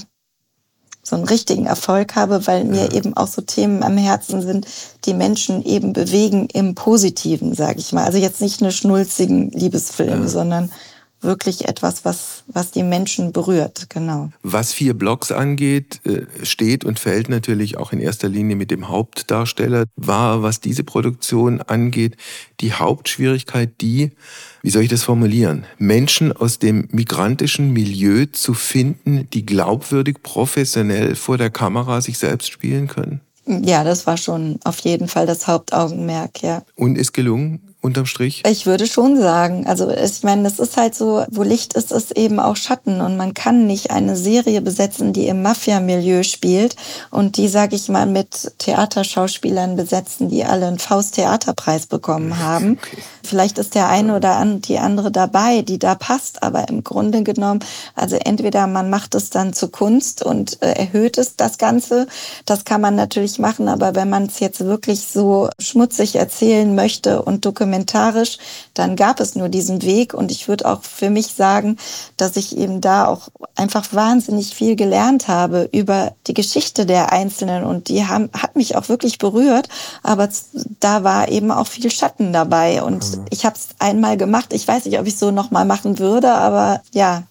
so 1.06 1.14
einen 1.14 1.24
richtigen 1.24 1.66
Erfolg 1.66 2.16
habe, 2.16 2.48
weil 2.48 2.64
mir 2.64 2.92
eben 2.92 3.16
auch 3.16 3.28
so 3.28 3.40
Themen 3.40 3.84
am 3.84 3.96
Herzen 3.96 4.42
sind, 4.42 4.66
die 5.04 5.14
Menschen 5.14 5.64
eben 5.64 5.92
bewegen 5.92 6.48
im 6.52 6.74
Positiven, 6.74 7.54
sage 7.54 7.78
ich 7.78 7.92
mal. 7.92 8.04
Also 8.04 8.18
jetzt 8.18 8.40
nicht 8.40 8.60
nur 8.60 8.72
schnulzigen 8.72 9.52
Liebesfilm, 9.52 10.22
ja. 10.22 10.28
sondern 10.28 10.72
wirklich 11.20 11.66
etwas, 11.68 12.04
was, 12.04 12.44
was 12.46 12.70
die 12.70 12.82
Menschen 12.82 13.32
berührt, 13.32 13.88
genau. 13.88 14.30
Was 14.42 14.72
vier 14.72 14.94
Blocks 14.94 15.32
angeht, 15.32 16.00
äh, 16.04 16.22
steht 16.44 16.84
und 16.84 16.98
fällt 16.98 17.28
natürlich 17.28 17.76
auch 17.78 17.92
in 17.92 18.00
erster 18.00 18.28
Linie 18.28 18.56
mit 18.56 18.70
dem 18.70 18.88
Hauptdarsteller. 18.88 19.84
War, 19.96 20.42
was 20.42 20.60
diese 20.60 20.84
Produktion 20.84 21.60
angeht, 21.62 22.16
die 22.60 22.72
Hauptschwierigkeit 22.72 23.80
die, 23.80 24.12
wie 24.62 24.70
soll 24.70 24.82
ich 24.82 24.90
das 24.90 25.04
formulieren, 25.04 25.64
Menschen 25.78 26.32
aus 26.32 26.58
dem 26.58 26.88
migrantischen 26.90 27.72
Milieu 27.72 28.26
zu 28.26 28.54
finden, 28.54 29.28
die 29.32 29.46
glaubwürdig 29.46 30.22
professionell 30.22 31.14
vor 31.14 31.38
der 31.38 31.50
Kamera 31.50 32.00
sich 32.00 32.18
selbst 32.18 32.50
spielen 32.50 32.88
können? 32.88 33.20
Ja, 33.46 33.84
das 33.84 34.06
war 34.06 34.16
schon 34.16 34.58
auf 34.64 34.80
jeden 34.80 35.06
Fall 35.06 35.26
das 35.26 35.46
Hauptaugenmerk, 35.46 36.42
ja. 36.42 36.62
Und 36.74 36.98
ist 36.98 37.12
gelungen? 37.12 37.60
Unterm 37.86 38.04
Strich? 38.04 38.42
Ich 38.46 38.66
würde 38.66 38.86
schon 38.86 39.18
sagen. 39.18 39.66
Also 39.66 39.90
ich 39.90 40.22
meine, 40.22 40.42
das 40.42 40.58
ist 40.58 40.76
halt 40.76 40.94
so, 40.94 41.24
wo 41.30 41.42
Licht 41.42 41.72
ist, 41.72 41.92
ist 41.92 42.16
eben 42.16 42.38
auch 42.38 42.56
Schatten. 42.56 43.00
Und 43.00 43.16
man 43.16 43.32
kann 43.32 43.66
nicht 43.66 43.90
eine 43.90 44.16
Serie 44.16 44.60
besetzen, 44.60 45.12
die 45.12 45.28
im 45.28 45.40
Mafia-Milieu 45.42 46.22
spielt 46.24 46.76
und 47.10 47.36
die, 47.36 47.48
sage 47.48 47.76
ich 47.76 47.88
mal, 47.88 48.06
mit 48.06 48.52
Theaterschauspielern 48.58 49.76
besetzen, 49.76 50.28
die 50.28 50.44
alle 50.44 50.66
einen 50.66 50.78
Faust-Theaterpreis 50.78 51.86
bekommen 51.86 52.38
haben. 52.38 52.78
Okay. 52.82 53.02
Vielleicht 53.22 53.58
ist 53.58 53.74
der 53.74 53.88
eine 53.88 54.16
oder 54.16 54.44
die 54.44 54.78
andere 54.78 55.10
dabei, 55.10 55.62
die 55.62 55.78
da 55.78 55.94
passt. 55.94 56.42
Aber 56.42 56.68
im 56.68 56.84
Grunde 56.84 57.22
genommen, 57.22 57.60
also 57.94 58.16
entweder 58.16 58.66
man 58.66 58.90
macht 58.90 59.14
es 59.14 59.30
dann 59.30 59.52
zu 59.52 59.68
Kunst 59.68 60.24
und 60.24 60.60
äh, 60.62 60.72
erhöht 60.72 61.18
es 61.18 61.36
das 61.36 61.58
Ganze. 61.58 62.08
Das 62.44 62.64
kann 62.64 62.80
man 62.80 62.96
natürlich 62.96 63.38
machen. 63.38 63.68
Aber 63.68 63.94
wenn 63.94 64.10
man 64.10 64.26
es 64.26 64.40
jetzt 64.40 64.64
wirklich 64.64 65.06
so 65.06 65.48
schmutzig 65.58 66.16
erzählen 66.16 66.74
möchte 66.74 67.22
und 67.22 67.44
dokumentieren, 67.44 67.75
dokumentarisch, 67.76 68.38
dann 68.74 68.96
gab 68.96 69.20
es 69.20 69.34
nur 69.34 69.48
diesen 69.48 69.82
Weg. 69.82 70.14
Und 70.14 70.30
ich 70.30 70.48
würde 70.48 70.66
auch 70.66 70.82
für 70.82 71.10
mich 71.10 71.28
sagen, 71.28 71.76
dass 72.16 72.36
ich 72.36 72.56
eben 72.56 72.80
da 72.80 73.06
auch 73.06 73.28
einfach 73.54 73.92
wahnsinnig 73.92 74.54
viel 74.54 74.76
gelernt 74.76 75.28
habe 75.28 75.68
über 75.72 76.14
die 76.26 76.34
Geschichte 76.34 76.86
der 76.86 77.12
Einzelnen. 77.12 77.64
Und 77.64 77.88
die 77.88 78.06
haben, 78.06 78.30
hat 78.32 78.56
mich 78.56 78.76
auch 78.76 78.88
wirklich 78.88 79.18
berührt. 79.18 79.68
Aber 80.02 80.28
da 80.80 81.04
war 81.04 81.28
eben 81.28 81.50
auch 81.50 81.66
viel 81.66 81.90
Schatten 81.90 82.32
dabei. 82.32 82.82
Und 82.82 83.16
mhm. 83.16 83.24
ich 83.30 83.44
habe 83.44 83.56
es 83.56 83.68
einmal 83.78 84.16
gemacht. 84.16 84.52
Ich 84.52 84.66
weiß 84.66 84.86
nicht, 84.86 84.98
ob 84.98 85.06
ich 85.06 85.14
es 85.14 85.20
so 85.20 85.30
nochmal 85.30 85.64
machen 85.64 85.98
würde, 85.98 86.32
aber 86.32 86.82
ja, 86.92 87.24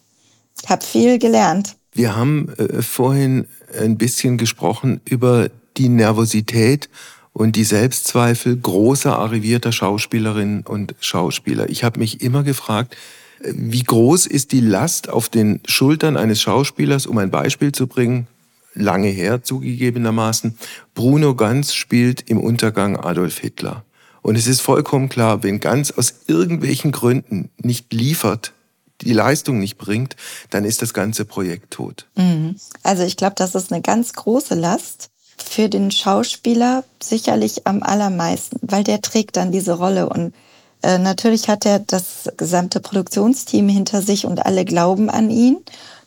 ich 0.61 0.69
habe 0.69 0.85
viel 0.85 1.19
gelernt. 1.19 1.75
Wir 1.91 2.15
haben 2.15 2.49
äh, 2.57 2.81
vorhin 2.81 3.47
ein 3.77 3.97
bisschen 3.97 4.37
gesprochen 4.37 5.01
über 5.05 5.49
die 5.77 5.89
Nervosität 5.89 6.89
und 7.35 7.57
die 7.57 7.65
Selbstzweifel 7.65 8.55
großer 8.55 9.19
arrivierter 9.19 9.73
Schauspielerinnen 9.73 10.61
und 10.61 10.95
Schauspieler. 11.01 11.69
Ich 11.69 11.83
habe 11.83 11.99
mich 11.99 12.21
immer 12.21 12.43
gefragt, 12.43 12.95
wie 13.41 13.83
groß 13.83 14.25
ist 14.25 14.53
die 14.53 14.61
Last 14.61 15.09
auf 15.09 15.27
den 15.27 15.59
Schultern 15.65 16.15
eines 16.15 16.39
Schauspielers, 16.39 17.05
um 17.05 17.17
ein 17.17 17.31
Beispiel 17.31 17.73
zu 17.73 17.87
bringen, 17.87 18.27
lange 18.73 19.09
her 19.09 19.43
zugegebenermaßen, 19.43 20.57
Bruno 20.93 21.35
Ganz 21.35 21.73
spielt 21.73 22.21
im 22.29 22.39
Untergang 22.39 22.95
Adolf 22.95 23.39
Hitler. 23.39 23.83
Und 24.21 24.37
es 24.37 24.47
ist 24.47 24.61
vollkommen 24.61 25.09
klar, 25.09 25.43
wenn 25.43 25.59
Ganz 25.59 25.91
aus 25.91 26.21
irgendwelchen 26.27 26.93
Gründen 26.93 27.49
nicht 27.57 27.91
liefert, 27.91 28.53
die 29.01 29.11
Leistung 29.11 29.59
nicht 29.59 29.77
bringt, 29.77 30.15
dann 30.51 30.63
ist 30.63 30.81
das 30.81 30.93
ganze 30.93 31.25
Projekt 31.25 31.71
tot. 31.71 32.07
Mhm. 32.15 32.55
Also 32.81 33.03
ich 33.03 33.17
glaube, 33.17 33.35
das 33.37 33.55
ist 33.55 33.73
eine 33.73 33.81
ganz 33.81 34.13
große 34.13 34.55
Last 34.55 35.09
für 35.37 35.69
den 35.69 35.91
Schauspieler 35.91 36.83
sicherlich 37.01 37.67
am 37.67 37.83
allermeisten, 37.83 38.57
weil 38.61 38.83
der 38.83 39.01
trägt 39.01 39.37
dann 39.37 39.51
diese 39.51 39.73
Rolle 39.73 40.09
und 40.09 40.33
äh, 40.81 40.97
natürlich 40.97 41.49
hat 41.49 41.65
er 41.65 41.79
das 41.79 42.29
gesamte 42.37 42.79
Produktionsteam 42.79 43.67
hinter 43.67 44.01
sich 44.01 44.25
und 44.25 44.45
alle 44.45 44.65
glauben 44.65 45.09
an 45.09 45.29
ihn. 45.29 45.57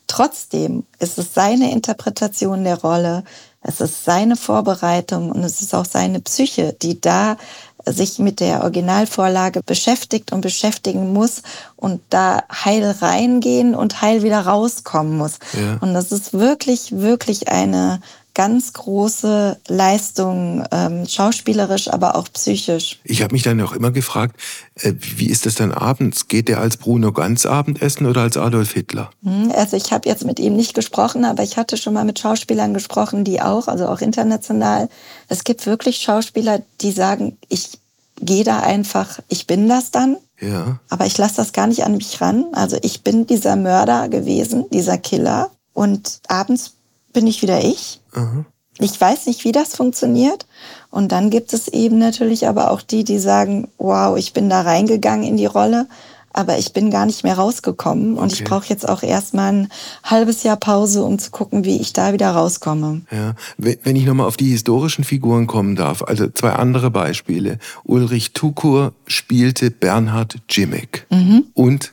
Trotzdem 0.06 0.84
ist 0.98 1.18
es 1.18 1.34
seine 1.34 1.72
Interpretation 1.72 2.64
der 2.64 2.80
Rolle, 2.80 3.24
es 3.60 3.80
ist 3.80 4.04
seine 4.04 4.36
Vorbereitung 4.36 5.32
und 5.32 5.42
es 5.42 5.60
ist 5.60 5.74
auch 5.74 5.84
seine 5.84 6.20
Psyche, 6.20 6.74
die 6.80 7.00
da 7.00 7.36
sich 7.84 8.18
mit 8.18 8.40
der 8.40 8.62
Originalvorlage 8.62 9.62
beschäftigt 9.62 10.32
und 10.32 10.40
beschäftigen 10.42 11.12
muss 11.12 11.42
und 11.76 12.00
da 12.10 12.44
heil 12.52 12.94
reingehen 13.00 13.74
und 13.74 14.00
heil 14.00 14.22
wieder 14.22 14.40
rauskommen 14.40 15.16
muss. 15.16 15.38
Ja. 15.54 15.78
Und 15.80 15.94
das 15.94 16.12
ist 16.12 16.32
wirklich, 16.32 16.92
wirklich 16.92 17.48
eine 17.48 18.00
ganz 18.38 18.72
große 18.72 19.58
Leistung, 19.66 20.64
ähm, 20.70 21.08
schauspielerisch, 21.08 21.88
aber 21.88 22.14
auch 22.14 22.28
psychisch. 22.32 23.00
Ich 23.02 23.20
habe 23.20 23.32
mich 23.32 23.42
dann 23.42 23.60
auch 23.60 23.72
immer 23.72 23.90
gefragt, 23.90 24.36
äh, 24.76 24.92
wie 25.16 25.26
ist 25.26 25.44
das 25.44 25.56
dann 25.56 25.72
abends? 25.72 26.28
Geht 26.28 26.48
er 26.48 26.60
als 26.60 26.76
Bruno 26.76 27.10
ganz 27.10 27.46
Abendessen 27.46 28.06
oder 28.06 28.20
als 28.20 28.36
Adolf 28.36 28.74
Hitler? 28.74 29.10
Hm, 29.24 29.50
also 29.56 29.76
ich 29.76 29.90
habe 29.90 30.08
jetzt 30.08 30.24
mit 30.24 30.38
ihm 30.38 30.54
nicht 30.54 30.74
gesprochen, 30.74 31.24
aber 31.24 31.42
ich 31.42 31.56
hatte 31.56 31.76
schon 31.76 31.94
mal 31.94 32.04
mit 32.04 32.20
Schauspielern 32.20 32.74
gesprochen, 32.74 33.24
die 33.24 33.42
auch, 33.42 33.66
also 33.66 33.88
auch 33.88 34.00
international. 34.00 34.88
Es 35.26 35.42
gibt 35.42 35.66
wirklich 35.66 35.96
Schauspieler, 35.96 36.62
die 36.80 36.92
sagen, 36.92 37.36
ich 37.48 37.80
gehe 38.20 38.44
da 38.44 38.60
einfach, 38.60 39.18
ich 39.28 39.48
bin 39.48 39.68
das 39.68 39.90
dann. 39.90 40.16
Ja. 40.40 40.78
Aber 40.90 41.06
ich 41.06 41.18
lasse 41.18 41.34
das 41.34 41.52
gar 41.52 41.66
nicht 41.66 41.82
an 41.82 41.96
mich 41.96 42.20
ran. 42.20 42.44
Also 42.52 42.78
ich 42.82 43.02
bin 43.02 43.26
dieser 43.26 43.56
Mörder 43.56 44.08
gewesen, 44.08 44.66
dieser 44.70 44.96
Killer. 44.96 45.50
Und 45.72 46.20
abends 46.28 46.74
bin 47.12 47.26
ich 47.26 47.42
wieder 47.42 47.64
ich. 47.64 48.00
Aha. 48.18 48.44
Ich 48.80 49.00
weiß 49.00 49.26
nicht, 49.26 49.44
wie 49.44 49.52
das 49.52 49.74
funktioniert. 49.74 50.46
Und 50.90 51.12
dann 51.12 51.30
gibt 51.30 51.52
es 51.52 51.68
eben 51.68 51.98
natürlich 51.98 52.46
aber 52.46 52.70
auch 52.70 52.80
die, 52.80 53.04
die 53.04 53.18
sagen, 53.18 53.68
wow, 53.78 54.16
ich 54.16 54.32
bin 54.32 54.48
da 54.48 54.62
reingegangen 54.62 55.26
in 55.26 55.36
die 55.36 55.46
Rolle, 55.46 55.86
aber 56.32 56.58
ich 56.58 56.72
bin 56.72 56.90
gar 56.90 57.04
nicht 57.04 57.24
mehr 57.24 57.36
rausgekommen. 57.36 58.16
Und 58.16 58.32
okay. 58.32 58.34
ich 58.34 58.44
brauche 58.44 58.68
jetzt 58.68 58.88
auch 58.88 59.02
erstmal 59.02 59.52
ein 59.52 59.68
halbes 60.04 60.44
Jahr 60.44 60.56
Pause, 60.56 61.02
um 61.02 61.18
zu 61.18 61.30
gucken, 61.30 61.64
wie 61.64 61.80
ich 61.80 61.92
da 61.92 62.12
wieder 62.12 62.30
rauskomme. 62.30 63.02
Ja, 63.10 63.34
wenn 63.58 63.96
ich 63.96 64.06
nochmal 64.06 64.26
auf 64.26 64.36
die 64.36 64.50
historischen 64.50 65.04
Figuren 65.04 65.46
kommen 65.46 65.74
darf, 65.74 66.02
also 66.02 66.28
zwei 66.28 66.52
andere 66.52 66.90
Beispiele. 66.90 67.58
Ulrich 67.84 68.32
Tukur 68.32 68.92
spielte 69.06 69.70
Bernhard 69.70 70.36
Jimmick. 70.48 71.06
Mhm. 71.10 71.44
Und 71.54 71.92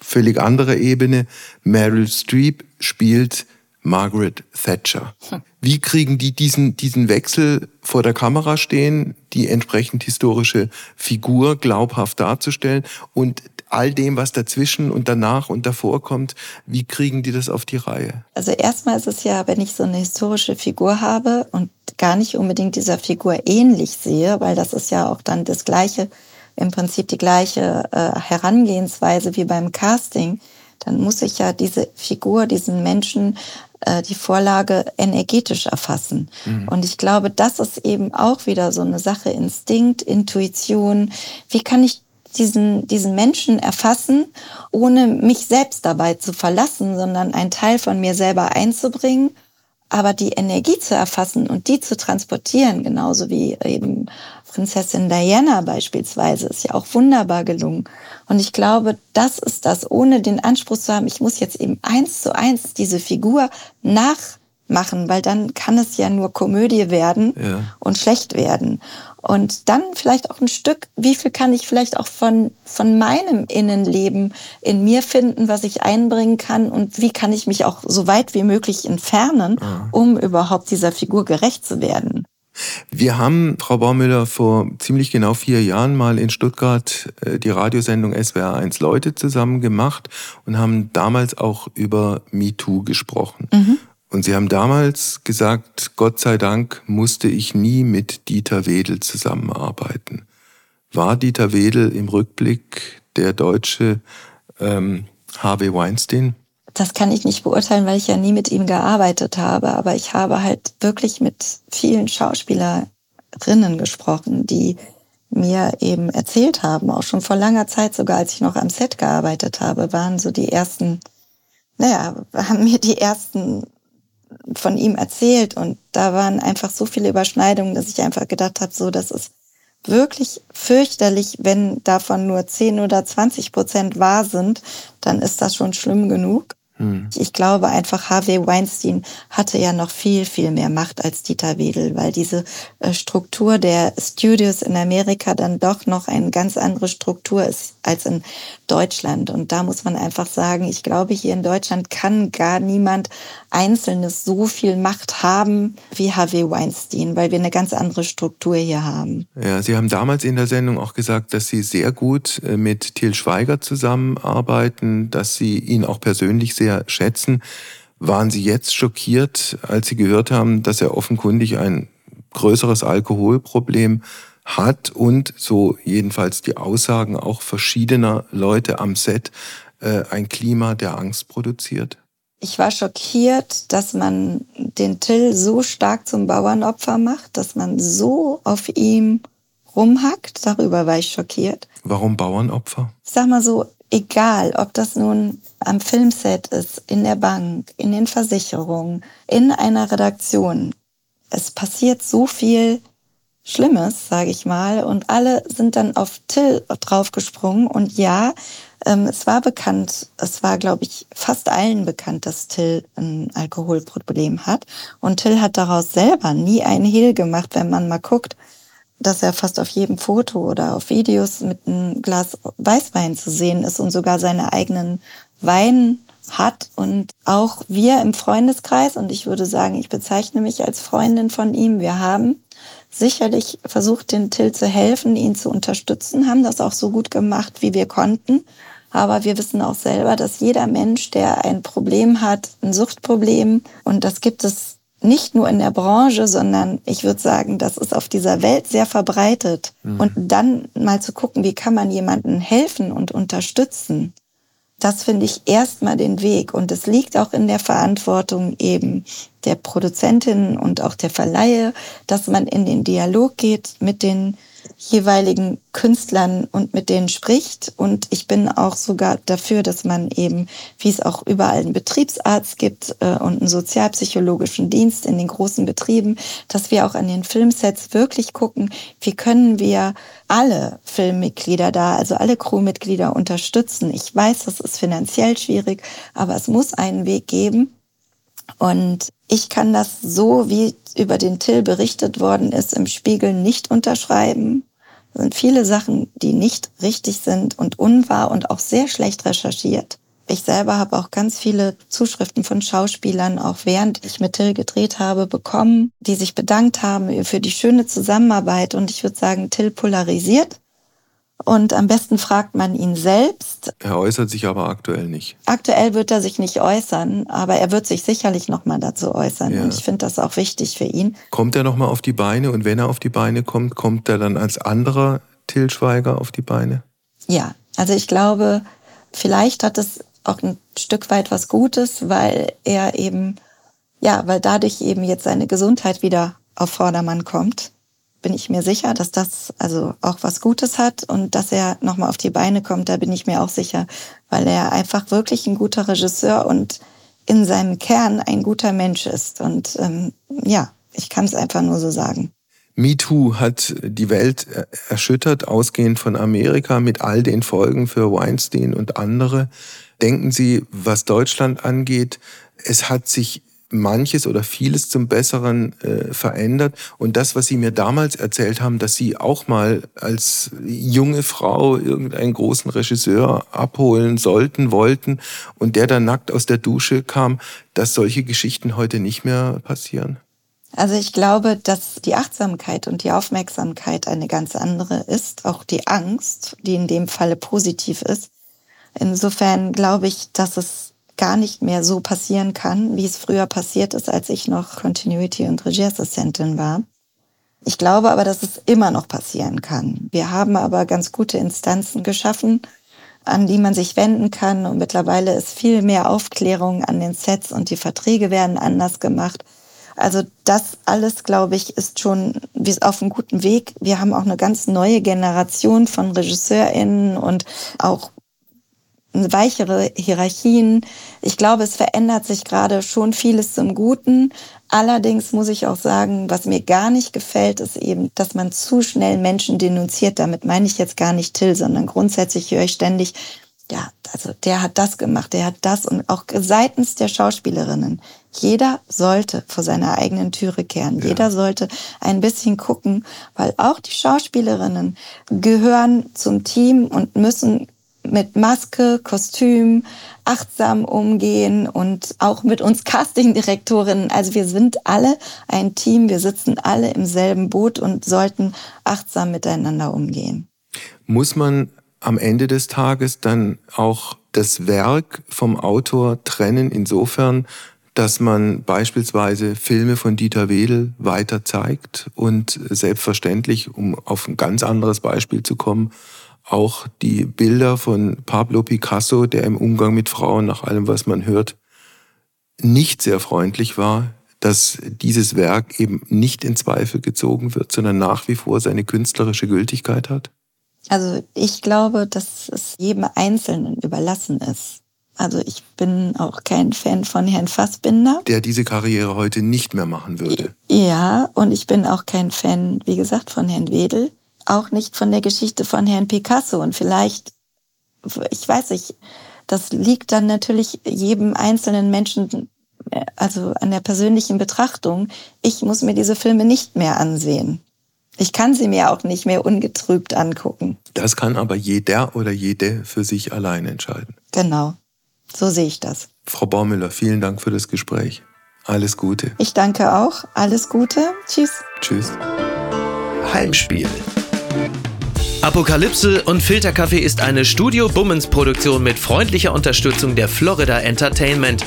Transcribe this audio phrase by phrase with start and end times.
[0.00, 1.26] völlig andere Ebene,
[1.62, 3.46] Meryl Streep spielt
[3.86, 5.14] Margaret Thatcher.
[5.60, 12.20] Wie kriegen die diesen, diesen Wechsel vor der Kamera stehen, die entsprechend historische Figur glaubhaft
[12.20, 12.84] darzustellen
[13.14, 16.34] und all dem, was dazwischen und danach und davor kommt,
[16.66, 18.24] wie kriegen die das auf die Reihe?
[18.34, 22.36] Also erstmal ist es ja, wenn ich so eine historische Figur habe und gar nicht
[22.36, 26.08] unbedingt dieser Figur ähnlich sehe, weil das ist ja auch dann das gleiche,
[26.54, 30.40] im Prinzip die gleiche äh, Herangehensweise wie beim Casting,
[30.78, 33.36] dann muss ich ja diese Figur, diesen Menschen
[34.08, 36.28] die Vorlage energetisch erfassen.
[36.44, 36.68] Mhm.
[36.68, 41.12] Und ich glaube, das ist eben auch wieder so eine Sache, Instinkt, Intuition.
[41.50, 42.02] Wie kann ich
[42.36, 44.26] diesen, diesen Menschen erfassen,
[44.70, 49.30] ohne mich selbst dabei zu verlassen, sondern einen Teil von mir selber einzubringen
[49.88, 54.06] aber die Energie zu erfassen und die zu transportieren, genauso wie eben
[54.56, 57.84] Prinzessin Diana beispielsweise, ist ja auch wunderbar gelungen.
[58.26, 61.78] Und ich glaube, das ist das, ohne den Anspruch zu haben, ich muss jetzt eben
[61.82, 63.50] eins zu eins diese Figur
[63.82, 67.64] nachmachen, weil dann kann es ja nur Komödie werden ja.
[67.80, 68.80] und schlecht werden.
[69.20, 73.44] Und dann vielleicht auch ein Stück, wie viel kann ich vielleicht auch von, von meinem
[73.48, 74.32] Innenleben
[74.62, 78.32] in mir finden, was ich einbringen kann und wie kann ich mich auch so weit
[78.32, 79.88] wie möglich entfernen, ah.
[79.92, 82.24] um überhaupt dieser Figur gerecht zu werden.
[82.90, 88.12] Wir haben, Frau Baumüller, vor ziemlich genau vier Jahren mal in Stuttgart äh, die Radiosendung
[88.14, 90.08] SWR 1 Leute zusammen gemacht
[90.44, 93.48] und haben damals auch über MeToo gesprochen.
[93.52, 93.78] Mhm.
[94.08, 100.26] Und Sie haben damals gesagt, Gott sei Dank musste ich nie mit Dieter Wedel zusammenarbeiten.
[100.92, 104.00] War Dieter Wedel im Rückblick der deutsche
[104.60, 105.06] ähm,
[105.38, 106.34] Harvey Weinstein?
[106.76, 109.68] Das kann ich nicht beurteilen, weil ich ja nie mit ihm gearbeitet habe.
[109.70, 114.76] Aber ich habe halt wirklich mit vielen Schauspielerinnen gesprochen, die
[115.30, 118.98] mir eben erzählt haben, auch schon vor langer Zeit, sogar als ich noch am Set
[118.98, 121.00] gearbeitet habe, waren so die ersten,
[121.78, 123.64] naja, haben mir die ersten
[124.54, 128.72] von ihm erzählt und da waren einfach so viele Überschneidungen, dass ich einfach gedacht habe,
[128.72, 129.32] so, das ist
[129.84, 134.62] wirklich fürchterlich, wenn davon nur 10 oder 20 Prozent wahr sind,
[135.00, 136.55] dann ist das schon schlimm genug.
[136.78, 137.08] Hm.
[137.16, 141.94] Ich glaube einfach, Harvey Weinstein hatte ja noch viel, viel mehr Macht als Dieter Wedel,
[141.94, 142.44] weil diese
[142.80, 148.04] äh, Struktur der Studios in Amerika dann doch noch eine ganz andere Struktur ist als
[148.04, 148.22] in
[148.66, 149.30] Deutschland.
[149.30, 153.08] Und da muss man einfach sagen, ich glaube, hier in Deutschland kann gar niemand
[153.50, 158.84] Einzelnes so viel Macht haben wie Harvey Weinstein, weil wir eine ganz andere Struktur hier
[158.84, 159.26] haben.
[159.40, 162.96] Ja, Sie haben damals in der Sendung auch gesagt, dass Sie sehr gut äh, mit
[162.96, 167.42] Til Schweiger zusammenarbeiten, dass Sie ihn auch persönlich sehr schätzen.
[167.98, 171.88] Waren Sie jetzt schockiert, als Sie gehört haben, dass er offenkundig ein
[172.34, 174.02] größeres Alkoholproblem
[174.44, 179.32] hat und so jedenfalls die Aussagen auch verschiedener Leute am Set
[179.80, 181.98] äh, ein Klima der Angst produziert?
[182.38, 188.40] Ich war schockiert, dass man den Till so stark zum Bauernopfer macht, dass man so
[188.44, 189.20] auf ihm
[189.74, 190.44] rumhackt.
[190.46, 191.66] Darüber war ich schockiert.
[191.82, 192.92] Warum Bauernopfer?
[193.04, 197.92] Ich sag mal so, egal, ob das nun am Filmset ist, in der Bank, in
[197.92, 200.74] den Versicherungen, in einer Redaktion.
[201.30, 202.80] Es passiert so viel
[203.42, 204.82] Schlimmes, sage ich mal.
[204.82, 207.68] Und alle sind dann auf Till draufgesprungen.
[207.68, 208.34] Und ja,
[208.84, 214.46] ähm, es war bekannt, es war, glaube ich, fast allen bekannt, dass Till ein Alkoholproblem
[214.46, 214.66] hat.
[215.00, 218.36] Und Till hat daraus selber nie einen Hehl gemacht, wenn man mal guckt,
[218.98, 223.64] dass er fast auf jedem Foto oder auf Videos mit einem Glas Weißwein zu sehen
[223.64, 225.00] ist und sogar seine eigenen
[225.40, 225.98] Wein
[226.30, 231.30] hat und auch wir im Freundeskreis und ich würde sagen, ich bezeichne mich als Freundin
[231.30, 231.78] von ihm.
[231.78, 232.42] Wir haben
[232.90, 237.62] sicherlich versucht, den Till zu helfen, ihn zu unterstützen, haben das auch so gut gemacht,
[237.62, 238.44] wie wir konnten.
[238.90, 244.04] Aber wir wissen auch selber, dass jeder Mensch, der ein Problem hat, ein Suchtproblem, und
[244.04, 244.75] das gibt es
[245.06, 248.86] nicht nur in der Branche, sondern ich würde sagen, das ist auf dieser Welt sehr
[248.86, 249.72] verbreitet.
[249.82, 250.00] Mhm.
[250.00, 254.12] Und dann mal zu gucken, wie kann man jemandem helfen und unterstützen.
[254.78, 256.52] Das finde ich erstmal den Weg.
[256.52, 259.04] Und es liegt auch in der Verantwortung eben
[259.44, 261.72] der Produzentinnen und auch der Verleihe,
[262.06, 264.36] dass man in den Dialog geht mit den
[264.76, 267.72] jeweiligen Künstlern und mit denen spricht.
[267.76, 270.48] Und ich bin auch sogar dafür, dass man eben,
[270.78, 275.64] wie es auch überall einen Betriebsarzt gibt äh, und einen sozialpsychologischen Dienst in den großen
[275.64, 276.16] Betrieben,
[276.48, 278.70] dass wir auch an den Filmsets wirklich gucken,
[279.00, 279.94] wie können wir
[280.28, 283.92] alle Filmmitglieder da, also alle Crewmitglieder unterstützen.
[283.92, 287.72] Ich weiß, das ist finanziell schwierig, aber es muss einen Weg geben.
[288.58, 293.70] Und ich kann das so, wie über den Till berichtet worden ist, im Spiegel nicht
[293.70, 294.64] unterschreiben.
[295.14, 299.98] Es sind viele Sachen, die nicht richtig sind und unwahr und auch sehr schlecht recherchiert.
[300.28, 304.98] Ich selber habe auch ganz viele Zuschriften von Schauspielern, auch während ich mit Till gedreht
[304.98, 308.74] habe, bekommen, die sich bedankt haben für die schöne Zusammenarbeit.
[308.74, 310.60] Und ich würde sagen, Till polarisiert.
[311.44, 313.74] Und am besten fragt man ihn selbst.
[313.78, 315.36] Er äußert sich aber aktuell nicht.
[315.44, 319.52] Aktuell wird er sich nicht äußern, aber er wird sich sicherlich nochmal dazu äußern.
[319.52, 319.62] Ja.
[319.62, 321.14] Und ich finde das auch wichtig für ihn.
[321.30, 322.50] Kommt er nochmal auf die Beine?
[322.52, 326.32] Und wenn er auf die Beine kommt, kommt er dann als anderer Till Schweiger auf
[326.32, 326.82] die Beine?
[327.28, 328.62] Ja, also ich glaube,
[329.12, 333.36] vielleicht hat es auch ein Stück weit was Gutes, weil er eben,
[334.00, 337.72] ja, weil dadurch eben jetzt seine Gesundheit wieder auf Vordermann kommt
[338.22, 342.08] bin ich mir sicher, dass das also auch was Gutes hat und dass er nochmal
[342.08, 343.86] auf die Beine kommt, da bin ich mir auch sicher,
[344.30, 346.80] weil er einfach wirklich ein guter Regisseur und
[347.26, 349.40] in seinem Kern ein guter Mensch ist.
[349.40, 352.32] Und ähm, ja, ich kann es einfach nur so sagen.
[352.76, 354.46] MeToo hat die Welt
[354.88, 359.48] erschüttert, ausgehend von Amerika, mit all den Folgen für Weinstein und andere.
[360.02, 362.20] Denken Sie, was Deutschland angeht,
[362.64, 363.42] es hat sich
[363.78, 366.74] manches oder vieles zum Besseren äh, verändert.
[366.98, 371.76] Und das, was Sie mir damals erzählt haben, dass Sie auch mal als junge Frau
[371.76, 375.20] irgendeinen großen Regisseur abholen sollten, wollten
[375.58, 377.40] und der dann nackt aus der Dusche kam,
[377.74, 380.18] dass solche Geschichten heute nicht mehr passieren?
[380.76, 385.86] Also ich glaube, dass die Achtsamkeit und die Aufmerksamkeit eine ganz andere ist, auch die
[385.86, 388.30] Angst, die in dem Falle positiv ist.
[388.98, 393.94] Insofern glaube ich, dass es gar nicht mehr so passieren kann, wie es früher passiert
[393.94, 396.82] ist, als ich noch Continuity- und Regieassistentin war.
[397.64, 400.08] Ich glaube aber, dass es immer noch passieren kann.
[400.12, 402.62] Wir haben aber ganz gute Instanzen geschaffen,
[403.24, 404.66] an die man sich wenden kann.
[404.66, 409.44] Und mittlerweile ist viel mehr Aufklärung an den Sets und die Verträge werden anders gemacht.
[409.96, 412.34] Also das alles, glaube ich, ist schon
[412.82, 413.74] auf einem guten Weg.
[413.80, 417.46] Wir haben auch eine ganz neue Generation von RegisseurInnen und
[417.78, 418.12] auch
[419.32, 420.80] weichere Hierarchien.
[421.20, 424.32] Ich glaube, es verändert sich gerade schon vieles zum Guten.
[424.68, 428.82] Allerdings muss ich auch sagen, was mir gar nicht gefällt, ist eben, dass man zu
[428.82, 430.18] schnell Menschen denunziert.
[430.18, 433.14] Damit meine ich jetzt gar nicht Till, sondern grundsätzlich höre ich ständig,
[433.70, 438.00] ja, also der hat das gemacht, der hat das und auch seitens der Schauspielerinnen.
[438.38, 441.00] Jeder sollte vor seiner eigenen Türe kehren.
[441.00, 441.06] Ja.
[441.06, 441.68] Jeder sollte
[442.00, 443.04] ein bisschen gucken,
[443.34, 444.96] weil auch die Schauspielerinnen
[445.30, 447.66] gehören zum Team und müssen
[448.10, 449.84] mit Maske, Kostüm
[450.24, 454.10] achtsam umgehen und auch mit uns Castingdirektorinnen.
[454.10, 455.16] Also wir sind alle
[455.48, 458.54] ein Team, wir sitzen alle im selben Boot und sollten
[458.84, 460.48] achtsam miteinander umgehen.
[461.06, 467.46] Muss man am Ende des Tages dann auch das Werk vom Autor trennen, insofern,
[467.94, 474.62] dass man beispielsweise Filme von Dieter Wedel weiter zeigt und selbstverständlich, um auf ein ganz
[474.62, 475.92] anderes Beispiel zu kommen,
[476.48, 481.26] auch die Bilder von Pablo Picasso, der im Umgang mit Frauen, nach allem, was man
[481.26, 481.56] hört,
[482.62, 488.28] nicht sehr freundlich war, dass dieses Werk eben nicht in Zweifel gezogen wird, sondern nach
[488.28, 490.30] wie vor seine künstlerische Gültigkeit hat?
[490.88, 494.82] Also ich glaube, dass es jedem Einzelnen überlassen ist.
[495.16, 498.20] Also ich bin auch kein Fan von Herrn Fassbinder.
[498.26, 500.54] Der diese Karriere heute nicht mehr machen würde.
[500.68, 504.12] Ja, und ich bin auch kein Fan, wie gesagt, von Herrn Wedel.
[504.46, 506.62] Auch nicht von der Geschichte von Herrn Picasso.
[506.62, 507.32] Und vielleicht,
[508.30, 508.94] ich weiß nicht,
[509.46, 512.48] das liegt dann natürlich jedem einzelnen Menschen,
[513.16, 515.08] also an der persönlichen Betrachtung.
[515.42, 517.60] Ich muss mir diese Filme nicht mehr ansehen.
[518.18, 520.78] Ich kann sie mir auch nicht mehr ungetrübt angucken.
[520.94, 524.16] Das kann aber jeder oder jede für sich allein entscheiden.
[524.32, 524.74] Genau.
[525.34, 526.08] So sehe ich das.
[526.24, 528.22] Frau Baumüller, vielen Dank für das Gespräch.
[528.64, 529.32] Alles Gute.
[529.38, 530.24] Ich danke auch.
[530.34, 531.00] Alles Gute.
[531.26, 531.50] Tschüss.
[531.80, 532.10] Tschüss.
[533.32, 533.88] Heimspiel.
[535.42, 541.64] Apokalypse und Filterkaffee ist eine Studio Bummens Produktion mit freundlicher Unterstützung der Florida Entertainment.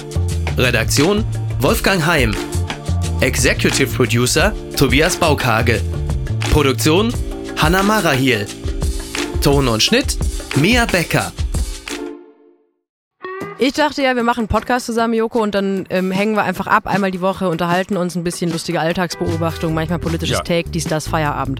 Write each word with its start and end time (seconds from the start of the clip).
Redaktion 0.58 1.24
Wolfgang 1.60 2.06
Heim. 2.06 2.36
Executive 3.22 3.88
Producer 3.96 4.54
Tobias 4.76 5.16
Baukage. 5.16 5.82
Produktion 6.52 7.14
Hanna 7.56 7.82
Marahiel. 7.82 8.46
Ton 9.42 9.68
und 9.68 9.82
Schnitt 9.82 10.18
Mia 10.56 10.86
Becker. 10.86 11.32
Ich 13.60 13.74
dachte 13.74 14.02
ja, 14.02 14.16
wir 14.16 14.24
machen 14.24 14.40
einen 14.40 14.48
Podcast 14.48 14.86
zusammen, 14.86 15.14
Joko, 15.14 15.42
und 15.42 15.54
dann 15.54 15.86
ähm, 15.90 16.12
hängen 16.12 16.36
wir 16.36 16.44
einfach 16.44 16.68
ab, 16.68 16.88
einmal 16.88 17.12
die 17.12 17.20
Woche, 17.20 17.50
unterhalten 17.50 17.98
uns 17.98 18.16
ein 18.16 18.24
bisschen 18.24 18.52
lustige 18.52 18.80
Alltagsbeobachtung, 18.80 19.74
manchmal 19.74 20.00
politisches 20.00 20.38
ja. 20.38 20.44
Take, 20.44 20.70
dies, 20.70 20.86
das, 20.86 21.10
Feierabend. 21.10 21.60